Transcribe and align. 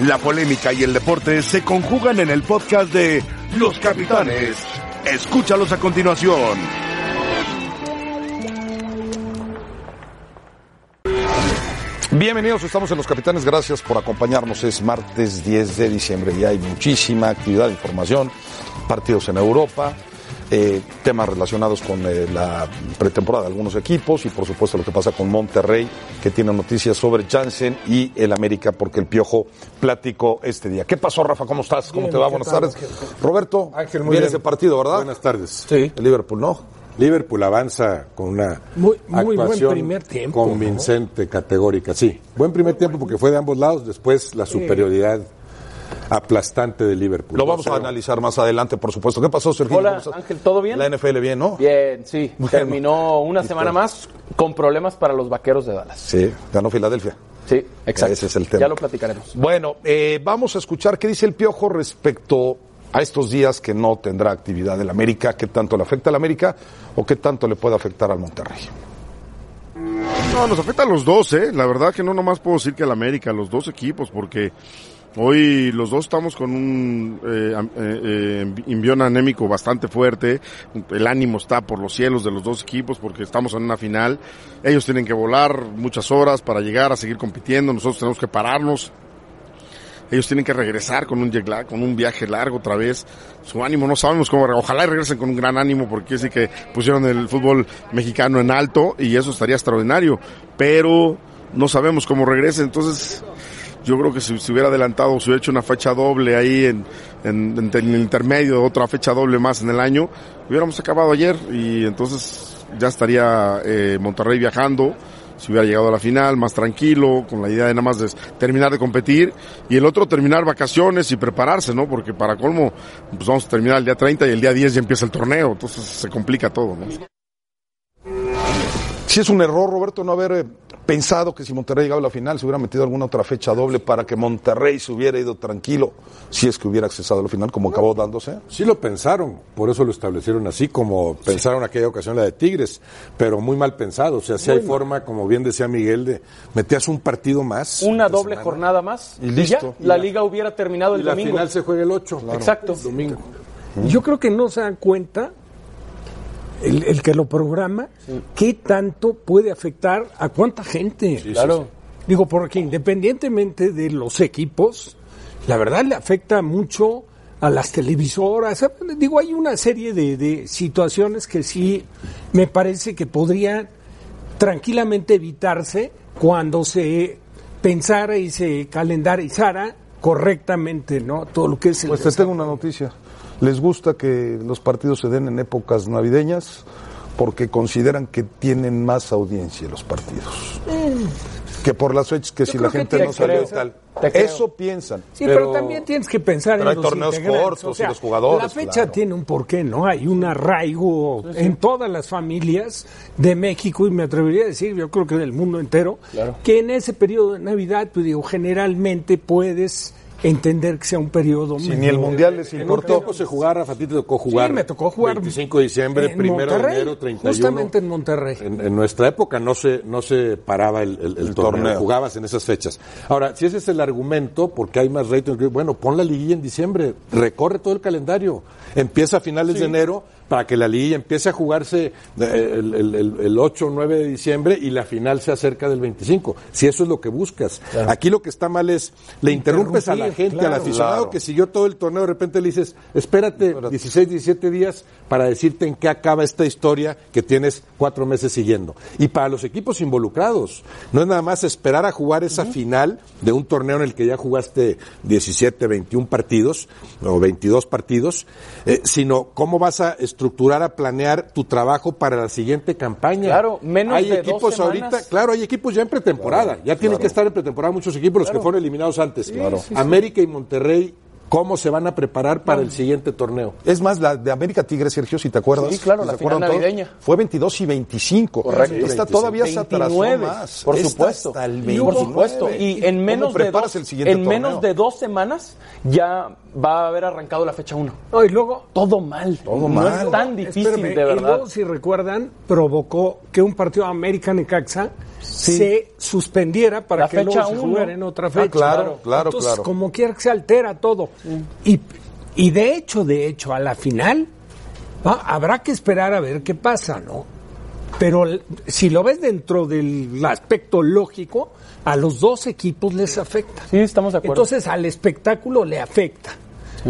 La 0.00 0.18
polémica 0.18 0.74
y 0.74 0.82
el 0.82 0.92
deporte 0.92 1.42
se 1.42 1.64
conjugan 1.64 2.20
en 2.20 2.28
el 2.28 2.42
podcast 2.42 2.92
de 2.92 3.24
Los 3.56 3.78
Capitanes. 3.78 4.54
Escúchalos 5.06 5.72
a 5.72 5.78
continuación. 5.78 6.58
Bienvenidos, 12.10 12.62
estamos 12.62 12.90
en 12.90 12.98
Los 12.98 13.06
Capitanes, 13.06 13.46
gracias 13.46 13.80
por 13.80 13.96
acompañarnos. 13.96 14.64
Es 14.64 14.82
martes 14.82 15.42
10 15.42 15.78
de 15.78 15.88
diciembre 15.88 16.34
y 16.38 16.44
hay 16.44 16.58
muchísima 16.58 17.30
actividad, 17.30 17.70
información, 17.70 18.30
partidos 18.86 19.30
en 19.30 19.38
Europa, 19.38 19.94
eh, 20.50 20.80
temas 21.02 21.28
relacionados 21.28 21.82
con 21.82 22.00
eh, 22.06 22.26
la 22.32 22.66
pretemporada 22.98 23.44
de 23.44 23.50
algunos 23.50 23.74
equipos 23.74 24.24
y 24.26 24.28
por 24.28 24.46
supuesto 24.46 24.78
lo 24.78 24.84
que 24.84 24.92
pasa 24.92 25.12
con 25.12 25.28
Monterrey, 25.28 25.88
que 26.22 26.30
tiene 26.30 26.52
noticias 26.52 26.96
sobre 26.96 27.24
Jansen 27.24 27.76
y 27.86 28.12
el 28.14 28.32
América, 28.32 28.72
porque 28.72 29.00
el 29.00 29.06
Piojo 29.06 29.46
platicó 29.80 30.40
este 30.42 30.68
día. 30.68 30.84
¿Qué 30.84 30.96
pasó, 30.96 31.24
Rafa? 31.24 31.46
¿Cómo 31.46 31.62
estás? 31.62 31.88
¿Cómo 31.88 32.02
Bien, 32.02 32.12
te 32.12 32.18
va? 32.18 32.26
¿qué 32.26 32.30
Buenas 32.30 32.48
tardes. 32.50 32.74
Ángel? 32.76 32.88
Roberto, 33.22 33.70
Ángel, 33.74 34.04
muy 34.04 34.12
bien. 34.16 34.24
ese 34.24 34.38
partido, 34.38 34.78
¿verdad? 34.78 34.96
Buenas 34.96 35.20
tardes. 35.20 35.64
Sí. 35.68 35.92
El 35.96 36.04
Liverpool, 36.04 36.40
¿no? 36.40 36.76
Liverpool 36.98 37.42
avanza 37.42 38.06
con 38.14 38.28
una 38.30 38.58
Muy- 38.74 38.98
muy 39.08 39.24
buen 39.24 39.40
actuación 39.40 39.70
primer 39.72 40.02
tiempo, 40.02 40.44
convincente, 40.48 41.28
categórica. 41.28 41.92
Sí, 41.92 42.18
buen 42.34 42.52
primer 42.52 42.74
tiempo 42.76 42.98
porque 42.98 43.18
fue 43.18 43.30
de 43.30 43.36
ambos 43.36 43.58
lados, 43.58 43.86
después 43.86 44.34
la 44.34 44.46
superioridad 44.46 45.20
aplastante 46.10 46.84
de 46.84 46.94
Liverpool. 46.94 47.38
Lo 47.38 47.46
vamos 47.46 47.66
a 47.66 47.70
2-0. 47.70 47.76
analizar 47.76 48.20
más 48.20 48.38
adelante, 48.38 48.76
por 48.76 48.92
supuesto. 48.92 49.20
¿Qué 49.20 49.28
pasó, 49.28 49.52
Sergio? 49.52 49.78
Hola. 49.78 50.02
Ángel, 50.12 50.38
¿todo 50.38 50.62
bien? 50.62 50.78
La 50.78 50.88
NFL 50.88 51.18
bien, 51.18 51.38
¿no? 51.38 51.56
Bien, 51.56 52.04
sí. 52.06 52.32
Bueno. 52.38 52.50
Terminó 52.50 53.20
una 53.22 53.42
semana 53.42 53.72
más 53.72 54.08
con 54.36 54.54
problemas 54.54 54.94
para 54.96 55.14
los 55.14 55.28
vaqueros 55.28 55.66
de 55.66 55.74
Dallas. 55.74 55.98
Sí, 55.98 56.32
ganó 56.52 56.70
Filadelfia. 56.70 57.16
Sí, 57.46 57.64
exacto. 57.86 58.12
Ese 58.12 58.26
es 58.26 58.36
el 58.36 58.48
tema. 58.48 58.60
Ya 58.60 58.68
lo 58.68 58.74
platicaremos. 58.74 59.34
Bueno, 59.34 59.76
eh, 59.84 60.20
vamos 60.22 60.54
a 60.56 60.58
escuchar 60.58 60.98
qué 60.98 61.08
dice 61.08 61.26
el 61.26 61.34
Piojo 61.34 61.68
respecto 61.68 62.58
a 62.92 63.02
estos 63.02 63.30
días 63.30 63.60
que 63.60 63.74
no 63.74 63.96
tendrá 63.96 64.32
actividad 64.32 64.80
el 64.80 64.90
América, 64.90 65.36
qué 65.36 65.46
tanto 65.48 65.76
le 65.76 65.82
afecta 65.82 66.10
al 66.10 66.16
América 66.16 66.56
o 66.94 67.04
qué 67.04 67.16
tanto 67.16 67.46
le 67.46 67.56
puede 67.56 67.76
afectar 67.76 68.10
al 68.10 68.18
Monterrey. 68.18 68.60
No, 70.32 70.46
nos 70.46 70.58
afecta 70.58 70.82
a 70.82 70.86
los 70.86 71.04
dos, 71.04 71.32
¿eh? 71.32 71.52
La 71.52 71.66
verdad 71.66 71.94
que 71.94 72.02
no 72.02 72.12
nomás 72.12 72.40
puedo 72.40 72.56
decir 72.56 72.74
que 72.74 72.82
al 72.82 72.90
América, 72.90 73.30
a 73.30 73.32
los 73.32 73.48
dos 73.48 73.68
equipos, 73.68 74.10
porque 74.10 74.52
hoy 75.16 75.72
los 75.72 75.90
dos 75.90 76.04
estamos 76.04 76.36
con 76.36 76.52
un 76.52 77.20
eh, 77.26 77.54
eh, 77.76 78.54
eh, 78.66 79.02
anémico 79.02 79.48
bastante 79.48 79.88
fuerte. 79.88 80.40
El 80.90 81.06
ánimo 81.06 81.38
está 81.38 81.60
por 81.60 81.78
los 81.78 81.94
cielos 81.94 82.24
de 82.24 82.30
los 82.30 82.42
dos 82.42 82.62
equipos 82.62 82.98
porque 82.98 83.22
estamos 83.22 83.54
en 83.54 83.64
una 83.64 83.76
final. 83.76 84.18
Ellos 84.62 84.84
tienen 84.84 85.04
que 85.04 85.12
volar 85.12 85.64
muchas 85.64 86.10
horas 86.10 86.42
para 86.42 86.60
llegar 86.60 86.92
a 86.92 86.96
seguir 86.96 87.16
compitiendo. 87.16 87.72
Nosotros 87.72 87.98
tenemos 87.98 88.18
que 88.18 88.28
pararnos. 88.28 88.92
Ellos 90.10 90.28
tienen 90.28 90.44
que 90.44 90.52
regresar 90.52 91.06
con 91.06 91.20
un 91.20 91.96
viaje 91.96 92.28
largo 92.28 92.58
otra 92.58 92.76
vez. 92.76 93.04
Su 93.42 93.64
ánimo 93.64 93.88
no 93.88 93.96
sabemos 93.96 94.30
cómo. 94.30 94.44
Ojalá 94.56 94.86
regresen 94.86 95.18
con 95.18 95.30
un 95.30 95.36
gran 95.36 95.58
ánimo 95.58 95.88
porque 95.88 96.16
sí 96.16 96.30
que 96.30 96.48
pusieron 96.72 97.04
el 97.06 97.28
fútbol 97.28 97.66
mexicano 97.92 98.38
en 98.38 98.52
alto 98.52 98.94
y 98.98 99.16
eso 99.16 99.30
estaría 99.30 99.56
extraordinario. 99.56 100.20
Pero 100.56 101.18
no 101.54 101.66
sabemos 101.66 102.06
cómo 102.06 102.24
regresen. 102.24 102.66
Entonces, 102.66 103.24
yo 103.86 103.96
creo 103.96 104.12
que 104.12 104.20
si 104.20 104.36
se 104.38 104.52
hubiera 104.52 104.68
adelantado, 104.68 105.18
si 105.20 105.30
hubiera 105.30 105.38
hecho 105.38 105.52
una 105.52 105.62
fecha 105.62 105.94
doble 105.94 106.34
ahí 106.34 106.64
en, 106.64 106.84
el 107.22 107.94
intermedio, 107.94 108.62
otra 108.62 108.88
fecha 108.88 109.14
doble 109.14 109.38
más 109.38 109.62
en 109.62 109.70
el 109.70 109.78
año, 109.78 110.10
hubiéramos 110.48 110.78
acabado 110.80 111.12
ayer 111.12 111.36
y 111.52 111.86
entonces 111.86 112.66
ya 112.78 112.88
estaría 112.88 113.60
eh, 113.64 113.96
Monterrey 114.00 114.40
viajando 114.40 114.94
si 115.36 115.52
hubiera 115.52 115.66
llegado 115.66 115.88
a 115.88 115.92
la 115.92 115.98
final 115.98 116.36
más 116.36 116.52
tranquilo, 116.54 117.26
con 117.28 117.42
la 117.42 117.48
idea 117.48 117.66
de 117.66 117.74
nada 117.74 117.82
más 117.82 118.16
terminar 118.38 118.72
de 118.72 118.78
competir, 118.78 119.32
y 119.68 119.76
el 119.76 119.84
otro 119.84 120.06
terminar 120.06 120.44
vacaciones 120.44 121.12
y 121.12 121.16
prepararse, 121.16 121.74
¿no? 121.74 121.86
Porque 121.86 122.14
para 122.14 122.36
colmo, 122.36 122.72
pues 123.14 123.26
vamos 123.26 123.44
a 123.44 123.48
terminar 123.48 123.78
el 123.78 123.84
día 123.84 123.94
30 123.94 124.26
y 124.26 124.30
el 124.30 124.40
día 124.40 124.52
10 124.52 124.74
ya 124.74 124.80
empieza 124.80 125.04
el 125.04 125.10
torneo, 125.10 125.52
entonces 125.52 125.84
se 125.84 126.08
complica 126.08 126.50
todo, 126.50 126.74
¿no? 126.74 126.86
Si 129.06 129.20
es 129.20 129.28
un 129.30 129.40
error, 129.40 129.70
Roberto, 129.70 130.04
no 130.04 130.12
haber 130.12 130.32
eh, 130.32 130.44
pensado 130.86 131.34
que 131.34 131.44
si 131.44 131.52
Monterrey 131.52 131.84
llegaba 131.84 131.98
a 131.98 132.02
la 132.02 132.10
final 132.10 132.38
se 132.38 132.46
hubiera 132.46 132.58
metido 132.58 132.84
alguna 132.84 133.06
otra 133.06 133.24
fecha 133.24 133.52
doble 133.54 133.80
para 133.80 134.04
que 134.06 134.14
Monterrey 134.16 134.78
se 134.78 134.92
hubiera 134.92 135.18
ido 135.18 135.34
tranquilo 135.34 135.92
si 136.30 136.46
es 136.48 136.58
que 136.58 136.68
hubiera 136.68 136.86
accesado 136.86 137.20
a 137.20 137.22
la 137.24 137.28
final 137.28 137.50
como 137.50 137.70
acabó 137.70 137.92
dándose. 137.94 138.38
Sí 138.48 138.64
lo 138.64 138.80
pensaron, 138.80 139.38
por 139.54 139.68
eso 139.68 139.84
lo 139.84 139.90
establecieron 139.90 140.46
así, 140.46 140.68
como 140.68 141.14
pensaron 141.16 141.62
aquella 141.64 141.88
ocasión 141.88 142.16
la 142.16 142.22
de 142.22 142.32
Tigres, 142.32 142.80
pero 143.16 143.40
muy 143.40 143.56
mal 143.56 143.74
pensado. 143.76 144.18
O 144.18 144.20
sea, 144.22 144.38
si 144.38 144.50
hay 144.50 144.60
forma, 144.60 145.04
como 145.04 145.26
bien 145.26 145.42
decía 145.42 145.66
Miguel, 145.68 146.04
de 146.04 146.22
metías 146.54 146.88
un 146.88 147.00
partido 147.00 147.42
más. 147.42 147.82
Una 147.82 148.08
doble 148.08 148.30
semana, 148.36 148.42
jornada 148.44 148.82
más 148.82 149.18
Y 149.20 149.30
listo. 149.30 149.74
ya, 149.80 149.86
la 149.86 149.98
liga 149.98 150.22
hubiera 150.22 150.54
terminado 150.54 150.96
Y 150.96 151.00
el 151.00 151.06
la 151.06 151.12
domingo. 151.12 151.32
final 151.32 151.50
se 151.50 151.60
juega 151.62 151.82
el 151.82 151.90
8. 151.90 152.22
Exacto. 152.34 152.72
El 152.74 152.82
domingo. 152.82 153.16
Yo 153.86 154.02
creo 154.02 154.18
que 154.18 154.30
no 154.30 154.48
se 154.48 154.60
dan 154.62 154.76
cuenta 154.76 155.32
el, 156.62 156.82
el 156.84 157.02
que 157.02 157.14
lo 157.14 157.26
programa 157.26 157.88
qué 158.34 158.54
tanto 158.54 159.14
puede 159.14 159.50
afectar 159.50 160.06
a 160.18 160.28
cuánta 160.28 160.64
gente. 160.64 161.20
Claro. 161.32 161.68
Digo, 162.06 162.26
porque 162.26 162.60
independientemente 162.60 163.72
de 163.72 163.90
los 163.90 164.20
equipos, 164.20 164.96
la 165.48 165.56
verdad 165.56 165.84
le 165.84 165.94
afecta 165.94 166.40
mucho 166.42 167.04
a 167.40 167.50
las 167.50 167.72
televisoras. 167.72 168.64
Digo, 168.96 169.18
hay 169.18 169.32
una 169.32 169.56
serie 169.56 169.92
de, 169.92 170.16
de 170.16 170.48
situaciones 170.48 171.26
que 171.26 171.42
sí 171.42 171.84
me 172.32 172.46
parece 172.46 172.94
que 172.94 173.06
podrían 173.06 173.68
tranquilamente 174.38 175.14
evitarse 175.14 175.92
cuando 176.18 176.64
se 176.64 177.18
pensara 177.60 178.16
y 178.16 178.30
se 178.30 178.68
calendarizara 178.68 179.74
correctamente, 180.00 181.00
¿no? 181.00 181.26
Todo 181.26 181.48
lo 181.48 181.58
que 181.58 181.70
es 181.70 181.84
el 181.84 181.88
Pues 181.88 182.02
te 182.02 182.12
tengo 182.12 182.30
una 182.30 182.46
noticia. 182.46 182.92
Les 183.40 183.60
gusta 183.60 183.94
que 183.94 184.38
los 184.42 184.60
partidos 184.60 185.00
se 185.00 185.08
den 185.08 185.28
en 185.28 185.38
épocas 185.38 185.88
navideñas 185.88 186.64
porque 187.16 187.48
consideran 187.48 188.06
que 188.06 188.22
tienen 188.22 188.84
más 188.84 189.12
audiencia 189.12 189.68
los 189.68 189.82
partidos. 189.84 190.60
Que 191.64 191.74
por 191.74 191.94
las 191.94 192.08
fechas 192.08 192.32
que 192.32 192.46
si 192.46 192.58
la 192.58 192.70
gente 192.70 192.98
te 192.98 193.04
no 193.04 193.12
salió 193.12 193.42
y 193.42 193.46
creo, 193.46 193.48
tal. 193.48 193.74
Eso 194.12 194.48
piensan. 194.48 195.02
Sí, 195.14 195.24
pero, 195.26 195.50
también 195.50 195.84
tienes 195.84 196.06
que 196.06 196.20
pensar 196.20 196.58
pero 196.58 196.70
en 196.70 196.76
hay 196.76 196.82
los 196.82 196.90
torneos 196.90 197.18
cortos 197.18 197.80
y 197.80 197.82
los 197.84 197.98
jugadores, 197.98 198.42
La 198.42 198.48
fecha 198.48 198.72
claro. 198.72 198.92
tiene 198.92 199.14
un 199.14 199.24
porqué, 199.24 199.64
¿no? 199.64 199.86
Hay 199.86 200.06
un 200.06 200.22
arraigo 200.24 201.24
en 201.34 201.56
todas 201.56 201.90
las 201.90 202.08
familias 202.08 202.86
de 203.16 203.34
México 203.34 203.86
y 203.86 203.90
me 203.90 204.04
atrevería 204.04 204.44
a 204.44 204.46
decir, 204.48 204.76
yo 204.76 204.90
creo 204.90 205.06
que 205.06 205.16
del 205.16 205.32
mundo 205.32 205.58
entero, 205.58 205.98
que 206.44 206.58
en 206.58 206.70
ese 206.70 206.92
periodo 206.92 207.32
de 207.32 207.38
Navidad, 207.40 207.88
pues 207.92 208.04
digo, 208.04 208.22
generalmente 208.22 209.18
puedes 209.18 209.94
entender 210.22 210.78
que 210.78 210.86
sea 210.86 210.98
un 210.98 211.10
periodo 211.10 211.58
Si 211.58 211.68
medio- 211.68 211.80
ni 211.80 211.86
el 211.88 211.98
mundial 211.98 212.36
les 212.36 212.52
importó. 212.54 212.94
tiempo 212.94 213.12
se 213.12 213.24
jugaba, 213.24 213.54
Rafa, 213.54 213.72
a 213.72 213.76
ti 213.76 213.86
te 213.86 213.94
tocó 213.94 214.18
jugar. 214.18 214.48
Sí, 214.48 214.52
me 214.54 214.64
tocó 214.64 214.90
jugar 214.90 215.16
25 215.16 215.58
de 215.58 215.64
diciembre, 215.64 216.06
en 216.12 216.18
primero 216.18 216.36
de 216.46 216.46
Monterrey, 216.52 216.76
enero, 216.76 216.98
31. 216.98 217.30
Justamente 217.34 217.78
en 217.78 217.88
Monterrey. 217.88 218.36
En, 218.40 218.60
en 218.60 218.74
nuestra 218.76 219.08
época 219.08 219.38
no 219.38 219.54
se, 219.54 219.82
no 219.84 220.02
se 220.02 220.36
paraba 220.36 220.82
el, 220.82 220.98
el- 221.00 221.18
el 221.18 221.34
torneo, 221.34 221.62
torneo. 221.62 221.78
jugabas 221.78 222.16
en 222.16 222.24
esas 222.24 222.44
fechas. 222.44 222.80
Ahora, 223.08 223.36
si 223.36 223.46
ese 223.46 223.58
es 223.58 223.68
el 223.68 223.80
argumento, 223.80 224.48
porque 224.48 224.80
hay 224.80 224.88
más 224.88 225.08
rating, 225.08 225.34
bueno, 225.50 225.74
pon 225.74 225.96
la 225.96 226.04
liguilla 226.04 226.34
en 226.34 226.42
diciembre, 226.42 226.94
recorre 227.12 227.58
todo 227.58 227.74
el 227.74 227.80
calendario, 227.80 228.42
empieza 228.74 229.18
a 229.18 229.20
finales 229.20 229.58
de 229.60 229.66
enero 229.66 230.04
para 230.28 230.46
que 230.46 230.56
la 230.56 230.68
liguilla 230.68 230.96
empiece 230.96 231.28
a 231.28 231.32
jugarse 231.32 231.92
eh, 232.20 232.52
el, 232.58 232.74
el- 232.74 232.94
el- 232.94 233.20
el 233.20 233.38
8 233.38 233.66
o 233.66 233.70
9 233.70 233.96
de 233.98 234.08
diciembre 234.08 234.58
y 234.60 234.70
la 234.70 234.84
final 234.84 235.20
sea 235.20 235.36
cerca 235.36 235.68
del 235.68 235.80
25, 235.80 236.36
si 236.52 236.66
eso 236.66 236.82
es 236.82 236.88
lo 236.88 237.00
que 237.00 237.08
buscas. 237.08 237.60
Aquí 237.88 238.10
lo 238.10 238.20
que 238.22 238.28
está 238.28 238.48
mal 238.48 238.70
es, 238.70 238.92
le 239.20 239.32
interrumpes 239.32 239.88
a 239.88 239.94
la 239.96 240.06
gente, 240.12 240.36
al 240.36 240.40
claro. 240.48 240.54
aficionado 240.56 240.96
Claro. 240.96 241.10
que 241.10 241.20
siguió 241.20 241.46
todo 241.48 241.66
el 241.66 241.76
torneo, 241.76 242.02
de 242.02 242.06
repente 242.08 242.40
le 242.40 242.48
dices, 242.48 242.74
espérate 242.94 243.54
16, 243.70 244.08
17 244.08 244.50
días 244.50 244.84
para 245.08 245.24
decirte 245.24 245.66
en 245.66 245.74
qué 245.74 245.88
acaba 245.88 246.24
esta 246.24 246.44
historia 246.44 246.96
que 247.12 247.22
tienes 247.22 247.62
cuatro 247.78 248.06
meses 248.06 248.32
siguiendo. 248.32 248.74
Y 248.98 249.08
para 249.08 249.28
los 249.28 249.44
equipos 249.44 249.80
involucrados, 249.80 250.62
no 250.92 251.02
es 251.02 251.06
nada 251.06 251.22
más 251.22 251.44
esperar 251.44 251.86
a 251.86 251.92
jugar 251.92 252.24
esa 252.24 252.44
final 252.46 252.98
de 253.22 253.32
un 253.32 253.44
torneo 253.44 253.76
en 253.76 253.82
el 253.82 253.94
que 253.94 254.06
ya 254.06 254.16
jugaste 254.16 254.78
17, 255.04 255.66
21 255.66 256.06
partidos 256.06 256.68
o 257.02 257.18
22 257.20 257.66
partidos, 257.66 258.26
eh, 258.66 258.80
sino 258.84 259.28
cómo 259.34 259.58
vas 259.58 259.80
a 259.80 259.92
estructurar, 260.16 260.62
a 260.62 260.70
planear 260.74 261.30
tu 261.30 261.44
trabajo 261.44 261.92
para 261.92 262.16
la 262.16 262.30
siguiente 262.30 262.74
campaña. 262.74 263.28
Claro, 263.28 263.58
menos 263.60 263.94
hay 263.94 264.08
de 264.08 264.16
dos 264.22 264.26
equipos 264.28 264.54
semanas. 264.54 264.82
ahorita, 264.82 265.08
claro, 265.10 265.32
hay 265.32 265.42
equipos 265.42 265.74
ya 265.74 265.82
en 265.82 265.88
pretemporada, 265.88 266.58
ya 266.64 266.74
tienen 266.74 266.98
que 266.98 267.06
estar 267.06 267.26
en 267.26 267.34
pretemporada 267.34 267.70
muchos 267.72 267.94
equipos 267.96 268.22
los 268.22 268.30
que 268.30 268.40
fueron 268.40 268.58
eliminados 268.58 268.98
antes. 268.98 269.30
América 269.74 270.22
y 270.22 270.26
Monterrey 270.26 270.94
cómo 271.28 271.56
se 271.56 271.70
van 271.70 271.86
a 271.86 271.94
preparar 271.94 272.44
para 272.44 272.62
el 272.62 272.70
siguiente 272.70 273.12
torneo. 273.12 273.54
Es 273.64 273.80
más, 273.80 273.98
la 273.98 274.16
de 274.16 274.30
América 274.30 274.62
Tigre, 274.62 274.90
Sergio, 274.90 275.18
si 275.18 275.28
te 275.30 275.38
acuerdas. 275.38 275.72
Sí, 275.72 275.78
claro, 275.78 276.02
¿se 276.04 276.12
la 276.12 276.18
final 276.18 276.38
todos? 276.38 276.52
navideña. 276.52 276.90
Fue 277.00 277.16
22 277.16 277.60
y 277.60 277.66
25. 277.66 278.42
Correcto. 278.42 278.74
Esta 278.76 279.04
25. 279.04 279.06
todavía 279.06 279.46
se 279.46 279.58
atrasó 279.58 279.98
29, 280.00 280.26
más. 280.26 280.64
por 280.64 280.76
Esta 280.76 280.88
supuesto. 280.88 281.28
hasta 281.30 281.44
el 281.44 281.52
Por 281.58 281.66
29. 281.66 282.00
supuesto. 282.06 282.50
Y 282.56 282.84
en 282.84 282.94
¿Cómo 282.94 283.04
menos 283.06 283.34
de 283.34 283.34
preparas 283.34 283.72
dos, 283.72 283.76
el 283.76 283.86
siguiente 283.86 284.12
en 284.12 284.26
menos 284.26 284.60
de 284.60 284.74
dos 284.74 284.98
semanas 284.98 285.56
ya 285.84 286.36
va 286.64 286.84
a 286.84 286.88
haber 286.88 287.04
arrancado 287.04 287.44
la 287.44 287.52
fecha 287.52 287.76
1. 287.76 287.92
No, 288.12 288.24
y 288.24 288.28
luego 288.28 288.66
Todo 288.72 289.00
mal. 289.00 289.38
Todo 289.44 289.56
no 289.60 289.68
mal. 289.68 290.04
es 290.04 290.10
tan 290.10 290.34
difícil, 290.36 290.66
Espérame, 290.66 290.94
de 290.94 291.00
Y 291.02 291.04
verdad. 291.04 291.22
luego, 291.28 291.46
si 291.48 291.62
recuerdan, 291.64 292.30
provocó 292.46 293.20
que 293.30 293.42
un 293.42 293.54
partido 293.54 293.84
American 293.86 294.36
Necaxa 294.36 294.90
se 295.20 295.92
suspendiera 295.98 296.86
para 296.86 297.02
La 297.04 297.08
que 297.08 297.16
luego 297.24 297.32
fecha 297.32 297.46
se 297.46 297.52
uno. 297.52 297.62
jugara 297.62 297.92
en 297.92 298.02
otra 298.02 298.30
fecha. 298.30 298.44
Ah, 298.46 298.50
claro, 298.50 298.98
claro, 299.02 299.28
Entonces, 299.28 299.50
claro. 299.50 299.62
como 299.62 299.92
quiera 299.92 300.14
que 300.14 300.20
se 300.20 300.30
altera 300.30 300.74
todo. 300.78 301.10
Y, 301.64 301.80
y 302.36 302.50
de 302.50 302.74
hecho, 302.76 303.04
de 303.04 303.26
hecho, 303.26 303.52
a 303.52 303.58
la 303.60 303.74
final 303.74 304.26
va, 305.06 305.12
habrá 305.26 305.58
que 305.60 305.72
esperar 305.72 306.14
a 306.14 306.20
ver 306.20 306.42
qué 306.42 306.54
pasa, 306.54 307.00
¿no? 307.00 307.24
Pero 307.98 308.24
si 308.66 308.90
lo 308.90 309.02
ves 309.02 309.20
dentro 309.20 309.66
del 309.66 310.22
aspecto 310.24 310.82
lógico, 310.82 311.52
a 311.84 311.96
los 311.96 312.20
dos 312.20 312.46
equipos 312.46 312.92
les 312.92 313.16
afecta. 313.16 313.62
Sí, 313.70 313.78
estamos 313.78 314.12
de 314.12 314.18
acuerdo. 314.18 314.34
Entonces 314.42 314.66
al 314.66 314.84
espectáculo 314.84 315.64
le 315.64 315.80
afecta. 315.80 316.32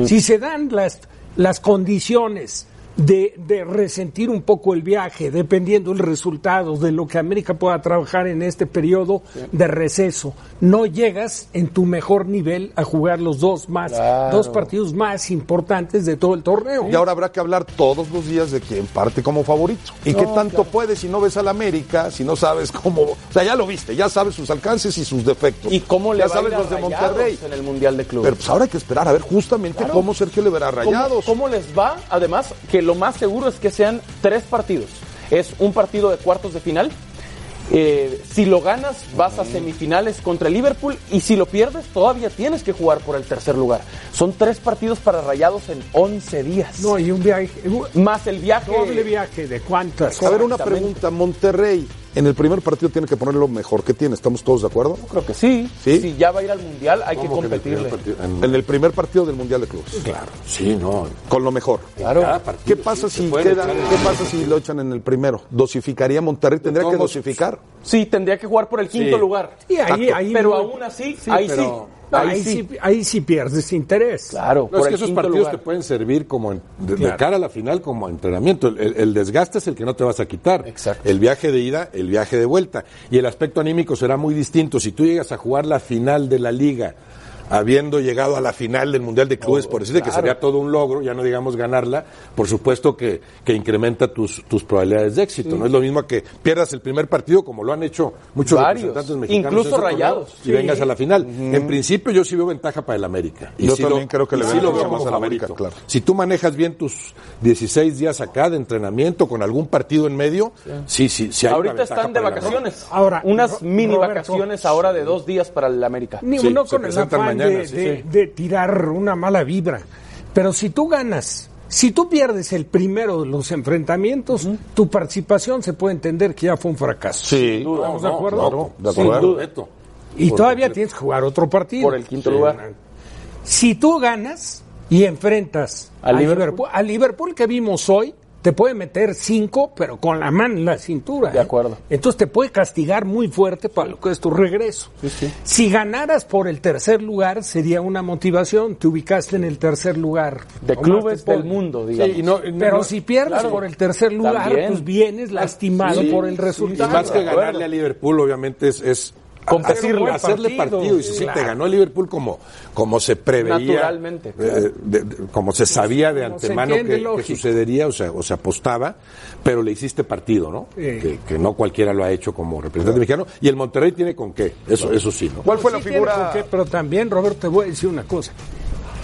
Si 0.04 0.20
se 0.20 0.38
dan 0.38 0.68
las, 0.70 1.00
las 1.36 1.60
condiciones 1.60 2.66
de, 2.96 3.34
de 3.36 3.64
resentir 3.64 4.30
un 4.30 4.42
poco 4.42 4.74
el 4.74 4.82
viaje, 4.82 5.30
dependiendo 5.30 5.92
el 5.92 5.98
resultado 5.98 6.76
de 6.76 6.92
lo 6.92 7.06
que 7.06 7.18
América 7.18 7.54
pueda 7.54 7.80
trabajar 7.80 8.26
en 8.26 8.42
este 8.42 8.66
periodo 8.66 9.22
de 9.52 9.66
receso, 9.66 10.34
no 10.60 10.86
llegas 10.86 11.48
en 11.52 11.68
tu 11.68 11.84
mejor 11.84 12.26
nivel 12.26 12.72
a 12.76 12.84
jugar 12.84 13.20
los 13.20 13.40
dos 13.40 13.68
más, 13.68 13.92
dos 14.30 14.48
partidos 14.48 14.94
más 14.94 15.30
importantes 15.30 16.06
de 16.06 16.16
todo 16.16 16.34
el 16.34 16.42
torneo. 16.42 16.88
Y 16.90 16.94
ahora 16.94 17.12
habrá 17.12 17.30
que 17.32 17.40
hablar 17.40 17.64
todos 17.64 18.10
los 18.10 18.26
días 18.26 18.50
de 18.50 18.60
quién 18.60 18.86
parte 18.86 19.22
como 19.22 19.44
favorito. 19.44 19.92
¿Y 20.04 20.14
qué 20.14 20.26
tanto 20.26 20.64
puede 20.64 20.96
si 20.96 21.08
no 21.08 21.20
ves 21.20 21.36
al 21.36 21.48
América, 21.48 22.10
si 22.10 22.24
no 22.24 22.36
sabes 22.36 22.72
cómo... 22.72 23.02
O 23.02 23.16
sea, 23.30 23.44
ya 23.44 23.54
lo 23.54 23.66
viste, 23.66 23.94
ya 23.94 24.08
sabes 24.08 24.34
sus 24.34 24.50
alcances 24.50 24.96
y 24.98 25.04
sus 25.04 25.24
defectos. 25.24 25.72
¿Y 25.72 25.80
cómo 25.80 26.14
le 26.14 26.20
ya 26.20 26.26
va 26.26 26.32
a 26.32 26.34
sabes 26.34 26.52
ir 26.52 26.54
a 26.54 26.58
los 26.58 26.70
de 26.70 26.76
Rayados 26.76 27.00
Monterrey. 27.08 27.38
en 27.44 27.52
el 27.52 27.62
Mundial 27.62 27.96
de 27.96 28.04
Clubes? 28.04 28.24
Pero 28.24 28.36
pues 28.36 28.48
ahora 28.48 28.64
hay 28.64 28.70
que 28.70 28.78
esperar 28.78 29.08
a 29.08 29.12
ver 29.12 29.20
justamente 29.20 29.84
cómo 29.92 30.14
Sergio 30.14 30.42
le 30.42 30.50
verá 30.50 30.68
a 30.68 30.70
¿Cómo, 30.70 30.82
Rayados. 30.84 31.24
cómo 31.24 31.48
les 31.48 31.66
va? 31.76 31.96
Además, 32.08 32.54
que 32.70 32.82
lo 32.86 32.94
más 32.94 33.16
seguro 33.16 33.48
es 33.48 33.56
que 33.56 33.70
sean 33.70 34.00
tres 34.22 34.44
partidos. 34.44 34.88
Es 35.30 35.50
un 35.58 35.72
partido 35.72 36.10
de 36.10 36.16
cuartos 36.16 36.54
de 36.54 36.60
final. 36.60 36.90
Eh, 37.72 38.22
si 38.32 38.44
lo 38.44 38.60
ganas, 38.60 39.04
vas 39.16 39.40
a 39.40 39.44
semifinales 39.44 40.20
contra 40.20 40.46
el 40.48 40.54
Liverpool. 40.54 40.96
Y 41.10 41.20
si 41.20 41.34
lo 41.34 41.46
pierdes, 41.46 41.84
todavía 41.86 42.30
tienes 42.30 42.62
que 42.62 42.72
jugar 42.72 42.98
por 43.00 43.16
el 43.16 43.24
tercer 43.24 43.56
lugar. 43.56 43.80
Son 44.12 44.32
tres 44.32 44.60
partidos 44.60 45.00
para 45.00 45.20
Rayados 45.20 45.68
en 45.68 45.82
11 45.92 46.42
días. 46.44 46.78
No, 46.80 46.96
y 46.98 47.10
un 47.10 47.22
viaje, 47.22 47.50
un 47.64 48.04
Más 48.04 48.26
el 48.28 48.38
viaje. 48.38 48.70
doble 48.70 49.02
viaje 49.02 49.48
de 49.48 49.60
cuántas. 49.60 50.22
A 50.22 50.30
ver, 50.30 50.42
una 50.42 50.56
pregunta. 50.58 51.10
Monterrey, 51.10 51.88
en 52.16 52.26
el 52.26 52.34
primer 52.34 52.60
partido 52.62 52.88
tiene 52.88 53.06
que 53.06 53.16
poner 53.16 53.34
lo 53.34 53.46
mejor 53.46 53.84
que 53.84 53.94
tiene. 53.94 54.14
¿Estamos 54.14 54.42
todos 54.42 54.62
de 54.62 54.66
acuerdo? 54.66 54.94
Creo 55.08 55.24
que 55.24 55.34
sí. 55.34 55.70
Sí. 55.84 56.00
Si 56.00 56.16
ya 56.16 56.32
va 56.32 56.40
a 56.40 56.42
ir 56.42 56.50
al 56.50 56.60
Mundial, 56.60 57.02
hay 57.06 57.16
que 57.18 57.26
¿Cómo 57.28 57.42
que 57.42 57.46
en 57.46 57.52
el 57.52 57.60
primer 57.60 57.78
competirle. 57.90 58.14
partido? 58.16 58.36
En- 58.38 58.44
En 58.50 58.54
el 58.54 58.64
primer 58.64 58.90
partido 58.92 59.26
del 59.26 59.36
Mundial 59.36 59.60
de 59.60 59.66
Clubes. 59.68 60.00
Claro, 60.02 60.26
sí, 60.44 60.74
no. 60.80 61.06
Con 61.28 61.44
lo 61.44 61.52
mejor. 61.52 61.80
Claro. 61.96 62.22
Partido, 62.22 62.64
¿Qué 62.64 62.76
pasa 62.76 63.08
sí, 63.08 63.26
si 63.26 63.30
queda, 63.30 63.52
echar 63.52 63.66
qué 63.68 63.96
pasa 64.02 64.24
si 64.24 64.46
lo 64.46 64.56
echan 64.56 64.80
en 64.80 64.92
el 64.92 65.00
primero? 65.02 65.42
¿Dosificaría 65.50 66.20
Monterrey? 66.20 66.58
¿Tendría 66.58 66.88
que 66.90 66.96
dosificar? 66.96 67.58
Sí, 67.82 68.06
tendría 68.06 68.38
que 68.38 68.46
jugar 68.46 68.68
por 68.68 68.80
el 68.80 68.88
quinto 68.88 69.16
Sí. 69.16 69.20
lugar. 69.20 69.56
Y 69.68 69.76
ahí, 69.76 70.10
ahí 70.10 70.32
Pero 70.32 70.48
no- 70.50 70.54
aún 70.56 70.82
así, 70.82 71.16
ahí 71.28 71.46
pero- 71.46 71.62
sí. 71.62 71.95
No, 72.10 72.18
Ahí, 72.18 72.28
ahí, 72.30 72.42
sí. 72.42 72.52
sí, 72.70 72.76
ahí 72.80 73.04
sí 73.04 73.20
pierdes 73.20 73.72
interés. 73.72 74.28
Claro, 74.30 74.68
No, 74.70 74.78
es 74.78 74.86
que 74.88 74.94
esos 74.94 75.10
partidos 75.10 75.38
lugar. 75.38 75.52
te 75.56 75.58
pueden 75.58 75.82
servir 75.82 76.26
como 76.26 76.52
en- 76.52 76.62
de, 76.78 77.16
cara 77.16 77.36
a 77.36 77.38
la 77.38 77.48
final 77.48 77.80
como 77.80 78.08
entrenamiento. 78.08 78.68
El, 78.68 78.78
el- 78.78 78.96
el 78.96 79.14
desgaste 79.14 79.58
es 79.58 79.66
el 79.66 79.74
que 79.74 79.84
no 79.84 79.94
te 79.94 80.04
vas 80.04 80.20
a 80.20 80.26
quitar. 80.26 80.64
Exacto. 80.68 81.08
El 81.08 81.18
viaje 81.18 81.50
de 81.50 81.58
ida, 81.58 81.90
el 81.92 82.08
viaje 82.08 82.36
de 82.38 82.44
vuelta. 82.46 82.84
Y 83.10 83.18
el 83.18 83.26
aspecto 83.26 83.60
anímico 83.60 83.96
será 83.96 84.16
muy 84.16 84.34
distinto. 84.34 84.78
Si 84.78 84.92
tú 84.92 85.04
llegas 85.04 85.32
a 85.32 85.36
jugar 85.36 85.66
la 85.66 85.80
final 85.80 86.28
de 86.28 86.38
la 86.38 86.52
liga 86.52 86.94
habiendo 87.50 88.00
llegado 88.00 88.36
a 88.36 88.40
la 88.40 88.52
final 88.52 88.92
del 88.92 89.02
Mundial 89.02 89.28
de 89.28 89.38
Clubes, 89.38 89.66
por 89.66 89.80
decirte 89.80 90.02
que 90.02 90.10
sería 90.10 90.38
todo 90.40 90.58
un 90.58 90.72
logro, 90.72 91.02
ya 91.02 91.14
no 91.14 91.22
digamos 91.22 91.56
ganarla, 91.56 92.04
por 92.34 92.48
supuesto 92.48 92.96
que, 92.96 93.20
que 93.44 93.52
incrementa 93.52 94.08
tus, 94.12 94.44
tus 94.48 94.64
probabilidades 94.64 95.16
de 95.16 95.22
éxito. 95.22 95.56
No 95.56 95.66
es 95.66 95.72
lo 95.72 95.80
mismo 95.80 96.06
que 96.06 96.24
pierdas 96.42 96.72
el 96.72 96.80
primer 96.80 97.08
partido, 97.08 97.44
como 97.44 97.62
lo 97.64 97.72
han 97.72 97.82
hecho 97.82 98.12
muchos 98.34 98.60
Varios, 98.60 98.86
representantes 98.88 99.16
mexicanos. 99.16 99.52
incluso 99.52 99.70
torneo, 99.70 99.90
Rayados. 99.90 100.34
Y 100.42 100.46
Sí. 100.46 100.52
vengas 100.52 100.80
a 100.80 100.86
la 100.86 100.96
final. 100.96 101.26
En 101.26 101.66
principio 101.66 102.12
yo 102.12 102.24
sí 102.24 102.36
veo 102.36 102.46
ventaja 102.46 102.82
para 102.82 102.96
el 102.96 103.04
América. 103.04 103.52
Y 103.58 103.66
Yo 103.66 103.76
sí 103.76 103.82
también 103.82 104.08
creo 104.08 104.26
que 104.26 104.36
le 104.36 104.44
sí 104.44 104.52
veo 104.54 104.62
lo 104.62 104.70
mucho 104.72 104.82
veo 104.82 104.90
más 104.92 104.98
como 104.98 105.08
al 105.08 105.14
América, 105.14 105.46
claro. 105.54 105.74
Si 105.86 106.00
tú 106.00 106.14
manejas 106.14 106.54
bien 106.56 106.74
tus 106.76 107.14
16 107.42 107.98
días 107.98 108.20
acá 108.20 108.50
de 108.50 108.56
entrenamiento 108.56 109.28
con 109.28 109.42
algún 109.42 109.66
partido 109.68 110.06
en 110.06 110.16
medio, 110.16 110.52
sí, 110.86 111.08
sí, 111.08 111.32
sí 111.32 111.46
hay 111.46 111.52
Ahorita 111.54 111.82
están 111.82 112.12
de 112.12 112.20
vacaciones. 112.20 112.86
Ahora, 112.90 113.20
unas 113.24 113.62
mini 113.62 113.94
Roberto. 113.94 114.14
vacaciones 114.14 114.64
ahora 114.64 114.92
de 114.92 115.04
dos 115.04 115.26
días 115.26 115.50
para 115.50 115.68
el 115.68 115.82
América. 115.82 116.18
Ni 116.22 116.38
Sí, 116.38 116.48
uno 116.48 116.64
con 116.64 116.84
el 116.84 116.90
afán 116.98 117.35
mañana, 117.44 117.58
de, 117.58 117.66
sí, 117.68 117.76
de- 117.76 117.96
sí. 118.02 118.08
de 118.10 118.26
tirar 118.28 118.88
una 118.88 119.14
mala 119.16 119.44
vibra. 119.44 119.80
Pero 120.34 120.52
si 120.52 120.70
tú 120.70 120.88
ganas, 120.88 121.48
si 121.68 121.90
tú 121.92 122.08
pierdes 122.08 122.52
el 122.52 122.66
primero 122.66 123.22
de 123.22 123.26
los 123.28 123.50
enfrentamientos, 123.52 124.48
tu 124.74 124.88
participación 124.88 125.62
se 125.62 125.72
puede 125.72 125.94
entender 125.94 126.34
que 126.34 126.46
ya 126.46 126.56
fue 126.56 126.70
un 126.72 126.76
fracaso. 126.76 127.24
Sí. 127.26 127.64
¿Estamos 127.66 128.02
de 128.02 128.08
acuerdo? 128.08 128.38
Claro, 128.40 128.70
de 128.78 128.92
Sin 128.92 129.02
acuerdo. 129.02 129.26
duda. 129.34 129.50
Y 130.18 130.28
Por 130.30 130.36
todavía 130.38 130.72
tienes 130.72 130.92
que 130.92 130.98
jugar 131.00 131.24
otro 131.24 131.48
partido. 131.48 131.82
Por 131.84 131.94
el 131.94 132.04
quinto 132.04 132.30
lugar. 132.30 132.72
Si 133.44 133.74
tú 133.74 133.98
ganas 133.98 134.62
y 134.88 135.04
enfrentas 135.04 135.90
¿A 136.02 136.08
a, 136.08 136.12
Liverpool? 136.12 136.38
Liverpool, 136.38 136.68
a 136.72 136.82
Liverpool 136.82 137.34
que 137.34 137.46
vimos 137.46 137.88
hoy, 137.88 138.14
te 138.46 138.52
puede 138.52 138.74
meter 138.74 139.16
cinco, 139.16 139.72
pero 139.74 139.96
con 139.96 140.20
la 140.20 140.30
mano 140.30 140.54
en 140.54 140.64
la 140.64 140.78
cintura. 140.78 141.32
De 141.32 141.38
¿eh? 141.38 141.40
acuerdo. 141.40 141.78
Entonces 141.90 142.16
te 142.16 142.26
puede 142.28 142.50
castigar 142.50 143.04
muy 143.04 143.26
fuerte 143.26 143.68
para 143.68 143.88
lo 143.90 143.98
que 143.98 144.10
es 144.12 144.20
tu 144.20 144.30
regreso. 144.30 144.88
Si 145.42 145.68
ganaras 145.68 146.24
por 146.24 146.46
el 146.46 146.60
tercer 146.60 147.02
lugar, 147.02 147.42
sería 147.42 147.80
una 147.80 148.02
motivación. 148.02 148.76
Te 148.76 148.86
ubicaste 148.86 149.34
en 149.34 149.42
el 149.42 149.58
tercer 149.58 149.98
lugar. 149.98 150.42
De 150.60 150.76
clubes 150.76 151.24
del 151.24 151.42
mundo, 151.42 151.88
digamos. 151.88 152.14
Sí, 152.14 152.20
y 152.20 152.22
no- 152.22 152.38
y 152.44 152.52
no- 152.52 152.58
Pero 152.60 152.76
no- 152.76 152.84
si 152.84 153.00
pierdes 153.00 153.32
claro. 153.40 153.50
por 153.50 153.64
el 153.64 153.76
tercer 153.76 154.12
lugar, 154.12 154.44
También. 154.44 154.68
pues 154.68 154.84
vienes 154.84 155.32
lastimado 155.32 156.00
Sí, 156.02 156.06
por 156.06 156.28
el 156.28 156.36
sí, 156.36 156.42
resultado. 156.42 156.88
Y 156.88 156.92
más 156.92 157.10
que 157.10 157.24
ganarle 157.24 157.64
a 157.64 157.68
Liverpool, 157.68 158.20
obviamente, 158.20 158.68
es, 158.68 158.80
es 158.80 159.12
Competirle. 159.46 160.10
hacerle, 160.10 160.10
hacerle 160.10 160.56
Partido, 160.56 160.78
partido. 160.78 160.98
Y 160.98 161.02
si 161.02 161.12
sí, 161.14 161.18
claro. 161.24 161.40
te 161.40 161.46
ganó 161.46 161.64
el 161.66 161.72
Liverpool 161.72 162.08
como, 162.08 162.38
como 162.74 163.00
se 163.00 163.16
preveía. 163.16 163.58
Naturalmente, 163.58 164.28
eh, 164.30 164.32
claro. 164.36 164.60
de- 164.82 165.00
de- 165.02 165.16
como 165.32 165.52
se 165.52 165.66
sabía 165.66 166.12
de 166.12 166.24
antemano 166.24 166.74
entiende 166.74 167.08
que, 167.16 167.22
sucedería, 167.22 167.86
o 167.86 167.92
sea, 167.92 168.10
o 168.12 168.22
se 168.22 168.34
apostaba, 168.34 168.96
pero 169.42 169.62
le 169.62 169.72
hiciste 169.72 170.04
partido, 170.04 170.50
¿no? 170.50 170.66
Sí. 170.74 170.82
Que, 170.82 171.18
que 171.26 171.38
no 171.38 171.52
cualquiera 171.54 171.94
lo 171.94 172.04
ha 172.04 172.10
hecho 172.10 172.34
como 172.34 172.60
representante 172.60 172.98
mexicano. 173.00 173.26
Y 173.40 173.48
el 173.48 173.56
Monterrey 173.56 173.92
tiene 173.92 174.14
con 174.14 174.32
qué. 174.32 174.52
Eso, 174.68 174.92
eso 174.92 175.10
sí, 175.10 175.30
¿no? 175.34 175.42
¿Cuál 175.42 175.58
fue 175.58 175.70
la 175.72 175.78
Sí 175.78 175.88
figura? 175.90 176.14
con 176.14 176.32
qué, 176.42 176.48
pero 176.50 176.64
también, 176.64 177.10
Roberto, 177.10 177.38
te 177.42 177.48
voy 177.48 177.66
a 177.66 177.68
decir 177.68 177.88
una 177.88 178.02
cosa. 178.04 178.32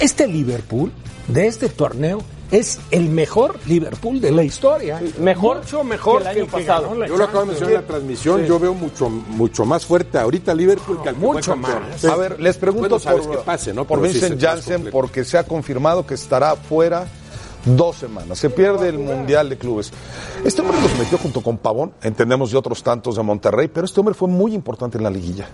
Este 0.00 0.26
Liverpool, 0.26 0.90
de 1.28 1.46
este 1.46 1.68
torneo, 1.68 2.20
es 2.52 2.78
el 2.90 3.08
mejor 3.08 3.58
Liverpool 3.66 4.20
de 4.20 4.31
la 4.31 4.44
historia. 4.44 5.00
mejor 5.19 5.62
Mucho 5.62 5.82
mejor 5.82 6.22
que 6.22 6.31
el 6.31 6.37
año 6.38 6.46
pasado. 6.46 7.06
Yo 7.06 7.16
lo 7.16 7.25
acabo 7.25 7.40
de 7.40 7.46
mencionar 7.46 7.75
en 7.75 7.81
la 7.81 7.87
transmisión, 7.87 8.44
yo 8.44 8.58
veo 8.60 8.75
mucho 8.75 9.08
mucho 9.08 9.64
más 9.64 9.87
fuerte 9.87 10.19
ahorita 10.19 10.54
Liverpool 10.54 11.02
que 11.02 11.08
al 11.08 11.16
mucho 11.16 11.56
más. 11.56 12.04
A 12.04 12.16
ver, 12.16 12.38
les 12.40 12.58
pregunto 12.58 12.90
Bueno, 12.90 13.00
sabes 13.00 13.26
por, 13.26 13.38
que 13.38 13.43
pase, 13.43 13.72
¿no? 13.72 13.87
por 13.87 14.00
Pero 14.00 14.12
Vincent 14.12 14.41
Janssen 14.41 14.88
porque 14.93 15.24
se 15.24 15.38
ha 15.38 15.44
confirmado 15.44 16.06
que 16.06 16.15
estará 16.15 16.55
fuera 16.55 17.06
dos 17.65 17.96
semanas. 17.96 18.38
Se 18.38 18.50
pierde 18.50 18.88
el 18.88 18.98
Mundial 18.98 19.48
de 19.48 19.56
Clubes. 19.56 19.91
Este 20.44 20.60
hombre 20.60 20.81
los 20.81 20.98
metió 20.98 21.17
junto 21.17 21.41
con 21.41 21.56
Pavón, 21.56 21.94
entendemos 22.03 22.50
de 22.50 22.58
otros 22.58 22.82
tantos 22.82 23.17
de 23.17 23.22
Monterrey, 23.22 23.69
pero 23.69 23.86
este 23.86 23.98
hombre 23.98 24.15
fue 24.15 24.29
muy 24.29 24.55
importante 24.55 24.98
en 24.98 25.05
la 25.05 25.10
liguilla. 25.10 25.48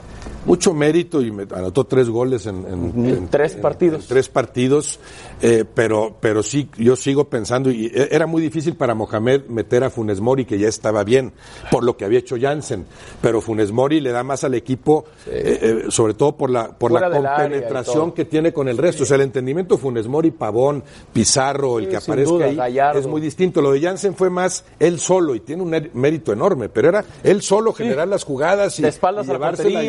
Mucho 0.47 0.73
mérito 0.73 1.21
y 1.21 1.31
me 1.31 1.43
anotó 1.55 1.85
tres 1.85 2.09
goles 2.09 2.47
en, 2.47 2.65
en- 2.67 3.07
en- 3.09 3.29
tres 3.29 3.55
en- 3.55 3.61
partidos. 3.61 4.07
tres 4.07 4.29
partidos, 4.29 4.99
eh, 5.43 5.65
pero, 5.75 6.17
pero 6.21 6.43
sí, 6.43 6.71
yo 6.79 6.97
sigo 6.97 7.25
pensando, 7.29 7.71
y 7.71 7.87
e- 7.87 8.09
era 8.13 8.27
muy 8.27 8.41
difícil 8.41 8.75
para 8.75 8.95
Mohamed 8.95 9.47
meter 9.49 9.85
a 9.85 9.91
Funes 9.91 10.21
Mori, 10.21 10.45
que 10.47 10.59
ya 10.59 10.69
estaba 10.69 11.05
bien, 11.05 11.33
por 11.71 11.85
lo 11.85 11.97
que 11.97 12.05
había 12.05 12.21
hecho 12.21 12.37
Jansen, 12.41 12.87
pero 13.21 13.41
Funes 13.41 13.73
Mori 13.73 14.01
le 14.01 14.11
da 14.11 14.23
más 14.23 14.43
al 14.45 14.55
equipo, 14.55 15.05
eh, 15.27 15.59
eh, 15.61 15.91
sobre 15.91 16.15
todo 16.15 16.37
por 16.37 16.51
la, 16.51 16.69
por 16.71 16.93
la 16.93 17.01
Fuera 17.11 17.17
compenetración 17.37 18.13
que 18.13 18.25
tiene 18.25 18.53
con 18.53 18.69
el 18.69 18.79
resto. 18.79 19.03
O 19.03 19.07
sea, 19.07 19.17
el 19.17 19.23
entendimiento 19.23 19.77
Funes 19.77 20.07
Mori, 20.07 20.31
Pavón, 20.31 20.83
Pizarro, 21.13 21.79
el 21.79 21.85
Sí, 21.87 21.91
que 21.91 21.97
aparezca 21.97 22.33
duda, 22.33 22.47
ahí, 22.47 22.57
Gallardo. 22.57 23.01
es 23.01 23.07
muy 23.07 23.21
distinto. 23.21 23.61
Lo 23.61 23.73
de 23.73 23.81
Jansen 23.81 24.15
fue 24.15 24.31
más 24.31 24.65
él 24.79 24.99
solo 24.99 25.35
y 25.35 25.41
tiene 25.41 25.63
un 25.63 25.91
mérito 25.95 26.33
enorme, 26.33 26.69
pero 26.69 26.89
era 26.89 27.05
él 27.23 27.43
solo 27.43 27.73
generar 27.73 28.09
las 28.09 28.25
jugadas 28.25 28.79
y, 28.79 28.83
De 28.83 28.89
espaldas 28.89 29.27
y 29.27 29.31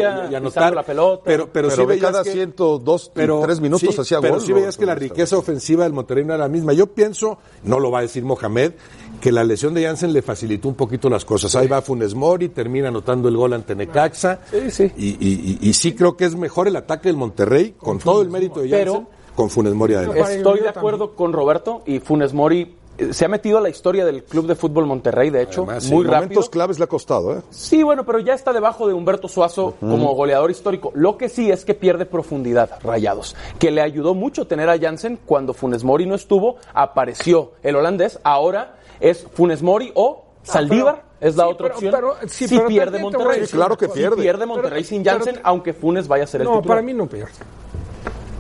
a 0.02 0.30
la 0.30 0.39
anotar 0.40 0.74
la 0.76 0.84
pelota. 0.84 1.22
Pero, 1.26 1.50
pero, 1.52 1.70
Pero, 1.70 1.82
sí 1.82 1.88
veías 1.88 2.02
cada 2.12 2.24
que- 2.24 2.32
102 2.32 3.12
pero, 3.14 3.40
y 3.40 3.44
3 3.44 3.60
minutos 3.62 3.94
sí, 3.96 4.02
hacía 4.02 4.20
pero 4.22 4.36
gol. 4.36 4.44
sí 4.46 4.52
veías 4.54 4.78
que 4.78 4.86
la 4.86 4.96
riqueza 4.96 5.38
ofensiva 5.38 5.84
del 5.84 5.94
Monterrey 5.94 6.26
no 6.26 6.34
era 6.34 6.44
la 6.44 6.50
misma. 6.50 6.74
Yo 6.74 6.88
pienso, 6.88 7.38
no 7.64 7.80
lo 7.80 7.92
va 7.92 8.00
a 8.00 8.02
decir 8.02 8.24
Mohamed, 8.24 8.74
que 9.22 9.32
la 9.32 9.44
lesión 9.44 9.74
de 9.74 9.84
Jansen 9.84 10.14
le 10.14 10.22
facilitó 10.22 10.68
un 10.68 10.76
poquito 10.76 11.10
las 11.10 11.26
cosas. 11.26 11.56
Ahí 11.56 11.68
va 11.68 11.82
Funes 11.82 12.16
Mori, 12.16 12.50
termina 12.50 12.88
anotando 12.88 13.28
el 13.30 13.38
gol 13.38 13.54
ante 13.54 13.76
Necaxa. 13.76 14.40
Sí, 14.50 14.72
sí. 14.72 14.92
Y, 14.98 15.08
y- 15.10 15.58
y- 15.62 15.70
y 15.70 15.74
sí 15.74 15.94
creo 15.94 16.16
que 16.18 16.26
es 16.26 16.36
mejor 16.36 16.68
el 16.68 16.76
ataque 16.76 17.10
del 17.10 17.18
Monterrey, 17.18 17.76
con 17.78 18.00
todo 18.00 18.22
el 18.22 18.30
mérito 18.30 18.62
de 18.62 18.70
Pero- 18.70 18.94
Jansen, 18.94 19.08
con 19.36 19.50
Funes 19.50 19.74
Mori 19.74 19.94
adelante. 19.94 20.36
Estoy 20.38 20.60
de 20.62 20.70
acuerdo 20.70 21.16
con 21.16 21.32
Roberto 21.34 21.82
y 21.86 22.00
Funes 22.00 22.34
Mori 22.34 22.76
se 23.12 23.26
ha 23.26 23.28
metido 23.28 23.58
a 23.58 23.62
la 23.62 23.70
historia 23.70 24.06
del 24.06 24.24
Club 24.24 24.46
de 24.48 24.56
Fútbol 24.56 24.86
Monterrey, 24.86 25.30
de 25.30 25.42
hecho, 25.42 25.64
Además, 25.64 25.86
muy 25.90 26.06
Momentos 26.06 26.22
rápido. 26.22 26.42
claves 26.52 26.78
le 26.80 26.84
ha 26.86 26.88
costado, 26.88 27.38
¿eh? 27.38 27.42
Sí, 27.50 27.84
bueno, 27.84 28.06
pero 28.06 28.20
ya 28.20 28.34
está 28.34 28.54
debajo 28.54 28.88
de 28.88 28.94
Humberto 28.94 29.28
Suazo 29.28 29.76
como 29.80 30.14
goleador 30.16 30.52
histórico. 30.52 30.92
Lo 30.96 31.18
que 31.18 31.30
sí 31.30 31.50
es 31.52 31.66
que 31.66 31.74
pierde 31.74 32.06
profundidad, 32.06 32.72
Rayados, 32.84 33.36
que 33.58 33.72
le 33.72 33.82
ayudó 33.82 34.14
mucho 34.14 34.48
tener 34.48 34.70
a 34.70 34.78
Jansen 34.80 35.20
cuando 35.26 35.54
Funes 35.54 35.84
Mori 35.84 36.06
no 36.06 36.16
estuvo, 36.16 36.58
apareció 36.74 37.52
el 37.64 37.76
holandés, 37.76 38.20
ahora 38.24 38.76
es 39.00 39.26
Funes 39.34 39.62
Mori 39.62 39.92
o 39.96 40.26
Saldívar, 40.44 41.04
es 41.22 41.36
la 41.36 41.44
sí, 41.46 41.50
otra 41.52 41.64
pero- 41.68 41.76
opción. 41.76 41.92
pero- 41.94 42.16
sí, 42.28 42.48
si 42.48 42.56
pero 42.56 42.68
pierde 42.70 43.00
Monterrey. 43.00 43.46
claro 43.48 43.78
que 43.78 43.86
Si 43.88 43.92
pierde. 43.94 44.16
pierde 44.22 44.46
Monterrey 44.46 44.84
Pero- 44.84 44.88
sin 44.90 45.04
Jansen, 45.06 45.40
aunque 45.44 45.74
Funes 45.74 46.08
vaya 46.08 46.24
a 46.24 46.28
ser 46.28 46.42
el 46.42 46.46
No, 46.48 46.56
titular. 46.58 46.78
para 46.78 46.82
mí 46.82 46.94
no 46.94 47.08
pierde. 47.08 47.32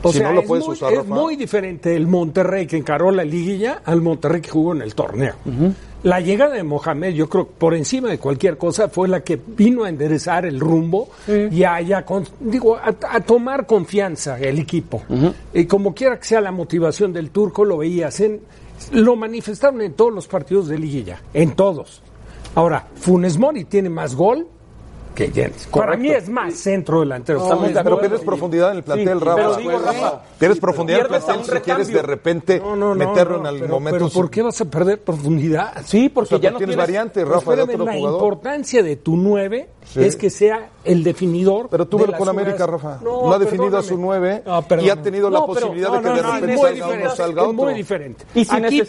O 0.01 0.11
Si 0.11 0.19
sea, 0.19 0.29
no 0.29 0.35
lo 0.35 0.41
es, 0.41 0.47
puedes 0.47 0.65
muy, 0.65 0.73
usar, 0.73 0.91
es 0.93 0.99
Rafa. 0.99 1.13
muy 1.15 1.35
diferente 1.35 1.95
el 1.95 2.07
Monterrey 2.07 2.65
que 2.67 2.77
encaró 2.77 3.11
la 3.11 3.23
liguilla 3.23 3.81
al 3.83 4.01
Monterrey 4.01 4.41
que 4.41 4.49
jugó 4.49 4.73
en 4.73 4.81
el 4.81 4.95
torneo. 4.95 5.33
La 6.03 6.21
llegada 6.21 6.55
de 6.55 6.63
Mohamed, 6.63 7.13
yo 7.13 7.27
creo, 7.27 7.45
por 7.45 7.73
encima 7.73 8.07
de 8.09 8.17
cualquier 8.17 8.57
cosa, 8.57 8.87
fue 8.87 9.09
la 9.09 9.21
que 9.21 9.37
vino 9.45 9.83
a 9.83 9.89
enderezar 9.89 10.45
el 10.45 10.57
rumbo 10.59 11.09
y 11.51 11.63
a, 11.63 11.81
y 11.81 11.91
a 11.91 12.05
con- 12.05 12.25
digo, 12.39 12.77
a, 12.77 12.95
a 13.09 13.19
tomar 13.19 13.65
confianza 13.65 14.39
el 14.39 14.59
equipo. 14.59 15.01
Y 15.53 15.65
como 15.65 15.93
quiera 15.93 16.17
que 16.17 16.23
sea 16.25 16.39
la 16.39 16.53
motivación 16.53 17.11
del 17.11 17.31
turco, 17.31 17.65
lo 17.65 17.77
veías 17.79 18.17
en, 18.21 18.39
lo 18.93 19.17
manifestaron 19.17 19.81
en 19.81 19.91
todos 19.93 20.13
los 20.13 20.25
partidos 20.27 20.69
de 20.69 20.77
liguilla, 20.79 21.21
en 21.33 21.51
todos. 21.51 22.01
Ahora, 22.55 22.87
Funes 22.95 23.37
Mori 23.37 23.65
tiene 23.65 23.89
más 23.89 24.15
gol 24.15 24.47
que 25.19 25.31
Jens. 25.31 25.67
Para 25.67 25.97
mí 25.97 26.09
es 26.09 26.29
más 26.29 26.53
centro 26.55 27.01
delantero. 27.01 27.45
Pero 27.83 27.99
pierdes 27.99 28.21
profundidad 28.21 28.71
en 28.71 28.77
el 28.77 28.83
plantel, 28.83 29.19
Sí, 29.19 29.25
Rafa. 29.25 29.35
pero 29.35 29.55
digo, 29.57 29.79
Rafa, 29.79 30.21
Pierdes 30.39 30.59
profundidad 30.59 30.99
en 30.99 31.05
el 31.05 31.09
plantel 31.21 31.43
si 31.45 31.59
quieres 31.61 31.87
de 31.89 32.01
repente 32.01 32.59
No, 32.59 32.75
no, 32.77 32.95
no, 32.95 32.95
meterlo 32.95 33.37
no, 33.39 33.49
en 33.49 33.55
el 33.55 33.61
pero, 33.61 33.73
momento. 33.73 33.97
pero 33.97 34.09
¿por 34.09 34.29
qué 34.31 34.41
vas 34.41 34.61
a 34.61 34.65
perder 34.65 35.01
profundidad? 35.03 35.73
Sí, 35.85 36.07
porque 36.07 36.35
O 36.35 36.39
sea, 36.39 36.39
ya 36.39 36.51
no 36.51 36.57
tienes 36.57 36.75
tienes 36.75 36.77
variante, 36.77 37.25
Pues 37.25 37.33
Rafa, 37.35 37.55
de 37.55 37.61
otro 37.63 37.85
la 37.85 37.93
jugador. 37.93 38.17
importancia 38.21 38.81
de 38.83 38.95
tu 38.95 39.17
9 39.17 39.69
es 39.95 40.15
que 40.15 40.29
sea 40.29 40.69
el 40.85 41.03
definidor. 41.03 41.67
Pero 41.69 41.85
tú 41.87 41.99
las 41.99 42.17
con 42.17 42.29
América. 42.29 42.65
Rafa. 42.65 42.99
No, 43.03 43.33
ha 43.33 43.39
definido 43.39 43.77
a 43.77 43.81
su 43.81 43.89
perdóname. 43.89 44.19
nueve 44.19 44.43
No, 44.45 44.59
y 44.59 44.61
perdóname. 44.63 44.91
ha 44.99 45.03
tenido 45.03 45.29
la 45.29 45.45
posibilidad 45.45 45.91
de 45.91 45.97
que 46.01 46.03
no, 46.07 46.15
de 46.15 46.21
repente 46.21 46.57
salga 46.57 47.09
salga 47.15 47.41
es 47.41 47.53
muy 47.53 47.63
otro. 47.65 47.75
diferente. 47.75 48.25
Y 48.35 48.45
si 48.45 48.55
Aquí. 48.55 48.83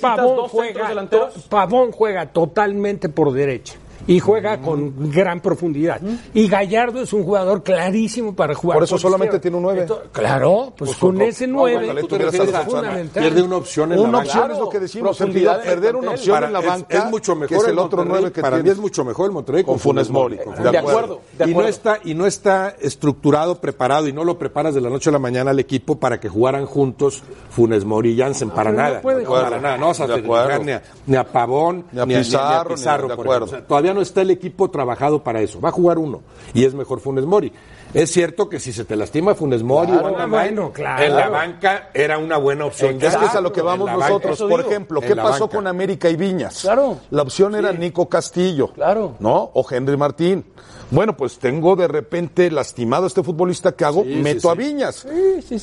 Pavón 1.49 1.91
juega 1.93 2.27
totalmente 2.33 3.09
por 3.09 3.33
derecha. 3.33 3.75
Y 4.11 4.19
juega 4.19 4.61
con 4.61 5.11
gran 5.11 5.41
profundidad. 5.41 6.01
Y 6.35 6.49
Gallardo 6.49 7.01
es 7.03 7.13
un 7.13 7.23
jugador 7.25 7.63
clarísimo 7.63 8.35
para 8.35 8.55
jugar. 8.55 8.77
Por 8.77 8.85
eso 8.85 8.95
por 8.95 9.01
solamente 9.01 9.37
izquierda. 9.37 9.43
tiene 9.43 9.57
un 9.57 9.63
nueve. 9.63 9.81
Entonces, 9.83 10.09
claro, 10.13 10.73
pues, 10.77 10.97
con 10.97 11.21
ese 11.23 11.47
bueno, 11.47 11.81
Tú 11.81 11.95
te 11.95 12.03
tuvieras 12.09 12.33
refieres 12.33 12.55
a 12.55 12.59
a- 12.59 12.65
fundamental. 12.65 13.23
Pierde 13.23 13.43
una 13.43 13.57
opción 13.57 13.93
en 13.93 13.99
la 14.03 14.09
Una 14.09 14.19
banca. 14.19 14.31
opción 14.33 14.51
es 14.51 14.59
lo 14.59 14.69
que 14.69 14.81
decimos, 14.81 15.17
profundidad 15.17 15.63
perder 15.63 15.95
una 15.97 16.11
opción 16.11 16.35
Para- 16.35 16.47
en 16.49 16.53
la 16.53 16.59
es- 16.61 16.67
banca, 16.67 16.99
es, 16.99 17.05
mucho 17.11 17.35
mejor 17.37 17.49
que 17.49 17.55
es 17.55 17.65
el 17.69 17.79
otro 17.79 17.99
Monterrey, 17.99 18.09
nueve 18.21 18.33
que 18.33 18.41
para 18.43 18.57
mí 18.57 18.63
tienes. 18.65 18.79
es 18.79 18.83
mucho 18.83 19.05
mejor 19.05 19.27
el 19.27 19.33
Monterrey 19.33 19.63
Con 19.65 19.79
Funes 19.79 20.11
Mori. 20.11 20.37
con 20.39 20.47
De 20.47 20.51
De 20.51 20.57
Funes 20.57 20.83
Mori. 20.83 20.91
acuerdo, 20.93 21.21
de 21.39 21.45
y 21.45 21.47
no 21.47 21.51
acuerdo. 21.53 21.69
está 21.71 21.99
y 22.05 22.15
no 22.15 22.27
está 22.27 22.75
estructurado, 22.81 23.61
preparado 23.61 24.09
y 24.09 24.13
no 24.13 24.25
lo 24.25 24.39
preparas 24.39 24.75
de 24.75 24.81
la 24.81 24.91
noche 24.91 25.11
a 25.11 25.13
la 25.13 25.19
mañana 25.21 25.53
al 25.53 25.59
equipo 25.61 26.01
para 26.01 26.19
que 26.19 26.29
jugaran 26.29 26.67
juntos 26.67 27.23
Funes 27.51 27.85
Mori 27.85 28.11
y 28.13 28.19
Jansen 28.19 28.51
para 28.51 28.71
no 28.73 28.77
nada, 28.79 29.01
puede 29.01 29.25
para 29.25 29.61
nada, 29.61 29.79
no 29.79 29.87
vas 29.87 30.01
a 30.01 30.07
De 30.09 30.15
acuerdo. 30.15 30.65
ni 31.07 31.17
a, 31.17 31.25
Pavón, 31.25 31.85
Ni 31.93 32.01
a 32.01 32.07
Pizarro, 32.07 32.75
ni 32.77 32.85
a- 32.87 32.99
de 32.99 33.13
acuerdo. 33.13 33.47
todavía 33.69 33.95
no 33.95 34.00
está 34.01 34.23
el 34.23 34.31
equipo 34.31 34.71
trabajado 34.71 35.23
para 35.23 35.41
eso. 35.41 35.61
Va 35.61 35.69
a 35.71 35.73
jugar 35.73 35.99
uno 35.99 36.23
y 36.55 36.65
es 36.65 36.75
mejor 36.75 37.01
Funes 37.01 37.25
Mori. 37.25 37.53
Es 37.93 38.13
cierto 38.13 38.49
que 38.49 38.61
si 38.61 38.73
se 38.73 38.85
te 38.85 38.95
lastima 38.95 39.35
Funes 39.35 39.63
Mori 39.65 39.91
Claro, 39.91 40.11
bueno, 40.11 40.29
mal, 40.29 40.73
claro. 40.73 41.03
en 41.05 41.17
la 41.17 41.29
banca 41.29 41.91
era 41.93 42.19
una 42.19 42.37
buena 42.37 42.67
opción. 42.67 42.99
Es 43.03 43.17
que 43.17 43.25
es 43.27 43.35
a 43.35 43.41
lo 43.41 43.53
que 43.53 43.63
vamos 43.63 43.91
nosotros. 43.91 44.39
Por 44.43 44.61
ejemplo, 44.61 45.01
¿qué 45.01 45.17
pasó 45.17 45.45
banca. 45.45 45.57
con 45.57 45.67
América 45.67 46.09
y 46.09 46.17
Viñas? 46.17 46.61
Claro. 46.63 46.99
La 47.11 47.23
opción 47.23 47.55
era 47.57 47.73
Nico 47.73 48.09
Castillo. 48.09 48.73
Claro. 48.73 49.17
¿No? 49.19 49.51
O 49.55 49.67
Henry 49.69 49.97
Martín. 49.97 50.45
Bueno, 50.93 51.17
pues 51.17 51.39
tengo 51.39 51.77
de 51.77 51.87
repente 51.87 52.51
lastimado 52.51 53.05
a 53.05 53.07
este 53.07 53.23
futbolista 53.23 53.73
que 53.73 53.85
hago, 53.85 54.03
Sí, 54.03 54.09
meto 54.17 54.41
sí, 54.41 54.49
a 54.49 54.53
sí. 54.53 54.59
Viñas. 54.59 55.07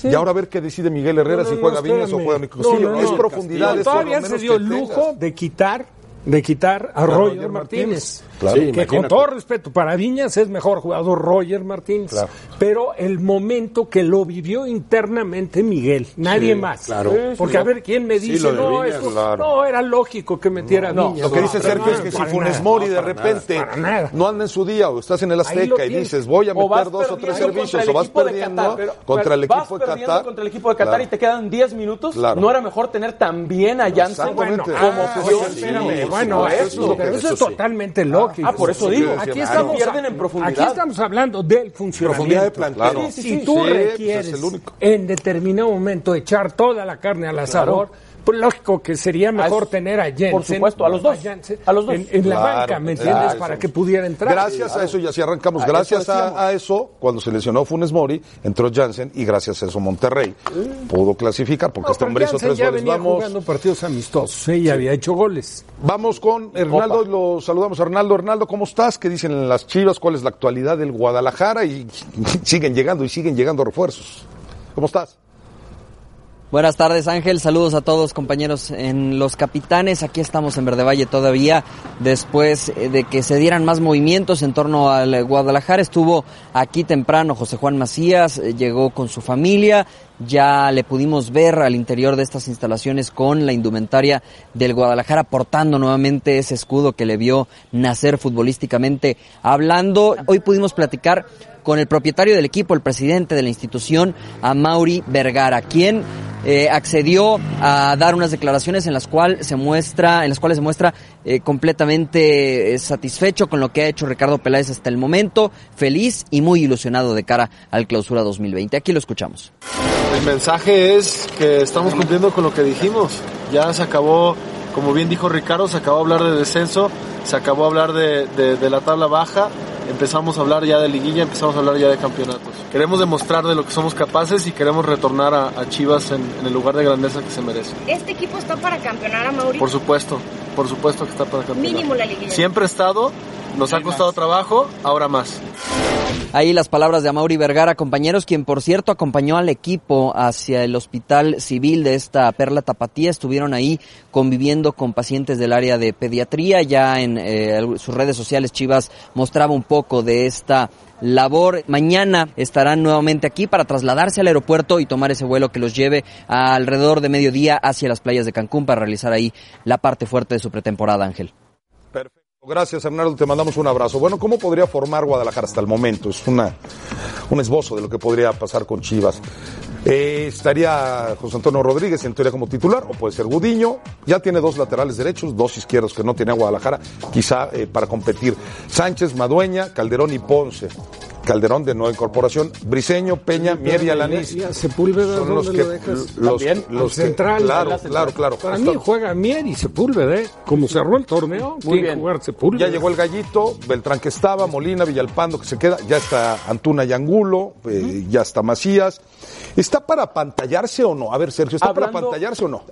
Y 0.05 0.15
ahora 0.15 0.31
a 0.31 0.33
ver 0.33 0.47
qué 0.47 0.61
decide 0.61 0.89
Miguel 0.89 1.17
Herrera 1.17 1.43
No, 1.43 1.49
si 1.49 1.57
juega 1.59 1.77
no, 1.77 1.81
Viñas 1.83 2.13
o 2.13 2.19
juega 2.19 2.39
Nico 2.39 2.57
Castillo. 2.59 2.89
no, 2.91 2.95
no. 2.95 3.01
es 3.01 3.11
profundidad. 3.11 3.75
Todavía 3.83 4.21
se 4.21 4.37
dio 4.37 4.55
el 4.55 4.63
lujo 4.65 4.93
tengas. 5.01 5.19
de 5.19 5.33
quitar 5.33 5.85
de 6.27 6.41
quitar 6.41 6.91
a 6.93 7.05
Roger, 7.05 7.49
Martínez. 7.49 7.51
Martínez. 7.51 8.23
Claro. 8.39 8.61
Sí, 8.61 8.71
que 8.71 8.85
con 8.85 9.07
todo 9.07 9.27
respeto, 9.27 9.71
para 9.71 9.95
Viñas 9.95 10.37
es 10.37 10.47
mejor 10.49 10.79
jugador 10.79 11.19
Roger 11.21 11.63
Martínez. 11.63 12.11
Claro. 12.11 12.29
Pero 12.59 12.93
el 12.95 13.19
momento 13.19 13.89
que 13.89 14.03
lo 14.03 14.25
vivió 14.25 14.65
internamente 14.67 15.63
Miguel, 15.63 16.07
nadie 16.17 16.55
más. 16.55 16.85
claro. 16.85 17.13
Porque 17.37 17.57
a 17.57 17.63
ver 17.63 17.81
quién 17.83 18.05
me 18.05 18.19
Sí, 18.19 18.31
dice, 18.31 18.43
lo 18.43 18.51
de 18.51 18.57
no, 18.57 18.81
Viñas, 18.81 18.95
esto- 18.97 19.09
claro. 19.11 19.37
no, 19.37 19.65
era 19.65 19.81
lógico 19.81 20.39
que 20.39 20.49
metiera 20.49 20.89
a 20.89 20.91
Viñas. 20.91 21.19
Lo 21.21 21.31
que 21.31 21.41
dice 21.41 21.57
No, 21.57 21.63
Sergio 21.63 21.85
no, 21.87 21.91
es 21.93 22.01
que 22.01 22.11
si 22.11 22.23
Funes. 22.23 22.61
Mori 22.61 22.87
de 22.89 23.01
repente 23.01 23.61
nada. 23.77 24.09
no 24.13 24.27
anda 24.27 24.43
en 24.45 24.49
su 24.49 24.65
día 24.65 24.89
o 24.89 24.99
estás 24.99 25.21
en 25.23 25.31
el 25.31 25.39
Azteca 25.39 25.85
y 25.85 25.89
dices 25.95 26.25
voy 26.27 26.49
a 26.49 26.53
meter 26.53 26.91
dos 26.91 27.09
o 27.11 27.17
tres 27.17 27.37
servicios 27.37 27.87
o 27.87 27.93
vas 27.93 28.05
equipo 28.05 28.19
de 28.23 28.31
perdiendo 28.31 28.61
Qatar, 28.61 28.77
pero- 28.77 28.93
contra 29.05 29.33
el 29.35 29.47
vas 29.47 29.59
equipo 29.59 29.77
de 29.79 29.85
perdiendo 29.85 30.07
Qatar. 30.11 30.25
contra 30.25 30.41
el 30.43 30.47
equipo 30.47 30.69
de 30.69 30.75
Qatar 30.75 31.01
y 31.01 31.07
te 31.07 31.17
quedan 31.19 31.49
10 31.49 31.73
minutos. 31.73 32.15
¿No 32.15 32.49
era 32.51 32.61
mejor 32.61 32.89
tener 32.89 33.13
también 33.13 33.81
a 33.81 33.91
Janssen 33.91 34.27
como 34.35 34.43
Ah, 34.43 36.05
bueno, 36.09 36.47
eso, 36.47 36.97
es 36.99 37.39
totalmente 37.39 38.05
lógico. 38.05 38.26
Ah, 38.43 38.53
por 38.53 38.69
eso 38.69 38.89
digo. 38.89 39.15
Aquí 39.19 39.39
estamos, 39.39 39.75
pierden 39.75 40.05
en 40.05 40.17
profundidad. 40.17 40.59
aquí 40.59 40.69
estamos 40.69 40.99
hablando 40.99 41.43
del 41.43 41.71
funcionamiento. 41.71 42.25
Profundidad 42.25 42.69
de. 42.69 42.73
Claro. 42.73 43.11
Si 43.11 43.21
Sí, 43.21 43.21
sí, 43.21 43.45
tú 43.45 43.53
sí, 43.53 43.59
pues 43.59 43.73
requieres 43.73 44.41
en 44.79 45.07
determinado 45.07 45.69
momento 45.71 46.15
echar 46.15 46.51
toda 46.51 46.85
la 46.85 46.97
carne 46.97 47.27
al 47.27 47.39
asador, 47.39 47.89
pues 48.27 48.39
lógico 48.39 48.81
que 48.81 48.95
sería 48.97 49.31
mejor 49.31 49.63
es- 49.63 49.69
tener 49.69 49.99
a 49.99 50.05
Jensen. 50.05 50.31
por 50.31 50.43
supuesto, 50.43 50.85
a 50.85 50.89
los 50.89 51.01
dos, 51.01 51.17
Jensen 51.19 51.59
a 51.65 51.71
los 51.73 51.85
dos. 51.85 51.95
En, 51.95 52.07
en 52.11 52.29
la 52.29 52.39
banca, 52.39 52.79
¿me 52.79 52.91
entiendes? 52.91 53.29
eso. 53.29 53.39
Para 53.39 53.57
que 53.57 53.69
pudiera 53.69 54.05
entrar. 54.05 54.33
Gracias 54.33 54.75
a 54.75 54.83
eso, 54.83 54.97
y 54.99 55.07
así 55.07 55.21
arrancamos, 55.21 55.63
A 55.63 55.65
gracias 55.65 56.01
eso 56.03 56.11
a, 56.11 56.47
a 56.47 56.51
eso, 56.51 56.91
cuando 56.99 57.21
se 57.21 57.31
lesionó 57.31 57.63
Funes 57.63 57.91
Mori, 57.93 58.21
entró 58.43 58.69
Jansen 58.73 59.11
y 59.15 59.23
gracias 59.23 59.63
a 59.63 59.67
eso 59.67 59.79
Monterrey 59.79 60.35
pudo 60.89 61.15
clasificar, 61.15 61.71
porque 61.71 61.87
No, 61.87 61.91
este 61.93 62.03
hombre 62.03 62.25
hizo 62.25 62.37
tres 62.37 62.57
ya 62.57 62.65
goles. 62.67 62.81
venía 62.81 62.97
Vamos, 62.97 63.15
jugando 63.15 63.41
partidos 63.41 63.83
amistosos 63.83 64.47
¿eh? 64.49 64.57
y 64.57 64.69
había 64.69 64.91
hecho 64.91 65.13
goles. 65.13 65.63
vamos 65.81 66.19
con 66.19 66.51
Hernaldo, 66.53 67.03
y 67.03 67.07
lo 67.07 67.39
saludamos 67.41 67.79
a 67.79 67.83
Hernaldo. 67.83 68.15
Hernaldo, 68.15 68.47
¿cómo 68.47 68.65
estás? 68.65 68.97
¿Qué 68.97 69.09
dicen 69.09 69.31
en 69.31 69.47
las 69.47 69.65
Chivas? 69.67 69.99
¿Cuál 69.99 70.15
es 70.15 70.23
la 70.23 70.29
actualidad 70.29 70.77
del 70.77 70.91
Guadalajara? 70.91 71.63
Y 71.65 71.87
siguen 72.43 72.75
llegando 72.75 73.03
y 73.03 73.09
siguen 73.09 73.35
llegando 73.37 73.63
refuerzos. 73.63 74.25
¿Cómo 74.75 74.87
estás? 74.87 75.17
Buenas 76.49 76.77
tardes 76.77 77.09
Ángel, 77.09 77.41
saludos 77.41 77.73
a 77.73 77.81
todos 77.81 78.13
compañeros. 78.13 78.71
En 78.71 79.19
Los 79.19 79.35
Capitanes, 79.35 80.01
aquí 80.01 80.21
estamos 80.21 80.57
en 80.57 80.63
Verde 80.63 80.83
Valle 80.83 81.05
todavía 81.05 81.65
después 81.99 82.69
eh, 82.69 82.87
de 82.87 83.03
que 83.03 83.21
se 83.21 83.35
dieran 83.35 83.65
más 83.65 83.81
movimientos 83.81 84.41
en 84.41 84.53
torno 84.53 84.89
al 84.89 85.25
Guadalajara, 85.25 85.81
estuvo 85.81 86.23
aquí 86.53 86.85
temprano 86.85 87.35
José 87.35 87.57
Juan 87.57 87.77
Macías, 87.77 88.37
eh, 88.37 88.53
llegó 88.53 88.91
con 88.91 89.09
su 89.09 89.19
familia, 89.19 89.87
ya 90.25 90.71
le 90.71 90.85
pudimos 90.85 91.31
ver 91.31 91.59
al 91.59 91.75
interior 91.75 92.15
de 92.15 92.23
estas 92.23 92.47
instalaciones 92.47 93.11
con 93.11 93.45
la 93.45 93.51
indumentaria 93.51 94.23
del 94.53 94.73
Guadalajara 94.73 95.25
portando 95.25 95.77
nuevamente 95.77 96.37
ese 96.37 96.55
escudo 96.55 96.93
que 96.93 97.05
le 97.05 97.17
vio 97.17 97.49
nacer 97.73 98.17
futbolísticamente 98.17 99.17
hablando, 99.43 100.15
hoy 100.27 100.39
pudimos 100.39 100.71
platicar 100.71 101.25
con 101.67 101.79
el 101.79 101.87
propietario 101.87 102.33
del 102.33 102.45
equipo, 102.45 102.75
el 102.75 102.79
presidente 102.79 103.35
de 103.35 103.41
la 103.41 103.49
institución, 103.49 104.15
a 104.41 104.53
Mauri 104.53 105.03
Vergara, 105.05 105.61
quien 105.61 106.01
eh, 106.45 106.69
accedió 106.69 107.41
a 107.59 107.97
dar 107.99 108.15
unas 108.15 108.31
declaraciones 108.31 108.87
en 108.87 108.93
las 108.93 109.05
cuales 109.05 109.45
se 109.45 109.57
muestra, 109.57 110.23
en 110.23 110.29
las 110.29 110.39
cuales 110.39 110.59
se 110.59 110.61
muestra 110.61 110.93
eh, 111.25 111.41
completamente 111.41 112.73
eh, 112.73 112.79
satisfecho 112.79 113.49
con 113.49 113.59
lo 113.59 113.73
que 113.73 113.81
ha 113.81 113.87
hecho 113.89 114.05
Ricardo 114.05 114.37
Peláez 114.37 114.69
hasta 114.69 114.89
el 114.89 114.95
momento, 114.95 115.51
feliz 115.75 116.23
y 116.31 116.39
muy 116.39 116.63
ilusionado 116.63 117.13
de 117.13 117.25
cara 117.25 117.49
al 117.69 117.85
clausura 117.85 118.21
2020. 118.21 118.77
Aquí 118.77 118.93
lo 118.93 118.99
escuchamos. 118.99 119.51
El 120.17 120.25
mensaje 120.25 120.95
es 120.95 121.27
que 121.37 121.63
estamos 121.63 121.93
cumpliendo 121.93 122.31
con 122.31 122.45
lo 122.45 122.53
que 122.53 122.63
dijimos. 122.63 123.19
Ya 123.51 123.73
se 123.73 123.83
acabó, 123.83 124.37
como 124.73 124.93
bien 124.93 125.09
dijo 125.09 125.27
Ricardo, 125.27 125.67
se 125.67 125.75
acabó 125.75 125.99
hablar 125.99 126.23
de 126.23 126.31
descenso, 126.31 126.89
se 127.25 127.35
acabó 127.35 127.65
hablar 127.65 127.91
de 127.91 128.69
la 128.69 128.79
tabla 128.79 129.07
baja, 129.07 129.49
empezamos 129.89 130.37
a 130.37 130.41
hablar 130.41 130.65
ya 130.65 130.79
de 130.79 130.89
liguilla, 130.89 131.23
empezamos 131.23 131.55
a 131.55 131.59
hablar 131.59 131.77
ya 131.77 131.87
de 131.87 131.97
campeonatos. 131.97 132.53
Queremos 132.71 132.99
demostrar 132.99 133.45
de 133.45 133.55
lo 133.55 133.65
que 133.65 133.71
somos 133.71 133.93
capaces 133.93 134.45
y 134.47 134.51
queremos 134.51 134.85
retornar 134.85 135.33
a, 135.33 135.47
a 135.49 135.69
Chivas 135.69 136.11
en, 136.11 136.21
en 136.39 136.45
el 136.47 136.53
lugar 136.53 136.75
de 136.75 136.83
grandeza 136.83 137.21
que 137.21 137.29
se 137.29 137.41
merece. 137.41 137.73
¿Este 137.87 138.11
equipo 138.11 138.37
está 138.37 138.55
para 138.57 138.77
campeonar 138.77 139.27
a 139.27 139.31
Mauri? 139.31 139.59
Por 139.59 139.69
supuesto, 139.69 140.19
por 140.55 140.67
supuesto 140.67 141.05
que 141.05 141.11
está 141.11 141.25
para 141.25 141.43
campeonar. 141.43 141.73
Mínimo 141.73 141.95
la 141.95 142.05
liguilla. 142.05 142.31
Siempre 142.31 142.63
ha 142.63 142.67
estado, 142.67 143.11
nos 143.57 143.73
ha 143.73 143.81
costado 143.81 144.11
trabajo, 144.13 144.67
ahora 144.83 145.07
más. 145.07 145.41
Ahí 146.33 146.51
las 146.51 146.67
palabras 146.67 147.03
de 147.03 147.09
Amaury 147.09 147.37
Vergara, 147.37 147.75
compañeros, 147.75 148.25
quien 148.25 148.43
por 148.43 148.61
cierto 148.61 148.91
acompañó 148.91 149.37
al 149.37 149.49
equipo 149.49 150.11
hacia 150.15 150.63
el 150.63 150.75
hospital 150.75 151.39
civil 151.39 151.83
de 151.83 151.95
esta 151.95 152.31
Perla 152.33 152.61
Tapatía. 152.61 153.09
Estuvieron 153.09 153.53
ahí 153.53 153.79
conviviendo 154.11 154.73
con 154.73 154.93
pacientes 154.93 155.39
del 155.39 155.53
área 155.53 155.77
de 155.77 155.93
pediatría. 155.93 156.61
Ya 156.61 156.99
en 156.99 157.17
eh, 157.17 157.61
sus 157.77 157.95
redes 157.95 158.17
sociales 158.17 158.51
Chivas 158.51 158.91
mostraba 159.13 159.53
un 159.53 159.63
poco 159.63 160.03
de 160.03 160.25
esta 160.25 160.69
labor. 161.01 161.63
Mañana 161.67 162.29
estarán 162.35 162.83
nuevamente 162.83 163.25
aquí 163.25 163.47
para 163.47 163.65
trasladarse 163.65 164.21
al 164.21 164.27
aeropuerto 164.27 164.79
y 164.79 164.85
tomar 164.85 165.11
ese 165.11 165.25
vuelo 165.25 165.51
que 165.51 165.59
los 165.59 165.75
lleve 165.75 166.03
alrededor 166.27 167.01
de 167.01 167.09
mediodía 167.09 167.55
hacia 167.55 167.89
las 167.89 168.01
playas 168.01 168.25
de 168.25 168.33
Cancún 168.33 168.65
para 168.65 168.81
realizar 168.81 169.13
ahí 169.13 169.33
la 169.63 169.77
parte 169.77 170.05
fuerte 170.05 170.35
de 170.35 170.39
su 170.39 170.51
pretemporada, 170.51 171.05
Ángel. 171.05 171.33
Perfecto. 171.91 172.26
Gracias, 172.47 172.85
Hernando. 172.85 173.13
Te 173.13 173.25
mandamos 173.25 173.57
un 173.57 173.67
abrazo. 173.67 173.99
Bueno, 173.99 174.17
¿cómo 174.17 174.39
podría 174.39 174.65
formar 174.67 175.03
Guadalajara 175.03 175.45
hasta 175.45 175.59
el 175.59 175.67
momento? 175.67 176.09
Es 176.09 176.25
una, 176.27 176.55
un 177.29 177.41
esbozo 177.41 177.75
de 177.75 177.81
lo 177.81 177.89
que 177.89 177.99
podría 177.99 178.31
pasar 178.31 178.65
con 178.65 178.79
Chivas. 178.79 179.19
Eh, 179.83 180.27
estaría 180.29 181.17
José 181.19 181.35
Antonio 181.35 181.61
Rodríguez 181.61 182.05
en 182.05 182.13
teoría 182.13 182.31
como 182.31 182.47
titular, 182.47 182.85
o 182.87 182.93
puede 182.93 183.13
ser 183.13 183.25
Gudiño. 183.25 183.79
Ya 184.05 184.21
tiene 184.21 184.39
dos 184.39 184.57
laterales 184.57 184.95
derechos, 184.95 185.35
dos 185.35 185.57
izquierdos 185.57 185.93
que 185.93 186.05
no 186.05 186.13
tiene 186.13 186.31
Guadalajara, 186.31 186.79
quizá 187.11 187.49
eh, 187.51 187.67
para 187.67 187.85
competir. 187.85 188.33
Sánchez, 188.69 189.13
Madueña, 189.13 189.73
Calderón 189.73 190.13
y 190.13 190.19
Ponce. 190.19 190.69
Calderón 191.27 191.65
de 191.65 191.75
nueva 191.75 191.91
incorporación, 191.91 192.51
Briseño, 192.65 193.17
Peña, 193.17 193.55
Mier 193.55 193.83
y 193.83 193.89
Alanís. 193.89 194.33
Ya, 194.33 194.47
ya, 194.47 194.53
Sepúlveda, 194.53 195.17
Son 195.17 195.35
los 195.35 195.45
¿dónde 195.47 195.59
que 195.59 195.65
lo 195.65 195.69
dejas? 195.71 196.15
los, 196.17 196.37
También, 196.37 196.65
los 196.69 196.95
que- 196.95 197.01
central. 197.01 197.43
claro, 197.43 197.77
claro, 197.83 198.11
claro. 198.13 198.37
Para 198.37 198.55
Hasta- 198.55 198.71
mí 198.71 198.77
juega 198.79 199.13
Mier 199.13 199.45
y 199.45 199.53
Sepúlveda, 199.55 200.15
¿eh? 200.15 200.27
Como 200.45 200.67
cerró 200.69 200.95
el 200.95 201.05
torneo, 201.05 201.57
tiene 201.59 201.81
bien. 201.81 201.93
que 201.95 201.99
jugar 201.99 202.23
Sepúlveda. 202.23 202.65
Ya 202.65 202.71
llegó 202.71 202.87
el 202.89 202.95
gallito, 202.95 203.57
Beltrán 203.67 203.99
que 203.99 204.07
estaba, 204.09 204.47
Molina, 204.47 204.85
Villalpando 204.85 205.37
que 205.39 205.45
se 205.45 205.57
queda, 205.59 205.77
ya 205.87 205.97
está 205.97 206.37
Antuna 206.47 206.85
y 206.85 206.93
Angulo, 206.93 207.55
eh, 207.69 208.05
ya 208.09 208.21
está 208.21 208.41
Macías. 208.41 209.01
¿Está 209.57 209.85
para 209.85 210.13
pantallarse 210.13 210.83
o 210.85 210.95
no? 210.95 211.13
A 211.13 211.17
ver, 211.17 211.33
Sergio, 211.33 211.57
¿está 211.57 211.73
para 211.73 211.91
pantallarse 211.91 212.45
o 212.45 212.47
no? 212.47 212.63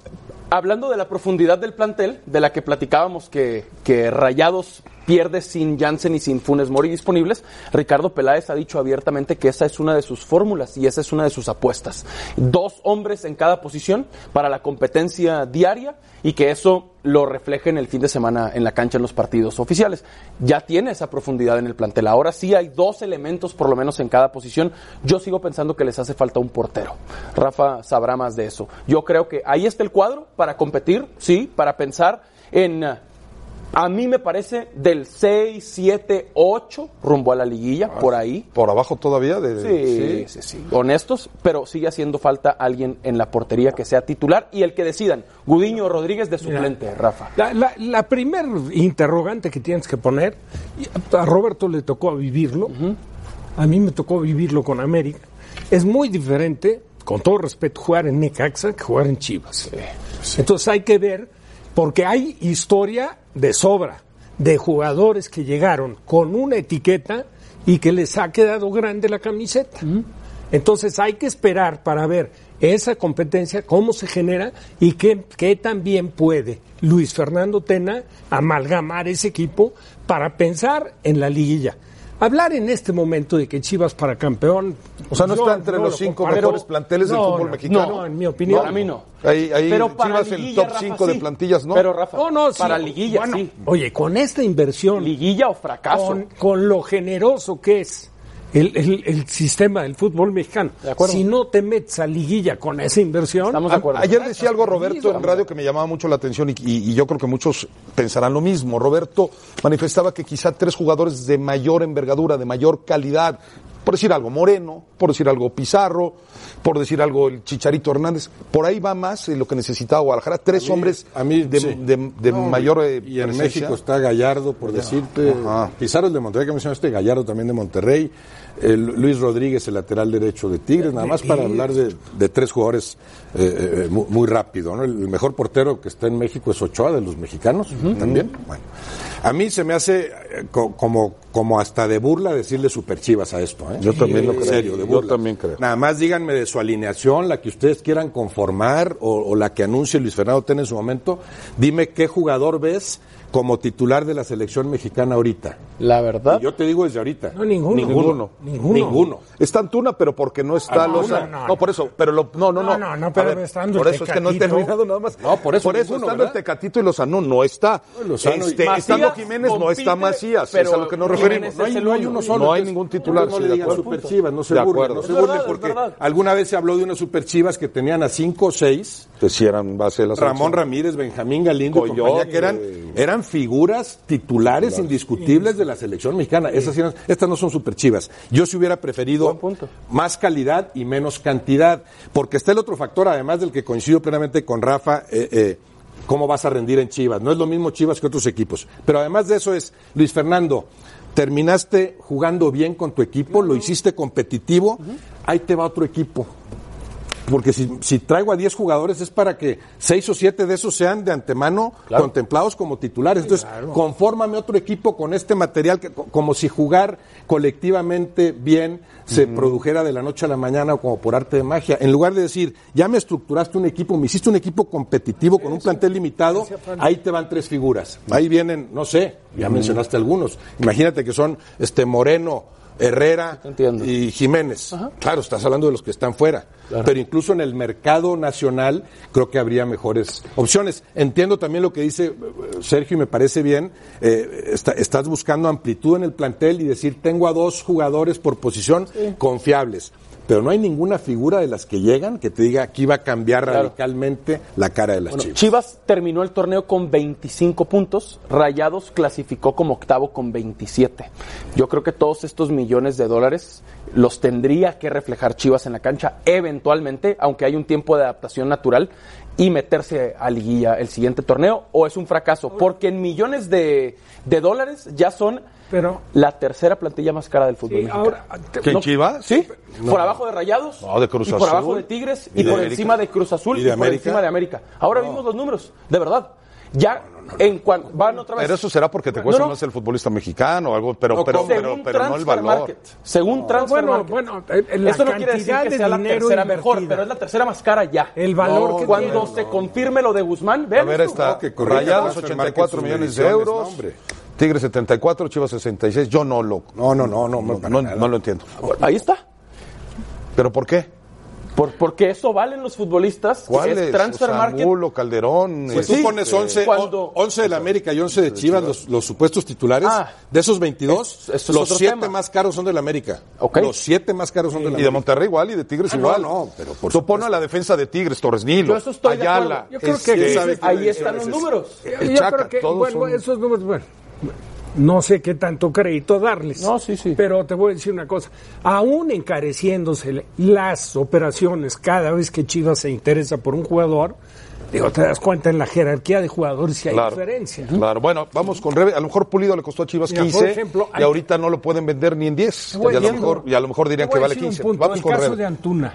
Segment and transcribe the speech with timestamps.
[0.49, 5.79] Hablando de la profundidad del plantel, de la que platicábamos que, que Rayados pierde sin
[5.79, 9.95] Jansen y sin Funes Mori disponibles, Ricardo Peláez ha dicho abiertamente que esa es una
[9.95, 12.05] de sus fórmulas y esa es una de sus apuestas.
[12.35, 17.77] Dos hombres en cada posición para la competencia diaria y que eso lo refleje en
[17.77, 20.03] el fin de semana en la cancha en los partidos oficiales.
[20.39, 22.07] Ya tiene esa profundidad en el plantel.
[22.07, 24.71] Ahora sí hay dos elementos por lo menos en cada posición.
[25.03, 26.95] Yo sigo pensando que les hace falta un portero.
[27.35, 28.67] Rafa sabrá más de eso.
[28.87, 32.83] Yo creo que ahí está el cuadro para competir, sí, para pensar en
[33.73, 38.45] a mí me parece del 6, 7, 8 rumbo a la liguilla, por ahí.
[38.53, 43.29] Por abajo todavía de Sí, sí, sí, Honestos, pero sigue haciendo falta alguien en la
[43.31, 45.25] portería que sea titular y el que decidan.
[45.45, 47.31] Gudiño o Rodríguez de suplente, Rafa.
[47.35, 50.35] La, la, la primer interrogante que tienes que poner,
[50.79, 52.69] y a Roberto le tocó vivirlo,
[53.57, 55.19] a mí me tocó vivirlo con América,
[55.71, 59.69] es muy diferente, con todo respeto, jugar en Necaxa que jugar en Chivas.
[60.37, 61.29] Entonces hay que ver,
[61.75, 64.01] porque hay historia de sobra
[64.37, 67.25] de jugadores que llegaron con una etiqueta
[67.65, 69.79] y que les ha quedado grande la camiseta.
[70.51, 76.09] Entonces hay que esperar para ver esa competencia, cómo se genera y qué, qué también
[76.09, 79.73] puede Luis Fernando Tena amalgamar ese equipo
[80.07, 81.75] para pensar en la liguilla.
[82.19, 84.75] Hablar en este momento de que Chivas para campeón.
[85.09, 87.51] O sea, no yo está entre no los lo cinco mejores planteles del fútbol no,
[87.51, 87.87] mexicano.
[87.87, 88.59] No, en mi opinión.
[88.59, 89.03] Para mí no.
[89.23, 91.19] Ahí, ahí Pero para Chivas el liguilla, top Rafa, 5 de sí.
[91.19, 91.73] plantillas, ¿no?
[91.75, 92.59] Pero Rafa, No, no, sí.
[92.59, 93.51] para liguilla, Bueno, sí.
[93.65, 96.07] Oye, con esta inversión, Liguilla o fracaso.
[96.07, 98.09] con, con lo generoso que es
[98.53, 101.13] el, el- el sistema del fútbol mexicano, De acuerdo.
[101.13, 103.99] si no te metes a liguilla con esa inversión, Estamos de A- acuerdo.
[104.01, 106.93] Ayer decía algo Roberto en radio que me llamaba mucho la atención y, y- y
[106.93, 108.79] yo creo que muchos pensarán lo mismo.
[108.79, 109.29] Roberto
[109.61, 113.39] manifestaba que quizá tres jugadores de mayor envergadura, de mayor calidad,
[113.85, 116.13] por decir algo Moreno, por decir algo Pizarro,
[116.61, 120.39] por decir algo el Chicharito Hernández, por ahí va más lo que necesitaba Guadalajara.
[120.39, 121.67] Tres hombres a mí, de, sí.
[121.79, 123.61] de- de No, mayor eh, Y en presencia.
[123.61, 125.31] México está Gallardo, por decirte.
[125.45, 125.69] Ajá.
[125.79, 128.11] Pizarro el de Monterrey, que mencionaste, Gallardo también de Monterrey.
[128.61, 132.51] El Luis Rodríguez, el lateral derecho de Tigres, nada más para hablar de, de tres
[132.51, 132.97] jugadores
[133.35, 134.75] eh, eh, muy, muy rápido.
[134.75, 134.83] ¿no?
[134.83, 137.67] El mejor portero que está en México es Ochoa, de los mexicanos,
[137.99, 138.31] también.
[138.47, 138.63] Bueno,
[139.23, 143.33] a mí se me hace eh, co- como, como hasta de burla decirle super chivas
[143.33, 143.65] a esto.
[143.73, 143.77] ¿eh?
[143.81, 144.49] Yo también lo En creo.
[144.51, 145.09] serio, de Yo burla.
[145.09, 145.57] también creo.
[145.59, 149.63] Nada más díganme de su alineación, la que ustedes quieran conformar o, o la que
[149.63, 151.19] anuncie Luis Fernando Tena en su momento.
[151.57, 152.99] Dime qué jugador ves
[153.35, 155.57] como titular de la selección mexicana ahorita.
[155.79, 156.39] La verdad.
[156.39, 157.33] Y yo te digo desde ahorita.
[157.35, 157.75] No, ninguno.
[157.75, 158.29] Ninguno.
[158.41, 158.73] Ninguno.
[158.73, 159.19] Ninguno.
[159.37, 161.09] Está Antuna, pero porque no está Ah, los.
[161.09, 161.89] no, No, no, por eso.
[161.97, 162.77] Pero lo, no, no, no.
[162.77, 165.01] No, no, no, pero ver, está dando por eso es que no he terminado nada
[165.01, 165.19] más.
[165.19, 166.27] No, por eso ninguno, estando ¿verdad?
[166.27, 167.81] el Tecatito y Lozano no está.
[168.07, 170.49] Lozano Este, Macías estando Jiménez no está Macías.
[170.53, 171.55] pero es a lo que nos referimos.
[171.57, 172.21] No hay, no hay uno.
[172.21, 172.45] solo.
[172.45, 173.83] No hay ningún titular, No sí, le de digan acuerdo.
[173.83, 175.01] super chivas, no se De burlen, acuerdo.
[175.01, 178.07] no se burlen porque alguna vez se habló de unas super chivas que tenían a
[178.07, 180.53] cinco o seis Que sí eran base de la Ramón.
[180.53, 182.57] Ramírez, Benjamín Galindo, que eran,
[182.95, 186.49] eran figuras titulares indiscutibles de la selección mexicana.
[186.49, 188.09] Esas eran- estas no son super chivas.
[188.31, 189.27] Yo sí hubiera preferido
[189.89, 191.83] más calidad y menos cantidad,
[192.13, 195.59] porque está el otro factor, además del que coincido plenamente con Rafa, eh, eh,
[196.07, 197.21] cómo vas a rendir en Chivas.
[197.21, 198.67] No es lo mismo Chivas que otros equipos.
[198.85, 200.65] Pero además de eso es, Luis Fernando,
[201.13, 204.77] terminaste jugando bien con tu equipo, lo hiciste competitivo,
[205.25, 206.27] ahí te va otro equipo.
[207.29, 210.75] Porque si, si traigo a 10 jugadores es para que 6 o 7 de esos
[210.75, 213.23] sean de antemano contemplados como titulares.
[213.23, 219.27] Entonces, confórmame otro equipo con este material, que, co- como si jugar colectivamente bien se
[219.27, 221.77] produjera de la noche a la mañana o como por arte de magia.
[221.79, 225.51] En lugar de decir, ya me estructuraste un equipo, me hiciste un equipo competitivo con
[225.53, 226.45] un plantel limitado,
[226.79, 227.99] ahí te van tres figuras.
[228.09, 230.37] Ahí vienen, no sé, ya mencionaste algunos.
[230.59, 232.45] Imagínate que son este Moreno,
[232.79, 233.39] Herrera
[233.85, 234.73] y Jiménez.
[234.99, 236.45] Claro, estás hablando de los que están fuera.
[236.83, 240.83] Pero incluso en el mercado nacional creo que habría mejores opciones.
[240.95, 242.13] Entiendo también lo que dice eh,
[242.61, 243.71] Sergio y me parece bien.
[244.01, 248.37] Eh, está- estás buscando amplitud en el plantel y decir, tengo a dos jugadores por
[248.37, 249.91] posición confiables.
[250.27, 253.03] Pero no hay ninguna figura de las que llegan que te diga aquí va a
[253.03, 255.39] cambiar radicalmente la cara de las Bueno, Chivas.
[255.39, 261.09] Chivas terminó el torneo con 25 puntos, Rayados clasificó como octavo con 27.
[261.55, 265.79] Yo creo que todos estos millones de dólares los tendría que reflejar Chivas en la
[265.79, 268.89] cancha eventualmente, aunque hay un tiempo de adaptación natural
[269.37, 273.97] y meterse a liguilla el siguiente torneo o es un fracaso, porque en millones de,
[274.25, 278.03] de dólares ya son Pero la tercera plantilla más cara del fútbol sí, mexicano.
[278.05, 279.25] ahora te- ¿Quién, No, Chivas?
[279.25, 279.47] Sí,
[279.89, 281.49] por abajo de Rayados, No, de Cruz y por Azul.
[281.49, 282.73] abajo de Tigres y, ¿Y de por América?
[282.73, 284.03] encima de Cruz Azul ¿Y y, de por América?
[284.03, 284.61] encima de América.
[284.79, 286.27] Ahora vimos los números, de verdad.
[286.77, 287.03] Ya
[287.39, 288.43] en cuan- van otra vez.
[288.43, 289.49] Pero eso será porque te cuesta No, no.
[289.51, 292.43] más el futbolista mexicano o algo, pero, No, pero, pero, no el valor.
[292.43, 292.77] Market.
[293.01, 294.11] Según Transfer bueno, Market.
[294.11, 294.43] bueno,
[294.83, 297.45] la Esto no quiere decir que de sea la tercera mejor, pero es la tercera
[297.45, 298.11] más cara ya.
[298.15, 299.35] El valor No, que Cuando tiene.
[299.35, 301.13] se confirme lo de Guzmán, A vean ver, esto.
[301.23, 303.95] está que Rayados Transfer Market 84 sus millones de euros, no, hombre.
[304.37, 306.09] Tigres 74, Chivas 66.
[306.09, 308.45] Yo no lo, No, no, no, no, no, no, no lo entiendo.
[308.81, 309.17] Ahí está.
[310.35, 310.89] ¿Pero por qué?
[311.55, 313.45] Por, porque eso valen los futbolistas.
[313.47, 313.91] ¿Cuál es es?
[313.91, 314.61] Transfer O sea, Market.
[314.61, 315.67] Angulo, Calderón.
[315.73, 318.89] Pues este, tú pones 11, cuando- 11 de la América y 11 de Chivas, los,
[318.89, 319.87] los supuestos titulares.
[319.89, 320.11] Ah.
[320.29, 322.09] de esos 22, Es- eso es los otro 7 tema.
[322.09, 323.21] más caros son de la América.
[323.39, 323.57] Ok.
[323.57, 324.91] Los 7 más caros son de la Y de América.
[324.91, 326.21] Monterrey igual, y de Tigres Ah, no, igual.
[326.23, 329.15] no, pero por Tú pones a la defensa de Tigres, Torres Nilo, Yo eso estoy
[329.15, 329.55] de Ayala.
[329.59, 329.71] acuerdo.
[329.71, 331.67] Yo creo este, que quién Ahí es, están los es- números.
[331.85, 333.83] El Yo Chaca, creo que, todos bueno, son- esos números, bueno,
[334.77, 336.61] no sé qué tanto crédito darles.
[336.61, 337.13] No, sí, sí.
[337.15, 338.29] Pero te voy a decir una cosa.
[338.63, 344.15] Aún encareciéndose las operaciones cada vez que Chivas se interesa por un jugador,
[344.71, 347.67] digo, te das cuenta en la jerarquía de jugadores si hay Claro, diferencia.
[347.67, 348.01] claro.
[348.01, 348.93] Bueno, vamos con Rebe.
[348.93, 351.37] A lo mejor Pulido le costó a Chivas Mira, por 15 ejemplo, y hay- ahorita
[351.37, 352.69] no lo pueden vender ni en 10.
[352.73, 354.49] Te voy Y a, lo mejor, y a lo mejor dirían que vale decir un
[354.49, 354.63] 15.
[354.63, 354.79] punto.
[354.81, 355.35] Vamos el con caso Rebe.
[355.37, 355.93] de Antuna.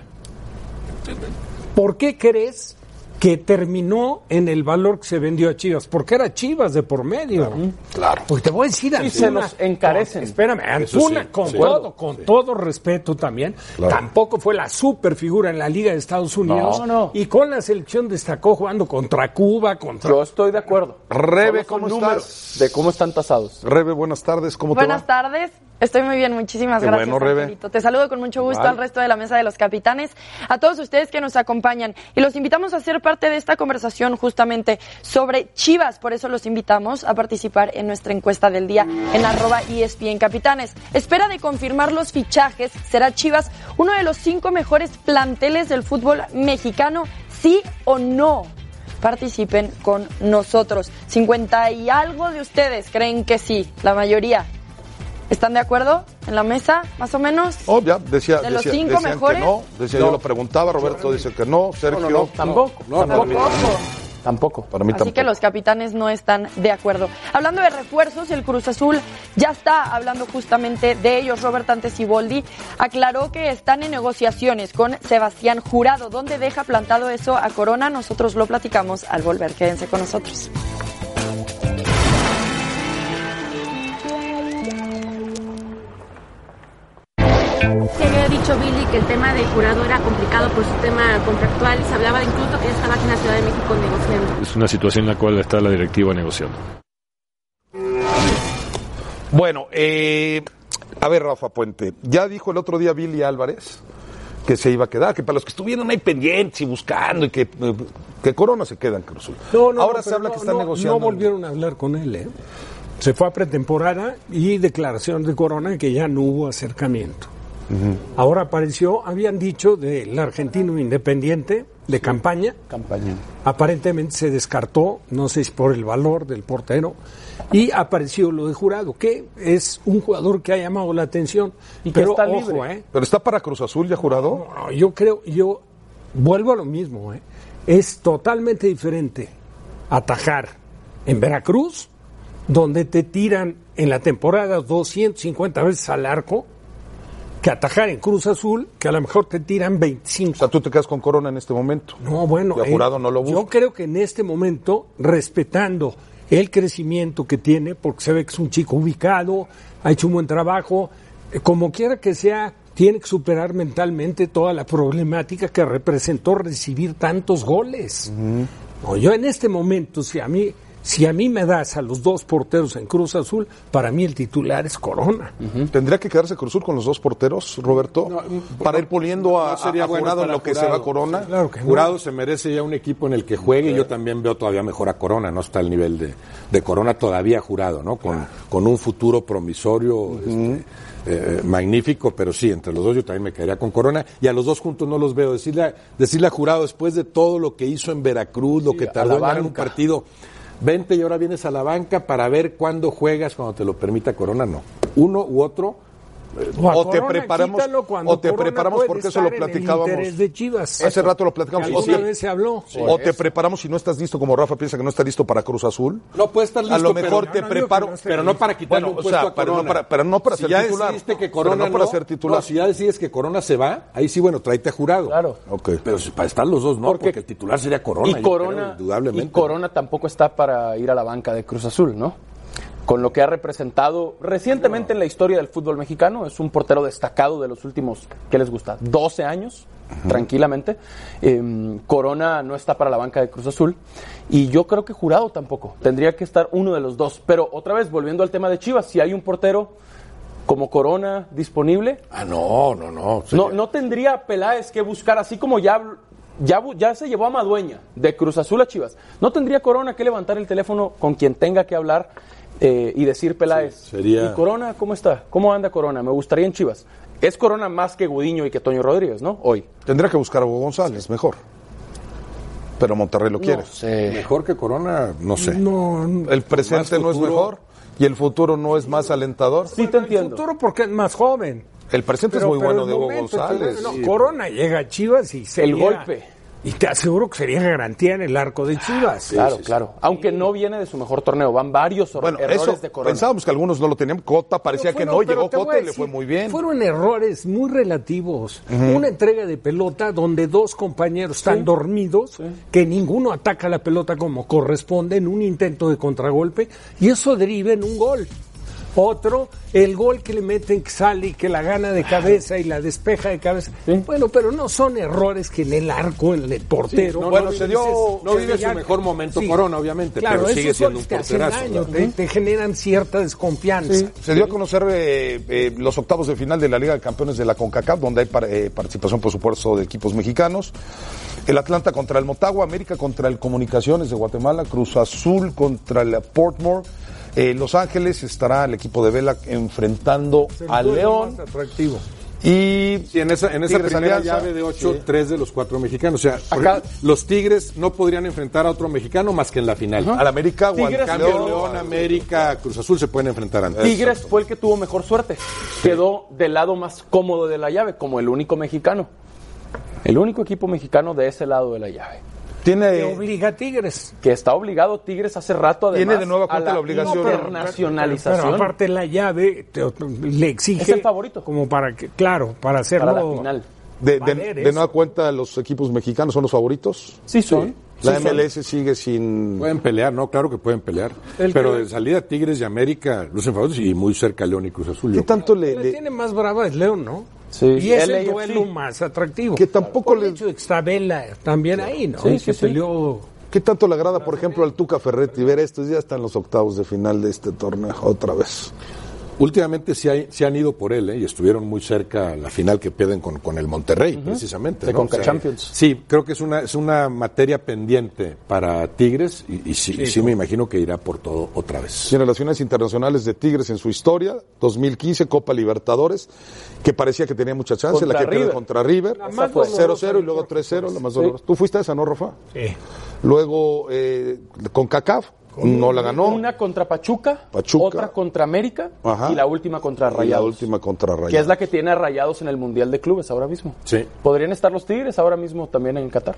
[1.74, 2.76] ¿Por qué crees
[3.20, 5.86] que terminó en el valor que se vendió a Chivas?
[5.86, 7.52] Porque era Chivas de por medio.
[7.92, 8.22] Claro.
[8.26, 10.22] Porque te voy a decir, Y se Antuna, los encarecen.
[10.22, 11.58] con- espérame, Antuna, sí, con sí.
[11.58, 13.54] todo, con todo respeto también,
[13.88, 16.78] tampoco fue la super figura en la Liga de Estados Unidos.
[16.80, 17.10] No, no.
[17.12, 20.98] Y con la selección destacó jugando contra Cuba, contra Yo estoy de acuerdo.
[21.10, 22.58] Rebe, ¿cómo números estás?
[22.58, 23.62] De cómo están tasados.
[23.62, 24.56] Rebe, buenas tardes.
[24.56, 25.22] ¿Cómo Buenas te va?
[25.22, 25.50] tardes.
[25.80, 27.08] Estoy muy bien, muchísimas Qué gracias.
[27.08, 27.56] bueno, Rebe.
[27.56, 30.10] Te saludo con mucho gusto al resto de la mesa de los capitanes,
[30.48, 34.16] a todos ustedes que nos acompañan y los invitamos a ser parte de esta conversación
[34.16, 35.98] justamente sobre Chivas.
[35.98, 40.74] Por eso los invitamos a participar en nuestra encuesta del día en arroba ESPN Capitanes.
[40.92, 42.72] Espera de confirmar los fichajes.
[42.88, 47.04] ¿Será Chivas uno de los cinco mejores planteles del fútbol mexicano?
[47.30, 48.42] ¿Sí o no?
[49.00, 50.90] participen con nosotros.
[51.06, 54.44] 50 y algo de ustedes creen que sí, la mayoría.
[55.30, 57.56] ¿Están de acuerdo en la mesa, más o menos?
[57.66, 59.38] Oh, ya, decía, ¿De los cinco decían mejores?
[59.38, 59.62] que no.
[59.78, 62.28] Decía, yo lo preguntaba, Roberto dice que no, Sergio.
[62.36, 62.84] Tampoco.
[62.88, 63.50] No, no, tampoco.
[64.22, 64.62] Tampoco.
[64.66, 65.14] Para mí Así tampoco.
[65.14, 67.08] que los capitanes no están de acuerdo.
[67.32, 69.00] Hablando de refuerzos, el Cruz Azul
[69.36, 71.40] ya está hablando justamente de ellos.
[71.40, 72.44] Robert Antesiboldi
[72.78, 76.10] aclaró que están en negociaciones con Sebastián Jurado.
[76.10, 77.88] ¿Dónde deja plantado eso a Corona?
[77.88, 79.54] Nosotros lo platicamos al volver.
[79.54, 80.50] Quédense con nosotros.
[87.70, 91.78] Que había dicho Billy que el tema de jurado era complicado por su tema contractual.
[91.84, 94.42] Se hablaba de incluso que ya estaba aquí en la Ciudad de México negociando.
[94.42, 96.56] Es una situación en la cual está la directiva negociando.
[99.32, 100.42] Bueno, eh,
[101.00, 103.80] a ver, Rafa Puente, ya dijo el otro día Billy Álvarez
[104.44, 107.30] que se iba a quedar, que para los que estuvieron ahí pendientes y buscando y
[107.30, 107.74] que, eh,
[108.22, 109.36] que Corona se queda en Cruz Azul.
[109.52, 110.98] No, no, Ahora no, se habla no, que están no, negociando.
[110.98, 112.26] No volvieron a hablar con él, ¿eh?
[112.98, 117.28] Se fue a pretemporada y declaración de Corona que ya no hubo acercamiento.
[118.16, 122.54] Ahora apareció, habían dicho del argentino independiente de campaña.
[122.68, 123.14] Campaña.
[123.44, 126.94] Aparentemente se descartó, no sé si por el valor del portero,
[127.52, 131.52] y apareció lo de jurado, que es un jugador que ha llamado la atención.
[131.84, 132.72] Y que pero está ojo, libre.
[132.72, 132.84] ¿eh?
[132.92, 134.46] Pero está para Cruz Azul ya jurado.
[134.48, 135.60] No, no, yo creo, yo
[136.14, 137.20] vuelvo a lo mismo, ¿eh?
[137.66, 139.28] es totalmente diferente
[139.90, 140.48] atajar
[141.06, 141.88] en Veracruz,
[142.48, 146.46] donde te tiran en la temporada 250 veces al arco,
[147.40, 150.32] que atajar en Cruz Azul, que a lo mejor te tiran 25.
[150.32, 151.94] O sea, tú te quedas con Corona en este momento.
[152.02, 153.34] No, bueno, Y a Jurado no lo busca.
[153.38, 155.94] yo creo que en este momento, respetando
[156.30, 159.48] el crecimiento que tiene, porque se ve que es un chico ubicado,
[159.82, 160.90] ha hecho un buen trabajo,
[161.32, 166.94] eh, como quiera que sea, tiene que superar mentalmente toda la problemática que representó recibir
[166.94, 168.12] tantos goles.
[168.82, 172.02] No, yo en este momento, si a mí si a mí me das a los
[172.02, 175.32] dos porteros en Cruz Azul, para mí el titular es Corona.
[175.70, 178.08] ¿Tendría que quedarse Cruz Azul con los dos porteros, Roberto?
[178.62, 181.20] para ir poniendo a, No sería a bueno Jurado en lo que se va Corona.
[181.26, 181.66] Claro que no.
[181.66, 184.62] Jurado se merece ya un equipo en el que juegue y yo también veo todavía
[184.62, 186.14] mejor a Corona, no está al nivel de,
[186.50, 187.96] de Corona todavía Jurado, ¿no?
[187.96, 190.64] Con, con un futuro promisorio este,
[191.06, 194.32] eh, magnífico, pero sí, entre los dos yo también me quedaría con Corona y a
[194.32, 195.32] los dos juntos no los veo.
[195.32, 198.86] Decirle, a- decirle a Jurado después de todo lo que hizo en Veracruz, lo que
[198.86, 200.04] tardó en ganar un partido,
[200.60, 204.14] vente y ahora vienes a la banca para ver cuándo juegas cuando te lo permita
[204.14, 204.62] Corona, no.
[204.96, 205.76] Uno u otro
[206.62, 207.60] O te Corona preparamos-
[208.06, 210.16] o te Corona preparamos porque eso lo platicábamos.
[210.16, 210.80] de Chivas.
[210.82, 211.68] Hace rato lo platicamos.
[211.72, 212.64] O, vez se habló.
[212.78, 215.42] o te preparamos si no estás listo, como Rafa piensa que no está listo para
[215.42, 216.00] Cruz Azul.
[216.14, 218.22] No puede estar listo, a lo mejor pero- te no, no digo preparo, no pero
[218.22, 219.68] no para quitarle Bueno, un o puesto sea, a pero no Corona.
[219.68, 220.86] para, pero no para si ser ya titular.
[220.88, 222.38] decidiste que Pero Corona no para ser titular.
[222.38, 225.08] no, si ya decides que Corona se va, ahí sí, bueno, tráete a jurado.
[225.08, 225.36] Claro.
[225.50, 225.70] Ok.
[225.82, 228.08] Pero si para estar los dos, no, porque, el titular sería Corona.
[228.18, 229.26] y Corona, creo, indudablemente.
[229.26, 232.14] y Corona tampoco está para ir a la banca de Cruz Azul, ¿no?
[232.90, 236.82] Con lo que ha representado recientemente en la historia del fútbol mexicano, es un portero
[236.82, 238.78] destacado de los últimos, ¿qué les gusta?
[238.80, 239.68] 12 años,
[240.08, 240.76] tranquilamente.
[241.22, 243.76] Eh, Corona no está para la banca de Cruz Azul
[244.28, 245.76] y yo creo que Jurado tampoco.
[245.80, 247.22] Tendría que estar uno de los dos.
[247.24, 249.70] Pero otra vez, volviendo al tema de Chivas, si hay un portero
[250.44, 253.22] como Corona disponible, Ah, no, no, no.
[253.30, 255.80] no, no tendría Peláez que buscar, así como ya,
[256.40, 260.02] ya, ya se llevó a Madueña de Cruz Azul a Chivas, no tendría Corona que
[260.02, 262.10] levantar el teléfono con quien tenga que hablar
[262.60, 263.74] eh, y decir Peláez.
[263.74, 265.24] Sí, sería- ¿Y Corona cómo está?
[265.30, 266.02] ¿Cómo anda Corona?
[266.02, 266.84] Me gustaría en Chivas.
[267.20, 269.38] Es Corona más que Gudiño y que Toño Rodríguez, ¿no?
[269.42, 269.64] Hoy.
[269.84, 271.36] Tendría que buscar a Hugo González, mejor.
[272.78, 273.62] Pero Monterrey lo quiere.
[273.66, 274.10] Sé.
[274.14, 275.54] Mejor que Corona, no sé.
[275.54, 277.58] No, El presente no es mejor
[277.98, 279.68] y el futuro no es más alentador.
[279.68, 280.30] Sí te entiendo.
[280.36, 281.64] futuro porque es más joven.
[281.92, 283.82] El presente Pero- es muy bueno el de Hugo momento, González.
[283.82, 284.02] no, Sí.
[284.02, 286.22] Corona llega a Chivas y sería- El golpe.
[286.62, 289.28] Y te aseguro que sería garantía en el arco de Chivas.
[289.30, 289.94] Claro, claro.
[290.02, 293.10] Aunque no viene de su mejor torneo, van varios Bueno, errores eso de Corona.
[293.12, 294.20] pensábamos que algunos no lo tenían.
[294.20, 296.50] Cota parecía que Pero no, fueron- llegó Cota y le fue muy bien.
[296.50, 298.62] Fueron errores muy relativos.
[298.70, 302.36] Una entrega de pelota donde dos compañeros están dormidos,
[302.70, 306.68] que ninguno ataca la pelota como corresponde en un intento de contragolpe,
[307.00, 308.28] y eso deriva en un gol.
[308.96, 312.64] Otro, el gol que le meten que sale y que la gana de cabeza y
[312.64, 313.70] la despeja de cabeza.
[314.06, 317.20] Bueno, pero no son errores que en el arco, en el portero.
[317.20, 319.46] No, bueno, se dio, dices, no vive ya- su mejor momento Sí.
[319.48, 321.58] Corona, obviamente, Claro, pero sigue siendo un porterazo.
[321.58, 324.10] daño, te, te generan cierta desconfianza.
[324.22, 327.36] Se dio a conocer eh, eh, los octavos de final de la Liga de Campeones
[327.36, 330.72] de la CONCACAF, donde hay par- eh, participación, por supuesto, de equipos mexicanos.
[331.46, 336.20] El Atlanta contra el Motagua, América contra el Comunicaciones de Guatemala, Cruz Azul contra el
[336.32, 336.86] Portmore.
[337.36, 341.30] Eh, Los Ángeles estará el equipo de Vela enfrentando duelo León.
[341.36, 341.98] más atractivo.
[342.42, 344.38] Y Sí, en esa, en esa primera Alianza.
[344.38, 346.20] llave de ocho, tres de los cuatro mexicanos.
[346.20, 349.66] O sea, Acá- ejemplo, los Tigres no podrían enfrentar a otro mexicano más que en
[349.66, 350.08] la final.
[350.08, 351.46] al América, o al Tigres Cambio León.
[351.46, 353.82] León, América, Cruz Azul se pueden enfrentar antes.
[353.84, 355.36] Tigres fue el que tuvo mejor suerte.
[355.82, 359.06] Quedó del lado más cómodo de la llave, como el único mexicano.
[360.04, 362.20] El único equipo mexicano de ese lado de la llave.
[362.62, 364.14] Tiene, obliga a Tigres.
[364.22, 367.18] Que está obligado Tigres hace rato además Tiene de nueva a cuenta la obligación.
[367.18, 368.42] internacionalización.
[368.44, 369.82] Pero aparte la llave te-
[370.22, 371.42] le exige Es el favorito.
[371.44, 373.64] como para que claro para hacerlo para la final.
[374.00, 377.18] de, nueva cuenta, los equipos mexicanos son los favoritos.
[377.26, 377.74] Sí son.
[378.02, 378.34] La Sí son.
[378.34, 379.58] MLS sigue sin...
[379.58, 380.30] Pueden pelear, ¿no?
[380.30, 381.12] Claro que pueden pelear.
[381.38, 384.70] El Pero que- de salida Tigres y América lucen favoritos y muy cerca León y
[384.70, 385.12] Cruz Azul.
[385.12, 387.24] ¿Qué tanto le, La le- tiene más brava es León, ¿no?
[387.50, 387.66] Sí.
[387.66, 389.54] Y es el duelo más atractivo.
[389.56, 392.18] Que tampoco le- está Vela también ahí, ¿no?
[392.20, 395.98] Sí, que peleó ¿Qué tanto le agrada, por ejemplo, al Tuca Ferretti ver estos días
[396.00, 398.72] están los octavos de final de este torneo otra vez?
[399.40, 401.16] Últimamente sí, hay- sí han ido por él ¿eh?
[401.18, 404.84] y estuvieron muy cerca la final que pierden con, con el Monterrey, precisamente.
[404.86, 404.98] De ¿no?
[404.98, 405.70] Conca Champions.
[405.72, 410.22] Sí, creo que es una, es una materia pendiente para Tigres y, y sí, sí
[410.22, 412.06] me imagino que irá por todo otra vez.
[412.10, 416.28] Tiene las finales internacionales de Tigres en su historia, 2015 Copa Libertadores,
[416.82, 418.54] que parecía que tenía mucha chance, Contra la que pierde River.
[418.54, 421.44] contra River, La más 0-0 y luego 3-0, la más dolorosa.
[421.46, 422.32] ¿Tú fuiste a esa, no, Rafa?
[422.52, 422.66] Sí.
[423.22, 424.38] Luego eh,
[424.72, 425.30] con CACAF,
[425.64, 427.84] no la ganó, Una contra Pachuca, Pachuca.
[427.84, 429.30] otra contra América Ajá.
[429.32, 430.46] y la última contra y la Rayados.
[430.46, 431.30] última contra Rayados.
[431.32, 433.74] Que es la que tiene a Rayados en el Mundial de Clubes ahora mismo.
[433.84, 434.04] Sí.
[434.22, 436.36] Podrían estar los Tigres ahora mismo también en Qatar.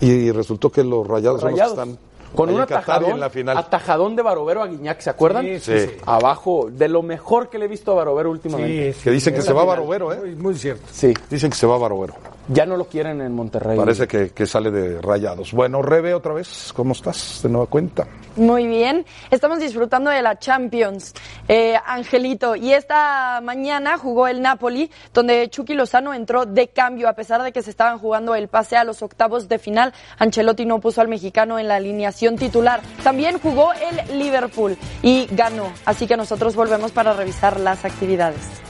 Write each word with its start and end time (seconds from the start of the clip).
Y 0.00 0.30
resultó 0.32 0.70
que 0.70 0.82
los 0.84 1.06
Rayados, 1.06 1.40
son 1.40 1.50
los 1.52 1.58
Rayados. 1.60 1.74
que 1.74 1.80
están 1.92 1.98
Con 2.34 2.48
un 2.50 2.56
en 2.56 2.66
Qatar 2.66 2.78
y 2.78 2.82
atajadón, 2.82 3.10
en 3.12 3.20
la 3.20 3.30
final. 3.30 3.56
atajadón 3.58 4.16
de 4.16 4.22
Barovero 4.22 4.62
a 4.62 4.66
Guiñac, 4.66 5.00
¿se 5.00 5.10
acuerdan? 5.10 5.44
Sí, 5.44 5.60
sí. 5.60 5.86
Abajo, 6.04 6.68
de 6.70 6.88
lo 6.88 7.02
mejor 7.02 7.48
que 7.48 7.58
le 7.58 7.66
he 7.66 7.68
visto 7.68 7.92
a 7.92 7.94
Barovero 7.94 8.30
últimamente. 8.30 8.92
Sí, 8.92 9.04
Que 9.04 9.10
dicen 9.12 9.32
que 9.34 9.38
Es 9.40 9.46
se 9.46 9.52
va 9.52 9.60
final. 9.62 9.76
Barovero, 9.78 10.12
¿eh? 10.12 10.18
Muy, 10.20 10.34
muy 10.36 10.54
cierto. 10.56 10.82
Sí. 10.90 11.14
Dicen 11.30 11.50
que 11.50 11.56
se 11.56 11.66
va 11.66 11.78
Barovero. 11.78 12.14
Ya 12.48 12.66
no 12.66 12.76
lo 12.76 12.86
quieren 12.86 13.20
en 13.20 13.32
Monterrey. 13.32 13.76
Parece 13.76 14.06
que, 14.06 14.30
que 14.30 14.46
sale 14.46 14.70
de 14.70 15.00
rayados. 15.00 15.52
Bueno, 15.52 15.82
Rebe, 15.82 16.14
otra 16.14 16.32
vez, 16.32 16.72
¿cómo 16.74 16.92
estás? 16.92 17.40
De 17.42 17.48
nueva 17.48 17.66
cuenta. 17.66 18.06
Muy 18.36 18.66
bien, 18.66 19.06
estamos 19.30 19.60
disfrutando 19.60 20.10
de 20.10 20.20
la 20.20 20.38
Champions, 20.38 21.14
eh, 21.46 21.76
Angelito. 21.86 22.56
Y 22.56 22.72
esta 22.72 23.40
mañana 23.42 23.96
jugó 23.96 24.26
el 24.26 24.42
Napoli, 24.42 24.90
donde 25.12 25.48
Chucky 25.48 25.74
Lozano 25.74 26.12
entró 26.12 26.44
de 26.44 26.68
cambio, 26.68 27.08
a 27.08 27.12
pesar 27.12 27.42
de 27.42 27.52
que 27.52 27.62
se 27.62 27.70
estaban 27.70 27.98
jugando 27.98 28.34
el 28.34 28.48
pase 28.48 28.76
a 28.76 28.82
los 28.82 29.02
octavos 29.02 29.48
de 29.48 29.58
final. 29.58 29.94
Ancelotti 30.18 30.66
no 30.66 30.80
puso 30.80 31.00
al 31.00 31.08
mexicano 31.08 31.60
en 31.60 31.68
la 31.68 31.76
alineación 31.76 32.36
titular. 32.36 32.80
También 33.04 33.38
jugó 33.38 33.70
el 33.72 34.18
Liverpool 34.18 34.76
y 35.02 35.26
ganó. 35.30 35.72
Así 35.84 36.06
que 36.08 36.16
nosotros 36.16 36.56
volvemos 36.56 36.90
para 36.90 37.12
revisar 37.12 37.60
las 37.60 37.84
actividades. 37.84 38.64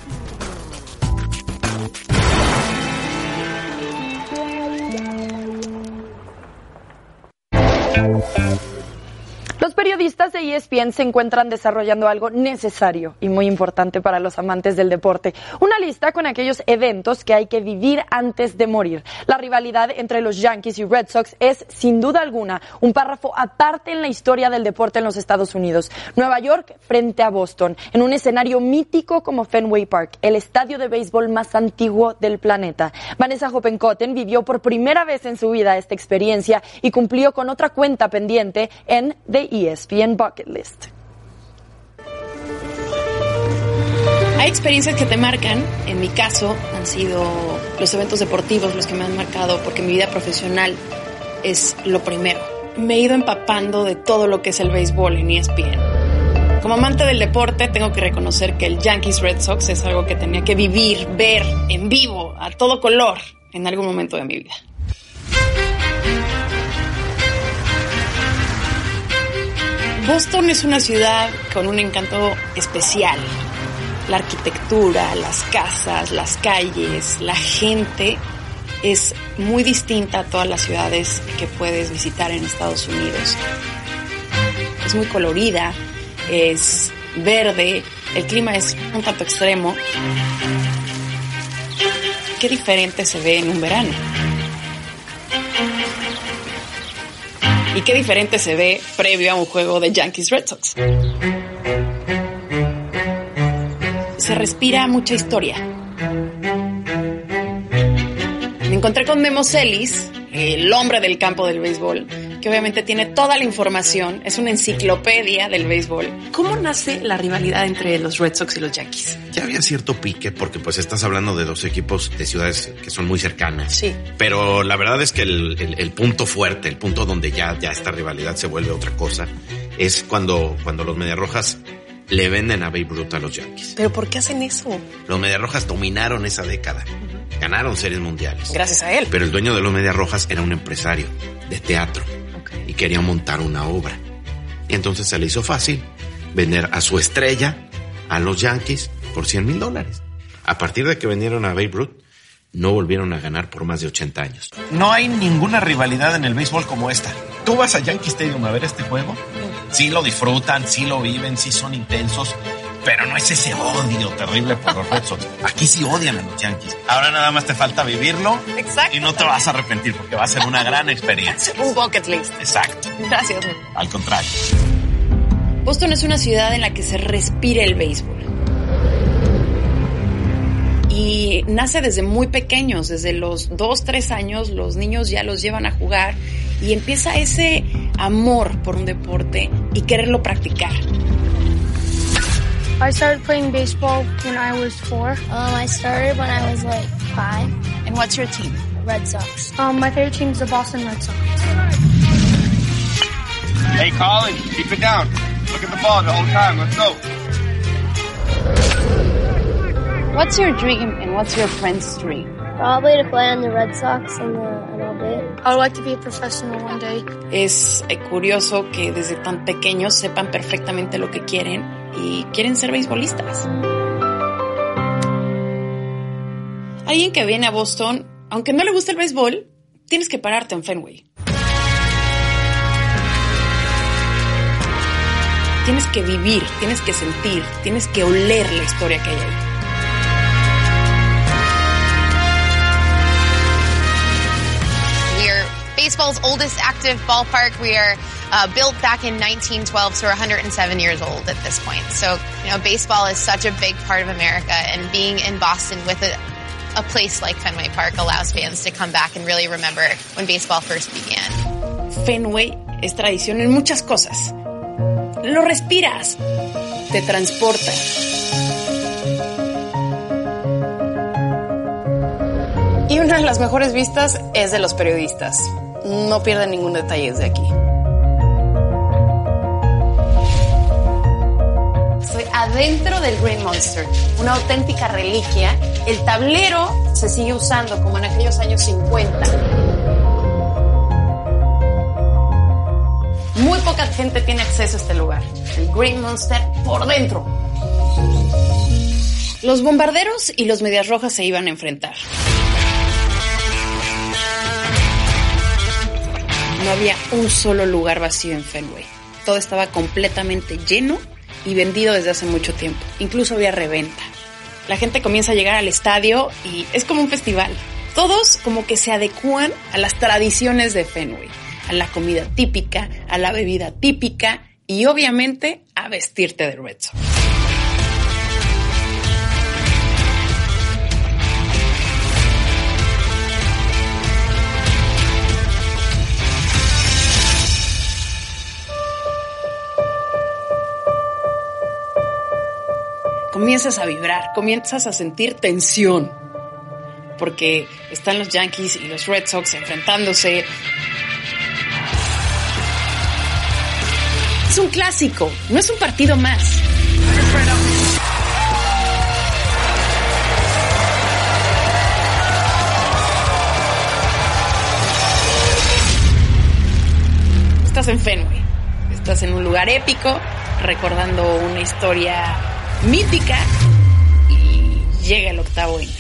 Thank 7.95 8.39
you. 8.39 8.84
Los 9.75 9.83
periodistas 9.85 10.33
de 10.33 10.55
ESPN 10.55 10.93
se 10.93 11.03
encuentran 11.03 11.51
desarrollando 11.51 12.07
algo 12.07 12.31
necesario 12.31 13.17
y 13.21 13.29
muy 13.29 13.47
importante 13.47 14.01
para 14.01 14.21
los 14.21 14.39
amantes 14.39 14.77
del 14.77 14.89
deporte. 14.89 15.35
Una 15.59 15.81
lista 15.81 16.13
con 16.13 16.27
aquellos 16.27 16.63
eventos 16.69 17.25
que 17.25 17.35
hay 17.35 17.47
que 17.49 17.61
vivir 17.61 18.05
antes 18.09 18.57
de 18.57 18.69
morir. 18.69 19.03
La 19.27 19.37
rivalidad 19.37 19.91
entre 19.91 20.21
los 20.21 20.41
Yankees 20.41 20.79
y 20.79 20.85
Red 20.85 21.09
Sox 21.09 21.35
es, 21.41 21.67
sin 21.67 22.01
duda 22.01 22.21
alguna, 22.21 22.63
un 22.81 22.93
párrafo 22.93 23.37
aparte 23.37 23.91
en 23.91 24.01
la 24.01 24.07
historia 24.07 24.49
del 24.49 24.63
deporte 24.63 25.01
en 25.01 25.07
los 25.07 25.17
Estados 25.17 25.57
Unidos. 25.57 25.91
Nueva 26.15 26.39
York 26.39 26.77
frente 26.79 27.25
a 27.25 27.31
Boston, 27.31 27.77
en 27.93 28.03
un 28.03 28.13
escenario 28.13 28.61
mítico 28.61 29.25
como 29.25 29.45
Fenway 29.45 29.87
Park, 29.87 30.19
el 30.23 30.37
estadio 30.37 30.79
de 30.79 30.87
béisbol 30.87 31.31
más 31.31 31.53
antiguo 31.57 32.15
del 32.15 32.39
planeta. 32.39 32.93
Vanessa 33.19 33.49
Hoppenkotten 33.49 34.15
vivió 34.15 34.45
por 34.45 34.63
primera 34.63 35.05
vez 35.05 35.27
en 35.27 35.37
su 35.37 35.51
vida 35.51 35.77
esta 35.77 35.97
experiencia 35.97 36.63
y 36.81 36.93
cumplió 36.93 37.35
con 37.35 37.51
otra 37.51 37.71
cuenta 37.71 38.09
pendiente 38.09 38.71
en 38.87 39.17
The 39.29 39.49
E 39.51 39.64
ESPN 39.69 40.17
Bucket 40.17 40.49
List. 40.49 40.87
Hay 44.39 44.49
experiencias 44.49 44.97
que 44.97 45.07
te 45.07 45.17
marcan. 45.17 45.65
En 45.87 46.01
mi 46.01 46.09
caso 46.09 46.55
han 46.77 46.87
sido 46.87 47.25
los 47.81 47.95
eventos 47.95 48.19
deportivos 48.19 48.75
los 48.75 48.87
que 48.87 48.95
me 48.95 49.05
han 49.05 49.17
marcado 49.17 49.59
porque 49.65 49.81
mi 49.81 49.93
vida 49.93 50.09
profesional 50.09 50.75
es 51.43 51.77
lo 51.85 52.01
primero. 52.01 52.41
Me 52.77 52.95
he 52.95 52.99
ido 53.01 53.15
empapando 53.15 53.85
de 53.85 53.95
todo 53.95 54.27
lo 54.27 54.43
que 54.43 54.51
es 54.51 54.61
el 54.61 54.71
béisbol 54.71 55.17
en 55.17 55.31
ESPN. 55.31 55.81
Como 56.61 56.75
amante 56.75 57.05
del 57.05 57.19
deporte 57.19 57.69
tengo 57.69 57.93
que 57.93 58.01
reconocer 58.01 58.57
que 58.59 58.67
el 58.67 58.79
Yankees 58.79 59.21
Red 59.21 59.41
Sox 59.41 59.69
es 59.69 59.85
algo 59.85 60.07
que 60.07 60.17
tenía 60.17 60.43
que 60.43 60.55
vivir, 60.55 61.07
ver 61.17 61.43
en 61.69 61.89
vivo, 61.89 62.35
a 62.39 62.51
todo 62.51 62.81
color, 62.81 63.19
en 63.53 63.67
algún 63.67 63.87
momento 63.87 64.17
de 64.17 64.25
mi 64.25 64.39
vida. 64.39 64.55
Boston 70.07 70.51
es 70.51 70.65
una 70.65 70.81
ciudad 70.81 71.31
con 71.55 71.67
un 71.67 71.79
encanto 71.79 72.37
especial. 72.57 73.19
La 74.11 74.19
arquitectura, 74.19 75.15
las 75.15 75.45
casas, 75.45 76.11
las 76.11 76.37
calles, 76.37 77.23
la 77.23 77.35
gente 77.35 78.19
es 78.83 79.15
muy 79.39 79.63
distinta 79.63 80.19
a 80.21 80.25
todas 80.25 80.47
las 80.47 80.61
ciudades 80.61 81.23
que 81.39 81.47
puedes 81.47 81.91
visitar 81.91 82.31
en 82.31 82.45
Estados 82.45 82.87
Unidos. 82.87 83.35
Es 84.85 84.95
muy 84.95 85.07
colorida, 85.07 85.73
es 86.31 86.93
verde, 87.17 87.83
el 88.15 88.27
clima 88.27 88.55
es 88.57 88.77
un 88.93 89.03
tanto 89.03 89.25
extremo. 89.25 89.75
Qué 92.39 92.49
diferente 92.51 93.07
se 93.07 93.21
ve 93.23 93.39
en 93.39 93.49
un 93.49 93.59
verano. 93.59 94.34
Y 97.77 97.83
qué 97.83 97.95
diferente 97.95 98.39
se 98.39 98.55
ve 98.55 98.81
previo 98.97 99.33
a 99.33 99.35
un 99.35 99.47
juego 99.47 99.81
de 99.81 99.93
Yankees 99.93 100.31
Red 100.31 100.47
Sox. 100.47 100.75
Se 104.17 104.35
respira 104.35 104.87
mucha 104.87 105.15
historia. 105.15 105.57
Me 108.61 108.75
encontré 108.75 109.05
con 109.05 109.21
Memo 109.21 109.45
Celis, 109.45 110.11
el 110.33 110.73
hombre 110.73 111.01
del 111.01 111.19
campo 111.19 111.47
del 111.47 111.61
béisbol, 111.61 112.07
que 112.45 112.51
obviamente 112.51 112.83
tiene 112.83 113.07
toda 113.07 113.39
la 113.39 113.43
información, 113.45 114.21
es 114.27 114.37
una 114.37 114.51
enciclopedia 114.51 115.49
del 115.49 115.67
béisbol. 115.67 116.07
¿Cómo 116.31 116.57
nace 116.57 117.01
la 117.03 117.17
rivalidad 117.17 117.65
entre 117.65 117.99
los 117.99 118.19
Red 118.19 118.35
Sox 118.35 118.59
y 118.59 118.61
los 118.61 118.71
Yankees? 118.71 119.17
Ya 119.33 119.45
había 119.45 119.63
cierto 119.63 119.99
pique 119.99 120.31
porque 120.31 120.59
pues 120.59 120.77
estás 120.77 121.05
hablando 121.05 121.35
de 121.35 121.47
dos 121.47 121.65
equipos 121.65 122.11
de 122.19 122.27
ciudades 122.27 122.71
que 122.83 122.91
son 122.91 123.07
muy 123.07 123.19
cercanas. 123.19 123.75
Sí. 123.75 123.95
Pero 124.19 124.63
la 124.63 124.77
verdad 124.77 125.01
es 125.01 125.13
que 125.13 125.23
el, 125.23 125.57
el- 125.59 125.75
el 125.79 125.91
punto 125.93 126.27
fuerte, 126.27 126.69
el 126.69 126.77
punto 126.77 127.07
donde 127.07 127.33
ya, 127.33 127.59
ya 127.59 127.71
esta 127.71 127.91
rivalidad 127.93 128.37
se 128.37 128.47
vuelve 128.47 128.73
otra 128.73 128.91
cosa, 128.91 129.27
es 129.79 130.05
cuando, 130.07 130.55
cuando 130.63 130.85
los 130.85 130.99
Mediarrojas 130.99 131.57
le 132.11 132.29
venden 132.29 132.63
a 132.63 132.67
Babe 132.67 132.89
Ruth 132.91 133.15
a 133.15 133.21
los 133.21 133.35
Yankees. 133.35 133.73
¿Pero 133.75 133.91
por 133.91 134.09
qué 134.09 134.19
hacen 134.19 134.43
eso? 134.43 134.79
Los 135.09 135.19
Mediarrojas 135.19 135.67
dominaron 135.67 136.27
esa 136.27 136.43
década. 136.43 136.85
Ganaron 137.41 137.75
series 137.75 138.01
mundiales. 138.01 138.53
Gracias 138.53 138.83
a 138.83 138.93
él. 138.93 139.07
Pero 139.11 139.25
el 139.25 139.31
dueño 139.33 139.55
de 139.55 139.63
los 139.63 139.73
Mediarrojas 139.73 140.27
era 140.29 140.43
un 140.43 140.53
empresario 140.53 141.07
de 141.49 141.59
teatro 141.59 142.05
y 142.67 142.75
quería 142.75 143.01
montar 143.01 143.41
una 143.41 143.65
obra. 143.65 143.99
Y 144.69 144.75
entonces 144.75 145.09
se 145.09 145.19
le 145.19 145.27
hizo 145.27 145.43
fácil 145.43 145.83
vender 146.35 146.69
a 146.73 146.81
su 146.81 146.99
estrella 146.99 147.69
a 148.09 148.19
los 148.19 148.41
Yankees 148.41 148.91
por 149.15 149.27
100 149.27 149.47
mil 149.47 149.59
dólares. 149.59 150.03
A 150.45 150.59
partir 150.59 150.87
de 150.87 150.99
que 150.99 151.07
vendieron 151.07 151.45
a 151.45 151.55
Babe 151.55 151.71
Ruth, 151.73 151.91
no 152.53 152.73
volvieron 152.73 153.13
a 153.13 153.21
ganar 153.21 153.51
por 153.51 153.65
más 153.65 153.81
de 153.81 153.89
80 153.89 154.23
años. 154.23 154.51
No 154.71 154.93
hay 154.93 155.09
ninguna 155.09 155.61
rivalidad 155.61 156.15
en 156.15 156.25
el 156.25 156.35
béisbol 156.35 156.67
como 156.67 156.91
esta. 156.91 157.13
Tú 157.45 157.57
vas 157.57 157.75
a 157.75 157.81
Yankee 157.81 158.09
Stadium 158.09 158.45
a 158.45 158.53
ver 158.53 158.65
este 158.65 158.85
juego. 158.85 159.15
Sí 159.71 159.91
lo 159.91 160.03
disfrutan, 160.03 160.67
sí 160.67 160.87
lo 160.87 161.03
viven, 161.03 161.37
sí 161.37 161.51
son 161.51 161.75
intensos, 161.75 162.35
pero 162.85 163.07
no 163.07 163.17
es 163.17 163.31
ese 163.31 163.55
odio 163.55 164.09
terrible 164.11 164.57
por 164.57 164.75
los 164.77 164.91
Red 164.91 165.05
Sox. 165.05 165.27
Aquí 165.45 165.67
sí 165.67 165.85
odian 165.85 166.19
a 166.19 166.23
los 166.23 166.41
Yankees. 166.41 166.77
Ahora 166.89 167.11
nada 167.11 167.31
más 167.31 167.45
te 167.45 167.55
falta 167.55 167.83
vivirlo 167.83 168.39
Exacto. 168.57 168.97
y 168.97 169.01
no 169.01 169.15
te 169.15 169.25
vas 169.25 169.47
a 169.47 169.51
arrepentir 169.51 169.95
porque 169.95 170.17
va 170.17 170.25
a 170.25 170.29
ser 170.29 170.47
una 170.47 170.63
gran 170.63 170.89
experiencia. 170.91 171.55
Un 171.63 171.75
bucket 171.75 172.07
list. 172.07 172.33
Exacto. 172.39 172.89
Gracias. 173.09 173.45
Al 173.75 173.89
contrario. 173.89 174.31
Boston 175.65 175.93
es 175.93 176.03
una 176.03 176.19
ciudad 176.19 176.55
en 176.55 176.61
la 176.61 176.75
que 176.75 176.83
se 176.83 176.99
respira 176.99 177.65
el 177.65 177.75
béisbol. 177.75 178.15
Y 180.91 181.43
nace 181.49 181.81
desde 181.81 182.03
muy 182.03 182.29
pequeños, 182.29 182.89
desde 182.89 183.13
los 183.13 183.57
2, 183.57 183.85
3 183.85 184.11
años, 184.13 184.51
los 184.51 184.77
niños 184.77 185.11
ya 185.11 185.25
los 185.25 185.43
llevan 185.43 185.67
a 185.67 185.73
jugar 185.73 186.15
y 186.63 186.73
empieza 186.73 187.17
ese 187.17 187.65
amor 187.99 188.63
por 188.63 188.77
un 188.77 188.85
deporte 188.85 189.51
y 189.75 189.81
quererlo 189.83 190.23
practicar. 190.23 190.73
I 192.81 192.91
started 192.91 193.23
playing 193.23 193.53
baseball 193.53 194.03
when 194.03 194.37
I 194.37 194.59
was 194.59 194.79
four. 194.81 195.11
Um, 195.11 195.17
I 195.31 195.67
started 195.67 196.19
when 196.19 196.29
I 196.29 196.51
was 196.51 196.65
like 196.65 196.85
five. 197.15 197.49
And 197.87 197.97
what's 197.97 198.17
your 198.17 198.27
team? 198.27 198.53
Red 198.85 199.07
Sox. 199.07 199.57
Um, 199.59 199.79
my 199.79 199.91
favorite 199.91 200.15
team 200.15 200.31
is 200.31 200.41
the 200.41 200.47
Boston 200.47 200.85
Red 200.85 201.01
Sox. 201.01 201.17
Hey, 203.79 203.91
Colin, 203.93 204.35
keep 204.35 204.73
it 204.73 204.81
down. 204.81 205.09
Look 205.53 205.63
at 205.63 205.71
the 205.71 205.81
ball 205.83 206.03
the 206.03 206.13
whole 206.13 206.27
time. 206.27 206.59
Let's 206.59 206.77
go. 206.77 206.93
What's 210.17 210.39
your 210.39 210.53
dream 210.57 210.91
and 211.01 211.15
what's 211.15 211.37
your 211.37 211.49
friend's 211.49 211.97
dream? 211.99 212.35
Probably 212.57 212.97
to 213.03 213.09
play 213.09 213.29
on 213.29 213.41
the 213.41 213.51
Red 213.51 213.75
Sox 213.75 214.19
and 214.19 214.35
the 214.35 214.41
MLB. 214.41 215.41
I 215.45 215.51
would 215.51 215.59
like 215.59 215.75
to 215.75 215.83
be 215.83 215.93
a 215.93 215.97
professional 215.97 216.63
one 216.63 216.81
day. 216.81 217.05
Es 217.33 217.85
eh, 217.89 217.99
curioso 218.11 218.69
que 218.73 218.93
desde 218.93 219.17
tan 219.17 219.45
pequeños 219.45 219.95
sepan 219.95 220.31
perfectamente 220.31 220.99
lo 220.99 221.11
que 221.11 221.25
quieren 221.25 221.84
y 221.97 222.25
quieren 222.33 222.57
ser 222.57 222.73
beisbolistas. 222.73 223.49
Alguien 226.87 227.13
que 227.13 227.25
viene 227.25 227.47
a 227.47 227.51
Boston, 227.51 228.07
aunque 228.31 228.53
no 228.53 228.65
le 228.65 228.73
guste 228.73 228.93
el 228.93 228.99
béisbol, 228.99 229.47
tienes 229.89 230.09
que 230.09 230.19
pararte 230.19 230.55
en 230.55 230.65
Fenway. 230.65 231.05
Tienes 235.65 235.87
que 235.87 236.03
vivir, 236.03 236.43
tienes 236.59 236.81
que 236.83 236.93
sentir, 236.93 237.43
tienes 237.63 237.89
que 237.89 238.05
oler 238.05 238.51
la 238.53 238.63
historia 238.63 239.03
que 239.03 239.11
hay 239.11 239.17
ahí. 239.17 239.55
Baseball's 245.85 246.19
oldest 246.25 246.59
active 246.65 246.99
ballpark. 247.07 247.61
We 247.61 247.77
are 247.77 247.95
uh, 248.35 248.53
built 248.53 248.75
back 248.83 249.05
in 249.05 249.15
1912, 249.15 249.95
so 249.95 250.07
we're 250.07 250.11
107 250.11 250.81
years 250.81 251.01
old 251.01 251.29
at 251.29 251.39
this 251.45 251.65
point. 251.65 251.85
So, 251.95 252.19
you 252.43 252.51
know, 252.51 252.59
baseball 252.59 253.07
is 253.07 253.17
such 253.17 253.45
a 253.45 253.53
big 253.61 253.77
part 253.87 254.03
of 254.03 254.09
America, 254.09 254.53
and 254.53 254.91
being 254.91 255.21
in 255.21 255.39
Boston 255.39 255.79
with 255.87 256.03
a, 256.03 256.13
a 256.77 256.83
place 256.83 257.23
like 257.23 257.37
Fenway 257.37 257.69
Park 257.69 257.97
allows 257.97 258.33
fans 258.33 258.65
to 258.65 258.73
come 258.73 258.91
back 258.91 259.15
and 259.15 259.25
really 259.25 259.47
remember 259.47 259.87
when 260.15 260.27
baseball 260.27 260.61
first 260.61 260.93
began. 260.93 261.93
Fenway 262.05 262.59
es 262.83 262.95
tradición 262.95 263.41
en 263.41 263.53
muchas 263.53 263.83
cosas. 263.83 264.35
Lo 265.23 265.45
respiras, 265.45 266.17
te 266.91 267.03
transporta. 267.03 267.73
Y 272.91 272.99
una 272.99 273.17
de 273.17 273.23
las 273.23 273.39
mejores 273.39 273.73
vistas 273.73 274.21
es 274.35 274.51
de 274.51 274.59
los 274.59 274.75
periodistas. 274.75 275.39
No 275.85 276.23
pierden 276.25 276.51
ningún 276.51 276.73
detalle 276.73 277.13
desde 277.13 277.27
aquí. 277.27 277.74
Adentro 282.35 283.01
del 283.01 283.17
Green 283.21 283.43
Monster, 283.45 283.87
una 284.19 284.35
auténtica 284.35 284.89
reliquia. 284.89 285.57
El 285.87 286.05
tablero 286.05 286.69
se 286.95 287.09
sigue 287.09 287.33
usando 287.33 287.81
como 287.83 287.97
en 287.99 288.07
aquellos 288.07 288.39
años 288.41 288.61
50. 288.65 289.21
Muy 293.37 293.59
poca 293.61 293.87
gente 293.87 294.21
tiene 294.23 294.43
acceso 294.43 294.77
a 294.77 294.81
este 294.81 294.95
lugar. 294.95 295.23
El 295.57 295.73
Green 295.73 296.01
Monster 296.01 296.41
por 296.65 296.85
dentro. 296.87 297.25
Los 299.43 299.63
bombarderos 299.63 300.33
y 300.37 300.47
los 300.47 300.61
medias 300.61 300.89
rojas 300.89 301.13
se 301.13 301.25
iban 301.25 301.47
a 301.47 301.51
enfrentar. 301.51 301.95
No 306.65 306.71
había 306.71 306.97
un 307.13 307.31
solo 307.31 307.65
lugar 307.65 308.01
vacío 308.01 308.33
en 308.33 308.43
Fenway. 308.43 308.85
Todo 309.25 309.37
estaba 309.37 309.69
completamente 309.69 310.59
lleno 310.59 310.99
y 311.45 311.55
vendido 311.55 311.95
desde 311.95 312.11
hace 312.11 312.27
mucho 312.27 312.55
tiempo. 312.55 312.81
Incluso 312.99 313.35
había 313.35 313.51
reventa. 313.51 314.03
La 314.69 314.77
gente 314.77 315.03
comienza 315.03 315.33
a 315.33 315.35
llegar 315.35 315.57
al 315.57 315.69
estadio 315.69 316.31
y 316.45 316.67
es 316.73 316.85
como 316.85 317.03
un 317.03 317.09
festival. 317.09 317.53
Todos 317.95 318.39
como 318.39 318.67
que 318.67 318.77
se 318.77 318.93
adecúan 318.93 319.53
a 319.73 319.79
las 319.79 319.95
tradiciones 319.95 320.75
de 320.75 320.85
Fenway, 320.85 321.29
a 321.69 321.73
la 321.73 321.87
comida 321.87 322.27
típica, 322.35 322.89
a 323.09 323.19
la 323.19 323.33
bebida 323.33 323.71
típica 323.73 324.49
y 324.67 324.87
obviamente 324.87 325.63
a 325.75 325.89
vestirte 325.89 326.45
de 326.45 326.57
Red 326.57 326.77
Sox. 326.81 327.14
Comienzas 343.45 343.79
a 343.79 343.85
vibrar, 343.85 344.33
comienzas 344.35 344.87
a 344.87 344.93
sentir 344.95 345.35
tensión, 345.35 346.11
porque 347.19 347.69
están 347.91 348.19
los 348.19 348.31
Yankees 348.31 348.77
y 348.77 348.89
los 348.89 349.07
Red 349.07 349.27
Sox 349.27 349.53
enfrentándose. 349.53 350.47
Es 354.49 354.57
un 354.59 354.69
clásico, 354.69 355.31
no 355.51 355.59
es 355.59 355.69
un 355.69 355.79
partido 355.79 356.17
más. 356.17 356.63
Estás 367.67 367.89
en 367.89 368.01
Fenway, 368.01 368.43
estás 368.95 369.23
en 369.23 369.35
un 369.35 369.45
lugar 369.45 369.69
épico, 369.69 370.19
recordando 370.63 371.37
una 371.45 371.61
historia 371.61 372.54
mítica 372.87 373.39
y 374.29 374.83
llega 375.07 375.31
el 375.31 375.39
octavo 375.39 375.81
inning. 375.81 375.95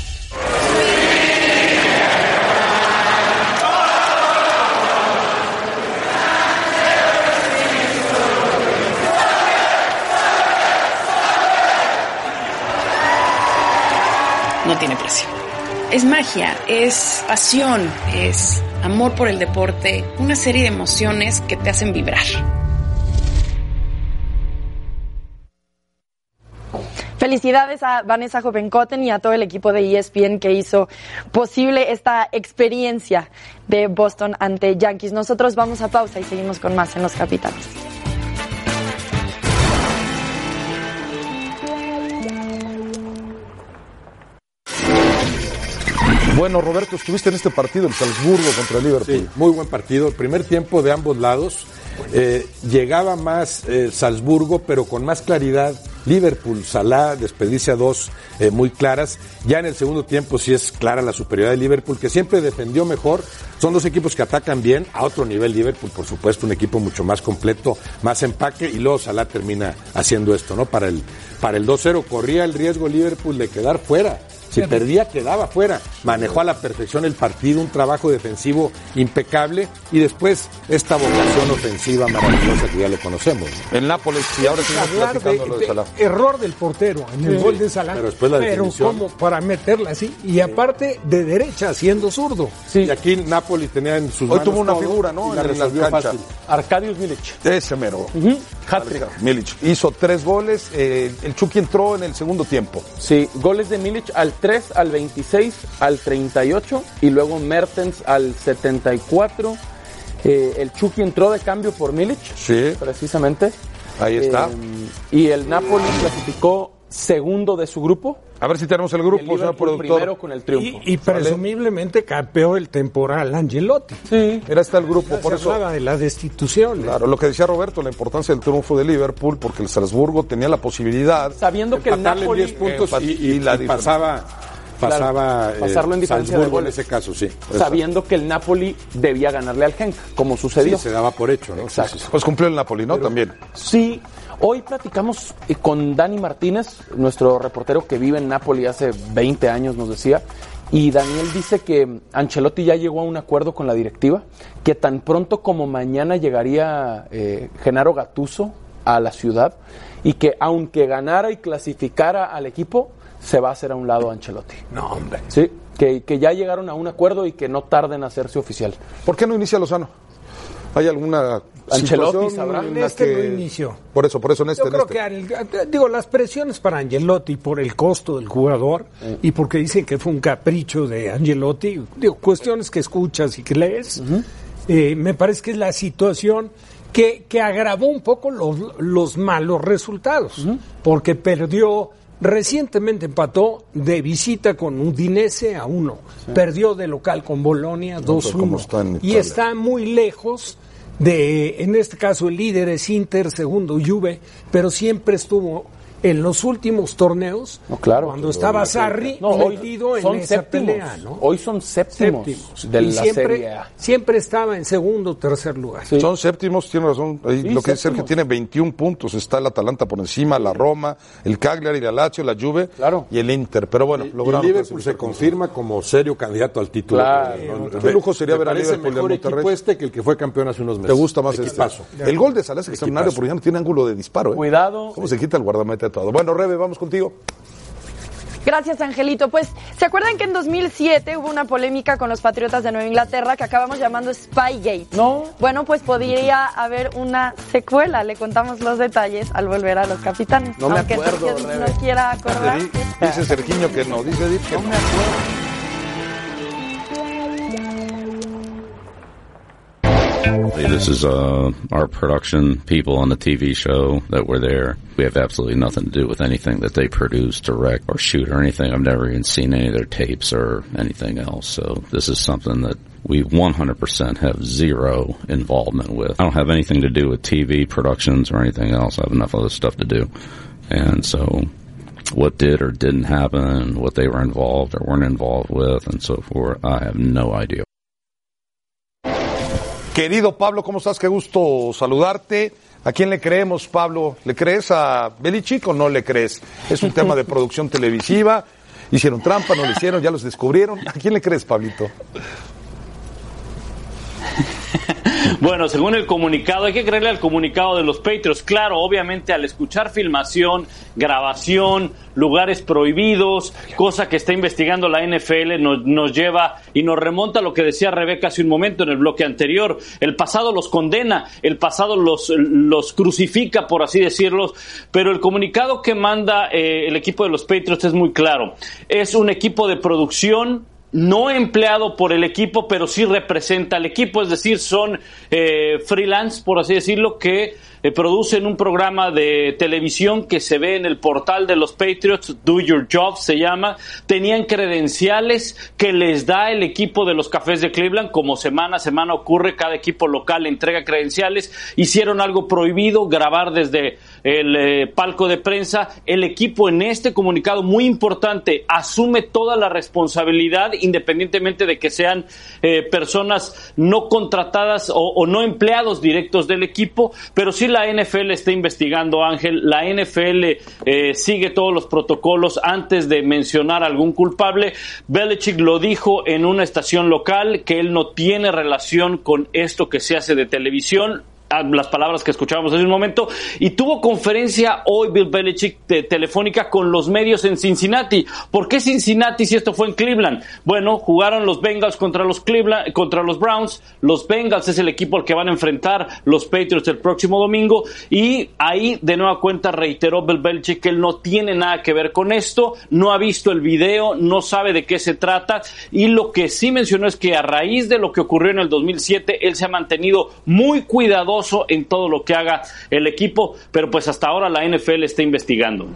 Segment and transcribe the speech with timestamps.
[14.66, 15.28] No tiene precio.
[15.90, 21.70] Es magia, es pasión, es amor por el deporte, una serie de emociones que te
[21.70, 22.53] hacen vibrar.
[27.34, 30.88] Felicidades a Vanessa Jovencoten y a todo el equipo de ESPN que hizo
[31.32, 33.28] posible esta experiencia
[33.66, 35.12] de Boston ante Yankees.
[35.12, 37.66] Nosotros vamos a pausa y seguimos con más en Los Capitanes.
[46.36, 49.16] Bueno, Roberto, estuviste en este partido, en Salzburgo contra el Liverpool.
[49.16, 50.06] Sí, muy buen partido.
[50.06, 51.66] El primer tiempo de ambos lados.
[52.12, 55.74] Eh, llegaba más eh, Salzburgo, pero con más claridad.
[56.06, 59.18] Liverpool, Salah desperdicia dos eh, muy claras.
[59.46, 62.84] Ya en el segundo tiempo sí es clara la superioridad de Liverpool, que siempre defendió
[62.84, 63.22] mejor.
[63.58, 67.04] Son dos equipos que atacan bien, a otro nivel Liverpool, por supuesto, un equipo mucho
[67.04, 70.66] más completo, más empaque, y luego Salah termina haciendo esto, ¿no?
[70.66, 71.02] Para el,
[71.40, 74.18] para el 2-0 corría el riesgo Liverpool de quedar fuera.
[74.54, 75.80] Si perdía, quedaba fuera.
[76.04, 82.06] Manejó a la perfección el partido, un trabajo defensivo impecable y después esta vocación ofensiva
[82.08, 83.48] maravillosa que ya lo conocemos.
[83.72, 83.78] ¿no?
[83.78, 87.36] El Nápoles, y ahora seguimos Hablar de- platicando lo de error del portero en el
[87.38, 87.42] Sí.
[87.44, 87.94] gol de Salah.
[87.94, 88.88] Pero después la definición.
[88.98, 90.14] como para meterla así.
[90.24, 92.48] Y aparte de derecha, siendo zurdo.
[92.74, 95.32] Y aquí Napoli tenía en sus Hoy manos tuvo una todo figura, ¿no?
[95.32, 96.00] y la En la resolvió cancha.
[96.02, 96.20] fácil.
[96.48, 97.44] Arcadius Milic.
[97.44, 98.06] Ese mero.
[98.68, 99.04] Hat-trick.
[99.20, 100.70] Milic hizo tres goles.
[100.72, 102.82] eh, el Chucky entró en el segundo tiempo.
[102.98, 109.56] Sí, goles de Milic al 3, al 26, al 38 y luego Mertens al 74.
[110.24, 113.52] Eh, el Chucky entró de cambio por Milic, Sí, precisamente.
[114.00, 114.48] ahí está.
[114.48, 118.16] Eh, y el Napoli clasificó segundo de su grupo.
[118.40, 119.78] A ver si tenemos el y el grupo, señor productor.
[119.96, 120.80] primero con el triunfo.
[120.84, 123.94] Y, y presumiblemente campeó el temporal Angelotti.
[124.08, 125.52] Sí, era está el grupo, por Se eso.
[125.52, 126.82] hablaba de la destitución.
[126.82, 130.48] Claro, lo que decía Roberto, la importancia del triunfo de Liverpool, porque el Salzburgo tenía
[130.48, 134.24] la posibilidad Sabiendo que el Napoli 10 puntos empat- y, y- y la y pasaba,
[134.78, 137.28] pasaba Claro, pasarlo en eh, diferencia de Salzburgo en ese caso, sí.
[137.56, 140.78] sabiendo que el Napoli debía ganarle al Genk, como Sí, sucedió.
[140.78, 141.62] se daba por hecho, ¿no?
[141.62, 141.92] Sí, Exacto.
[141.94, 142.08] sí, sí.
[142.10, 142.98] Pues cumplió el Napoli, ¿no?
[142.98, 143.32] También.
[143.54, 144.00] Sí,
[144.46, 149.74] hoy platicamos eh, con Dani Martínez, nuestro reportero que vive en Nápoles hace 20 años,
[149.74, 150.20] nos decía,
[150.70, 154.22] y Daniel dice que Ancelotti ya llegó a un acuerdo con la directiva,
[154.62, 158.52] que tan pronto como mañana llegaría eh, Genaro Gatuso
[158.84, 159.54] a la ciudad
[160.02, 162.90] y que aunque ganara y clasificara al equipo,
[163.20, 164.56] se va a hacer a un lado Ancelotti.
[164.72, 165.20] No, hombre.
[165.28, 168.74] Sí, que, que ya llegaron a un acuerdo y que no tarden en hacerse oficial.
[169.06, 169.88] ¿Por qué no inicia Lozano?
[170.74, 171.40] ¿Hay alguna
[171.70, 172.64] Ancelotti sabrá.
[172.64, 173.76] en este que- no inició.
[173.92, 174.94] Por eso, por eso en este, Yo en creo este.
[175.48, 178.86] que, al- digo, las presiones para Angelotti por el costo del jugador
[179.22, 183.54] y porque dicen que fue un capricho de Angelotti, digo, cuestiones que escuchas y que
[183.54, 184.02] lees,
[184.68, 186.50] eh, me parece que es la situación
[186.92, 190.46] que, que agravó un poco los, los malos resultados,
[190.82, 191.90] porque perdió
[192.20, 195.98] recientemente empató de visita con Udinese a uno.
[196.32, 198.60] Perdió de local con Bolonia No, pero ¿cómo 2-1.
[198.60, 200.56] está en y está muy lejos
[200.98, 204.20] de, en este caso el líder es Inter, segundo Juve,
[204.50, 205.66] pero siempre estuvo
[206.04, 208.08] en los últimos torneos, claro.
[208.08, 210.66] cuando estaba Sarri No, hoy metido en son esa séptimos.
[210.68, 211.18] pelea, ¿no?
[211.20, 212.70] Hoy son séptimos, Séptimos.
[212.70, 213.70] de y la siempre, Serie A.
[213.76, 215.84] siempre estaba en segundo o tercer lugar.
[215.86, 217.20] Son séptimos, tiene razón.
[217.24, 218.06] Ahí Sí, lo que dice Sergio séptimos.
[218.06, 219.14] tiene 21 puntos.
[219.14, 222.68] Está el Atalanta por encima, la Roma, el Cagliari, la Lazio, la Juve
[223.10, 223.66] y el Inter.
[223.68, 227.00] Pero bueno, Y lograron Liverpool se confirma como serio candidato al título.
[227.02, 227.68] Claro.
[227.72, 229.38] No, Qué lujo sería ver a Liverpool y mejor Monterrey.
[229.38, 230.96] equipo este que el que fue campeón hace unos ¿Te meses.
[230.98, 231.46] gusta más este?
[231.48, 231.84] Equipazo.
[231.98, 234.32] El gol de Salah es extraordinario porque ya no tiene ángulo de disparo.
[234.32, 234.36] ¿eh?
[234.36, 234.92] Cuidado.
[234.94, 236.12] ¿Cómo se quita el guardameta de todo?
[236.12, 237.14] Bueno, Rebe, vamos contigo.
[238.44, 239.28] Gracias, Angelito.
[239.30, 243.36] Pues, ¿se acuerdan que en 2007 hubo una polémica con los Patriotas de Nueva Inglaterra
[243.38, 244.86] que acabamos llamando Spygate?
[244.92, 245.24] No.
[245.40, 248.04] Bueno, pues podría haber una secuela.
[248.04, 250.58] Le contamos los detalles al volver a los capitanes.
[250.58, 251.66] No me Aunque acuerdo, Sergio Rebe.
[251.70, 252.58] no quiera acordar.
[253.00, 255.43] Dice Sergiño que no, dice Edith que no.
[260.56, 264.76] This is uh, our production people on the TV show that were there.
[264.96, 268.40] We have absolutely nothing to do with anything that they produce, direct, or shoot or
[268.40, 268.72] anything.
[268.72, 271.48] I've never even seen any of their tapes or anything else.
[271.48, 276.20] So this is something that we 100% have zero involvement with.
[276.20, 278.98] I don't have anything to do with TV productions or anything else.
[278.98, 280.08] I have enough other stuff to do.
[280.70, 281.42] And so
[282.12, 286.16] what did or didn't happen, what they were involved or weren't involved with, and so
[286.16, 287.63] forth, I have no idea.
[289.94, 290.98] Querido Pablo, ¿cómo estás?
[290.98, 292.52] Qué gusto saludarte.
[292.82, 294.16] ¿A quién le creemos, Pablo?
[294.24, 296.42] ¿Le crees a Belichick o no le crees?
[296.68, 298.44] Es un tema de producción televisiva.
[298.90, 300.80] Hicieron trampa, no lo hicieron, ya los descubrieron.
[300.88, 301.88] ¿A quién le crees, Pablito?
[305.40, 308.42] Bueno, según el comunicado, hay que creerle al comunicado de los Patriots.
[308.42, 310.66] Claro, obviamente al escuchar filmación,
[310.96, 317.40] grabación, lugares prohibidos, cosa que está investigando la NFL, nos, nos lleva y nos remonta
[317.40, 319.78] a lo que decía Rebeca hace un momento en el bloque anterior.
[320.00, 324.52] El pasado los condena, el pasado los, los crucifica, por así decirlo,
[324.90, 328.54] pero el comunicado que manda eh, el equipo de los Patriots es muy claro.
[328.88, 334.22] Es un equipo de producción no empleado por el equipo, pero sí representa al equipo,
[334.22, 340.28] es decir, son eh, freelance, por así decirlo, que eh, producen un programa de televisión
[340.28, 343.76] que se ve en el portal de los Patriots, Do Your Job se llama,
[344.06, 348.78] tenían credenciales que les da el equipo de los Cafés de Cleveland, como semana a
[348.78, 355.28] semana ocurre, cada equipo local entrega credenciales, hicieron algo prohibido, grabar desde el eh, palco
[355.28, 361.78] de prensa, el equipo en este comunicado muy importante asume toda la responsabilidad independientemente de
[361.78, 362.24] que sean
[362.62, 368.50] eh, personas no contratadas o, no empleados directos del equipo, pero sí la NFL está
[368.50, 370.44] investigando, Ángel, la NFL
[370.86, 372.58] eh, sigue todos los protocolos.
[372.62, 374.72] Antes de mencionar algún culpable.
[375.08, 380.00] Belichick lo dijo en una estación local que él no tiene relación con esto que
[380.00, 381.22] se hace de televisión
[381.70, 383.28] las palabras que escuchábamos hace un momento,
[383.60, 385.78] y tuvo conferencia hoy Bill Belichick
[386.08, 388.26] telefónica con los medios en Cincinnati.
[388.50, 390.42] ¿Por qué Cincinnati si esto fue en Cleveland?
[390.64, 393.82] Bueno, jugaron los Bengals contra los Cleveland, contra los Browns.
[394.00, 397.84] Los Bengals es el equipo al que van a enfrentar los Patriots el próximo domingo,
[398.10, 402.12] y ahí de nueva cuenta reiteró Bill Belichick que él no tiene nada que ver
[402.12, 406.32] con esto, no ha visto el video, no sabe de qué se trata, y lo
[406.32, 409.54] que sí mencionó es que a raíz de lo que ocurrió en el 2007, él
[409.54, 411.33] se ha mantenido muy cuidadoso
[411.68, 415.86] en todo lo que haga el equipo, pero pues hasta ahora la NFL está investigando.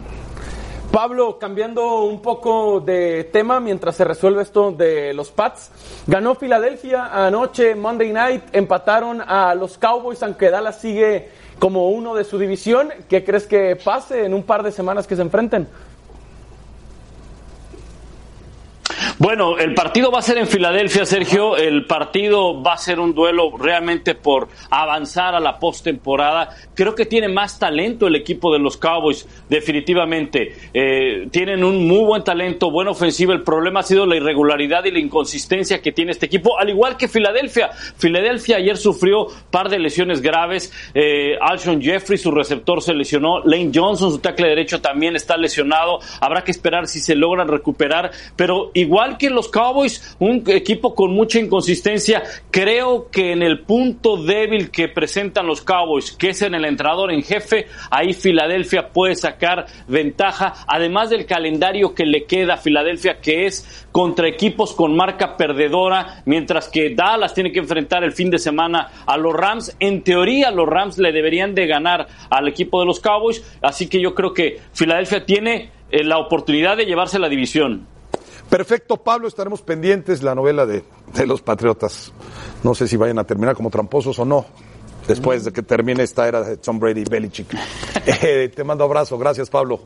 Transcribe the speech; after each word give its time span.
Pablo, 0.91 1.37
cambiando 1.37 2.01
un 2.01 2.19
poco 2.19 2.79
de 2.79 3.25
tema 3.25 3.59
mientras 3.59 3.95
se 3.95 4.03
resuelve 4.03 4.41
esto 4.41 4.71
de 4.71 5.13
los 5.13 5.29
Pats, 5.29 5.69
ganó 6.07 6.33
Filadelfia 6.33 7.25
anoche, 7.27 7.75
Monday 7.75 8.11
Night, 8.11 8.43
empataron 8.53 9.21
a 9.21 9.53
los 9.53 9.77
Cowboys, 9.77 10.23
aunque 10.23 10.49
Dallas 10.49 10.81
sigue 10.81 11.29
como 11.59 11.89
uno 11.89 12.15
de 12.15 12.23
su 12.23 12.39
división. 12.39 12.89
¿Qué 13.07 13.23
crees 13.23 13.45
que 13.45 13.75
pase 13.75 14.25
en 14.25 14.33
un 14.33 14.41
par 14.41 14.63
de 14.63 14.71
semanas 14.71 15.05
que 15.05 15.15
se 15.15 15.21
enfrenten? 15.21 15.67
Bueno, 19.19 19.57
el 19.57 19.73
partido 19.73 20.11
va 20.11 20.19
a 20.19 20.21
ser 20.21 20.37
en 20.37 20.47
Filadelfia, 20.47 21.03
Sergio. 21.03 21.57
El 21.57 21.85
partido 21.85 22.63
va 22.63 22.75
a 22.75 22.77
ser 22.77 23.01
un 23.01 23.13
duelo 23.13 23.51
realmente 23.57 24.15
por 24.15 24.47
avanzar 24.69 25.35
a 25.35 25.41
la 25.41 25.59
postemporada. 25.59 26.55
Creo 26.73 26.95
que 26.95 27.05
tiene 27.05 27.27
más 27.27 27.59
talento 27.59 28.07
el 28.07 28.15
equipo 28.15 28.53
de 28.53 28.59
los 28.59 28.77
Cowboys, 28.77 29.27
definitivamente. 29.49 30.55
Eh, 30.73 31.27
tienen 31.31 31.65
un 31.65 31.85
muy 31.85 32.05
buen 32.05 32.23
talento, 32.23 32.71
buena 32.71 32.91
ofensiva. 32.91 33.33
El 33.33 33.43
problema 33.43 33.81
ha 33.81 33.83
sido 33.83 34.05
la 34.05 34.15
irregularidad 34.15 34.85
y 34.85 34.91
la 34.91 34.99
inconsistencia 34.99 35.81
que 35.81 35.91
tiene 35.91 36.13
este 36.13 36.27
equipo, 36.27 36.57
al 36.57 36.69
igual 36.69 36.95
que 36.95 37.09
Filadelfia. 37.09 37.71
Filadelfia 37.97 38.55
ayer 38.55 38.77
sufrió 38.77 39.27
par 39.51 39.67
de 39.67 39.79
lesiones 39.79 40.21
graves. 40.21 40.71
Eh, 40.93 41.37
Alshon 41.41 41.81
Jeffrey, 41.81 42.17
su 42.17 42.31
receptor, 42.31 42.81
se 42.81 42.93
lesionó. 42.93 43.39
Lane 43.43 43.71
Johnson, 43.75 44.11
su 44.11 44.19
tackle 44.19 44.47
derecho, 44.47 44.79
también 44.79 45.17
está 45.17 45.35
lesionado. 45.35 45.99
Habrá 46.21 46.45
que 46.45 46.51
esperar 46.51 46.87
si 46.87 47.01
se 47.01 47.15
logran 47.15 47.49
recuperar. 47.49 48.11
Pero 48.37 48.71
igual 48.73 49.08
que 49.17 49.29
los 49.29 49.49
Cowboys, 49.49 50.15
un 50.19 50.43
equipo 50.47 50.95
con 50.95 51.13
mucha 51.13 51.39
inconsistencia, 51.39 52.23
creo 52.51 53.09
que 53.09 53.31
en 53.31 53.41
el 53.41 53.61
punto 53.61 54.17
débil 54.17 54.71
que 54.71 54.87
presentan 54.87 55.47
los 55.47 55.61
Cowboys, 55.61 56.11
que 56.11 56.29
es 56.29 56.41
en 56.41 56.55
el 56.55 56.65
entrenador 56.65 57.11
en 57.11 57.23
jefe, 57.23 57.67
ahí 57.89 58.13
Filadelfia 58.13 58.89
puede 58.89 59.15
sacar 59.15 59.65
ventaja, 59.87 60.53
además 60.67 61.09
del 61.09 61.25
calendario 61.25 61.93
que 61.93 62.05
le 62.05 62.25
queda 62.25 62.55
a 62.55 62.57
Filadelfia, 62.57 63.19
que 63.21 63.45
es 63.45 63.87
contra 63.91 64.27
equipos 64.27 64.73
con 64.73 64.95
marca 64.95 65.37
perdedora, 65.37 66.21
mientras 66.25 66.69
que 66.69 66.93
Dallas 66.93 67.33
tiene 67.33 67.51
que 67.51 67.59
enfrentar 67.59 68.03
el 68.03 68.11
fin 68.11 68.29
de 68.29 68.39
semana 68.39 68.89
a 69.05 69.17
los 69.17 69.33
Rams. 69.33 69.75
En 69.79 70.03
teoría, 70.03 70.51
los 70.51 70.67
Rams 70.67 70.97
le 70.97 71.11
deberían 71.11 71.55
de 71.55 71.67
ganar 71.67 72.07
al 72.29 72.47
equipo 72.47 72.79
de 72.79 72.85
los 72.85 72.99
Cowboys, 72.99 73.43
así 73.61 73.87
que 73.87 74.01
yo 74.01 74.13
creo 74.13 74.33
que 74.33 74.59
Filadelfia 74.73 75.25
tiene 75.25 75.71
eh, 75.91 76.03
la 76.03 76.17
oportunidad 76.19 76.77
de 76.77 76.85
llevarse 76.85 77.19
la 77.19 77.29
división. 77.29 77.87
Perfecto, 78.49 78.97
Pablo, 78.97 79.27
estaremos 79.27 79.61
pendientes 79.61 80.23
la 80.23 80.33
novela 80.33 80.65
de, 80.65 80.83
de 81.13 81.27
los 81.27 81.41
Patriotas. 81.41 82.11
No 82.63 82.73
sé 82.73 82.87
si 82.87 82.97
vayan 82.97 83.19
a 83.19 83.23
terminar 83.23 83.55
como 83.55 83.69
tramposos 83.69 84.17
o 84.17 84.25
no, 84.25 84.45
después 85.07 85.45
de 85.45 85.53
que 85.53 85.61
termine 85.61 86.03
esta 86.03 86.27
era 86.27 86.41
de 86.41 86.57
Tom 86.57 86.79
Brady 86.79 87.01
y 87.01 87.05
Belichick. 87.05 87.55
Eh, 88.21 88.51
te 88.55 88.63
mando 88.63 88.83
abrazo, 88.85 89.17
gracias 89.19 89.49
Pablo. 89.49 89.81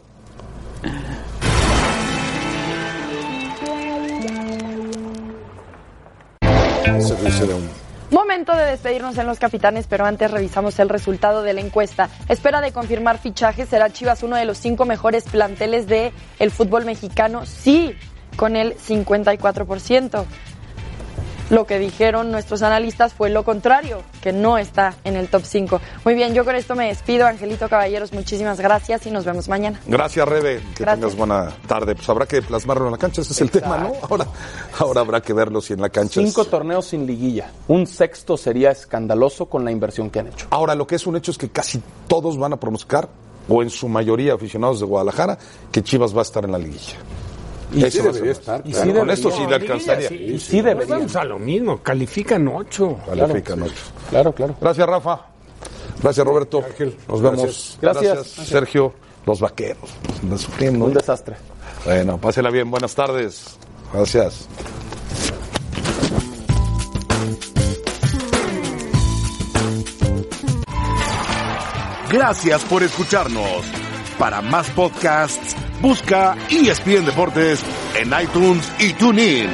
Momento 8.11 8.55
de 8.55 8.65
despedirnos 8.65 9.17
en 9.17 9.27
los 9.27 9.39
capitanes, 9.39 9.87
pero 9.87 10.05
antes 10.05 10.29
revisamos 10.29 10.77
el 10.79 10.87
resultado 10.87 11.41
de 11.41 11.53
la 11.53 11.61
encuesta. 11.61 12.09
Espera 12.29 12.61
de 12.61 12.71
confirmar 12.71 13.17
fichajes, 13.17 13.67
será 13.67 13.91
Chivas 13.91 14.23
uno 14.23 14.35
de 14.35 14.45
los 14.45 14.57
cinco 14.57 14.85
mejores 14.85 15.23
planteles 15.25 15.87
de 15.87 16.13
el 16.39 16.51
fútbol 16.51 16.85
mexicano. 16.85 17.45
Sí, 17.45 17.95
con 18.35 18.55
el 18.55 18.75
54%. 18.77 20.25
Lo 21.49 21.65
que 21.67 21.77
dijeron 21.77 22.31
nuestros 22.31 22.63
analistas 22.63 23.13
fue 23.13 23.29
lo 23.29 23.43
contrario, 23.43 24.01
que 24.21 24.31
no 24.31 24.57
está 24.57 24.95
en 25.03 25.17
el 25.17 25.27
top 25.27 25.43
5. 25.45 25.81
Muy 26.05 26.15
bien, 26.15 26.33
yo 26.33 26.45
con 26.45 26.55
esto 26.55 26.73
me 26.73 26.87
despido. 26.87 27.27
Angelito 27.27 27.67
Caballeros, 27.69 28.11
muchísimas 28.13 28.59
gracias 28.59 29.05
y 29.05 29.11
nos 29.11 29.25
vemos 29.25 29.49
mañana. 29.49 29.79
Gracias, 29.85 30.27
Rebe. 30.27 30.61
Que 30.73 30.83
Gracias. 30.83 30.99
tengas 31.01 31.15
buena 31.15 31.51
tarde. 31.67 31.95
Pues 31.95 32.09
habrá 32.09 32.25
que 32.25 32.41
plasmarlo 32.41 32.85
en 32.85 32.93
la 32.93 32.97
cancha, 32.97 33.21
ese 33.21 33.33
es 33.33 33.41
el 33.41 33.51
tema, 33.51 33.77
¿no? 33.77 33.91
Ahora, 34.09 34.25
ahora 34.79 35.01
habrá 35.01 35.21
que 35.21 35.33
verlo 35.33 35.61
si 35.61 35.73
en 35.73 35.81
la 35.81 35.89
cancha 35.89 36.21
es- 36.21 36.27
Cinco 36.27 36.45
torneos 36.45 36.85
sin 36.87 37.05
liguilla. 37.05 37.51
Un 37.67 37.85
sexto 37.85 38.35
sería 38.37 38.71
escandaloso 38.71 39.45
con 39.47 39.63
la 39.65 39.71
inversión 39.71 40.09
que 40.09 40.19
han 40.19 40.27
hecho. 40.29 40.47
Ahora, 40.49 40.73
lo 40.75 40.87
que 40.87 40.95
es 40.95 41.05
un 41.05 41.17
hecho 41.17 41.29
es 41.29 41.37
que 41.37 41.49
casi 41.49 41.83
todos 42.07 42.37
van 42.37 42.53
a 42.53 42.57
pronosticar, 42.57 43.09
o 43.49 43.61
en 43.61 43.69
su 43.69 43.89
mayoría 43.89 44.33
aficionados 44.33 44.79
de 44.79 44.85
Guadalajara, 44.85 45.37
que 45.71 45.83
Chivas 45.83 46.15
va 46.15 46.19
a 46.19 46.23
estar 46.23 46.45
en 46.45 46.53
la 46.53 46.57
liguilla. 46.57 46.95
Y 47.73 47.89
sí 47.89 47.99
debería 48.01 48.31
estar, 48.31 48.61
Y 48.65 48.71
claro. 48.71 48.91
sí, 48.91 48.97
con 48.99 49.09
esto 49.09 49.31
sí 49.31 49.45
le 49.47 49.55
alcanzaría. 49.55 50.09
sí, 50.09 50.15
Y 50.15 50.39
sí, 50.39 50.51
sí 50.51 50.61
debería. 50.61 50.95
Vamos 50.95 51.15
a 51.15 51.23
lo 51.23 51.39
mismo, 51.39 51.77
califican 51.81 52.47
ocho. 52.47 52.97
Califican 53.05 53.63
ocho. 53.63 53.73
Claro, 54.09 54.31
claro. 54.33 54.55
Gracias, 54.61 54.87
Rafa. 54.87 55.21
Gracias, 56.01 56.25
Roberto. 56.25 56.63
Nos 57.07 57.21
vemos. 57.21 57.77
Gracias. 57.81 58.27
Sergio. 58.27 58.93
Los 59.25 59.39
vaqueros. 59.39 59.89
Sufriendo. 60.37 60.85
Un 60.85 60.93
desastre. 60.93 61.35
Bueno, 61.85 62.17
pásela 62.19 62.49
bien. 62.49 62.69
Buenas 62.69 62.93
tardes. 62.93 63.57
Gracias. 63.93 64.47
Gracias 72.11 72.63
por 72.65 72.83
escucharnos. 72.83 73.65
Para 74.19 74.41
más 74.41 74.69
podcasts, 74.71 75.55
busca 75.83 76.37
ESPN 76.49 77.05
Deportes 77.05 77.61
en 77.99 78.13
iTunes 78.23 78.71
y 78.79 78.93
TuneIn. 78.93 79.49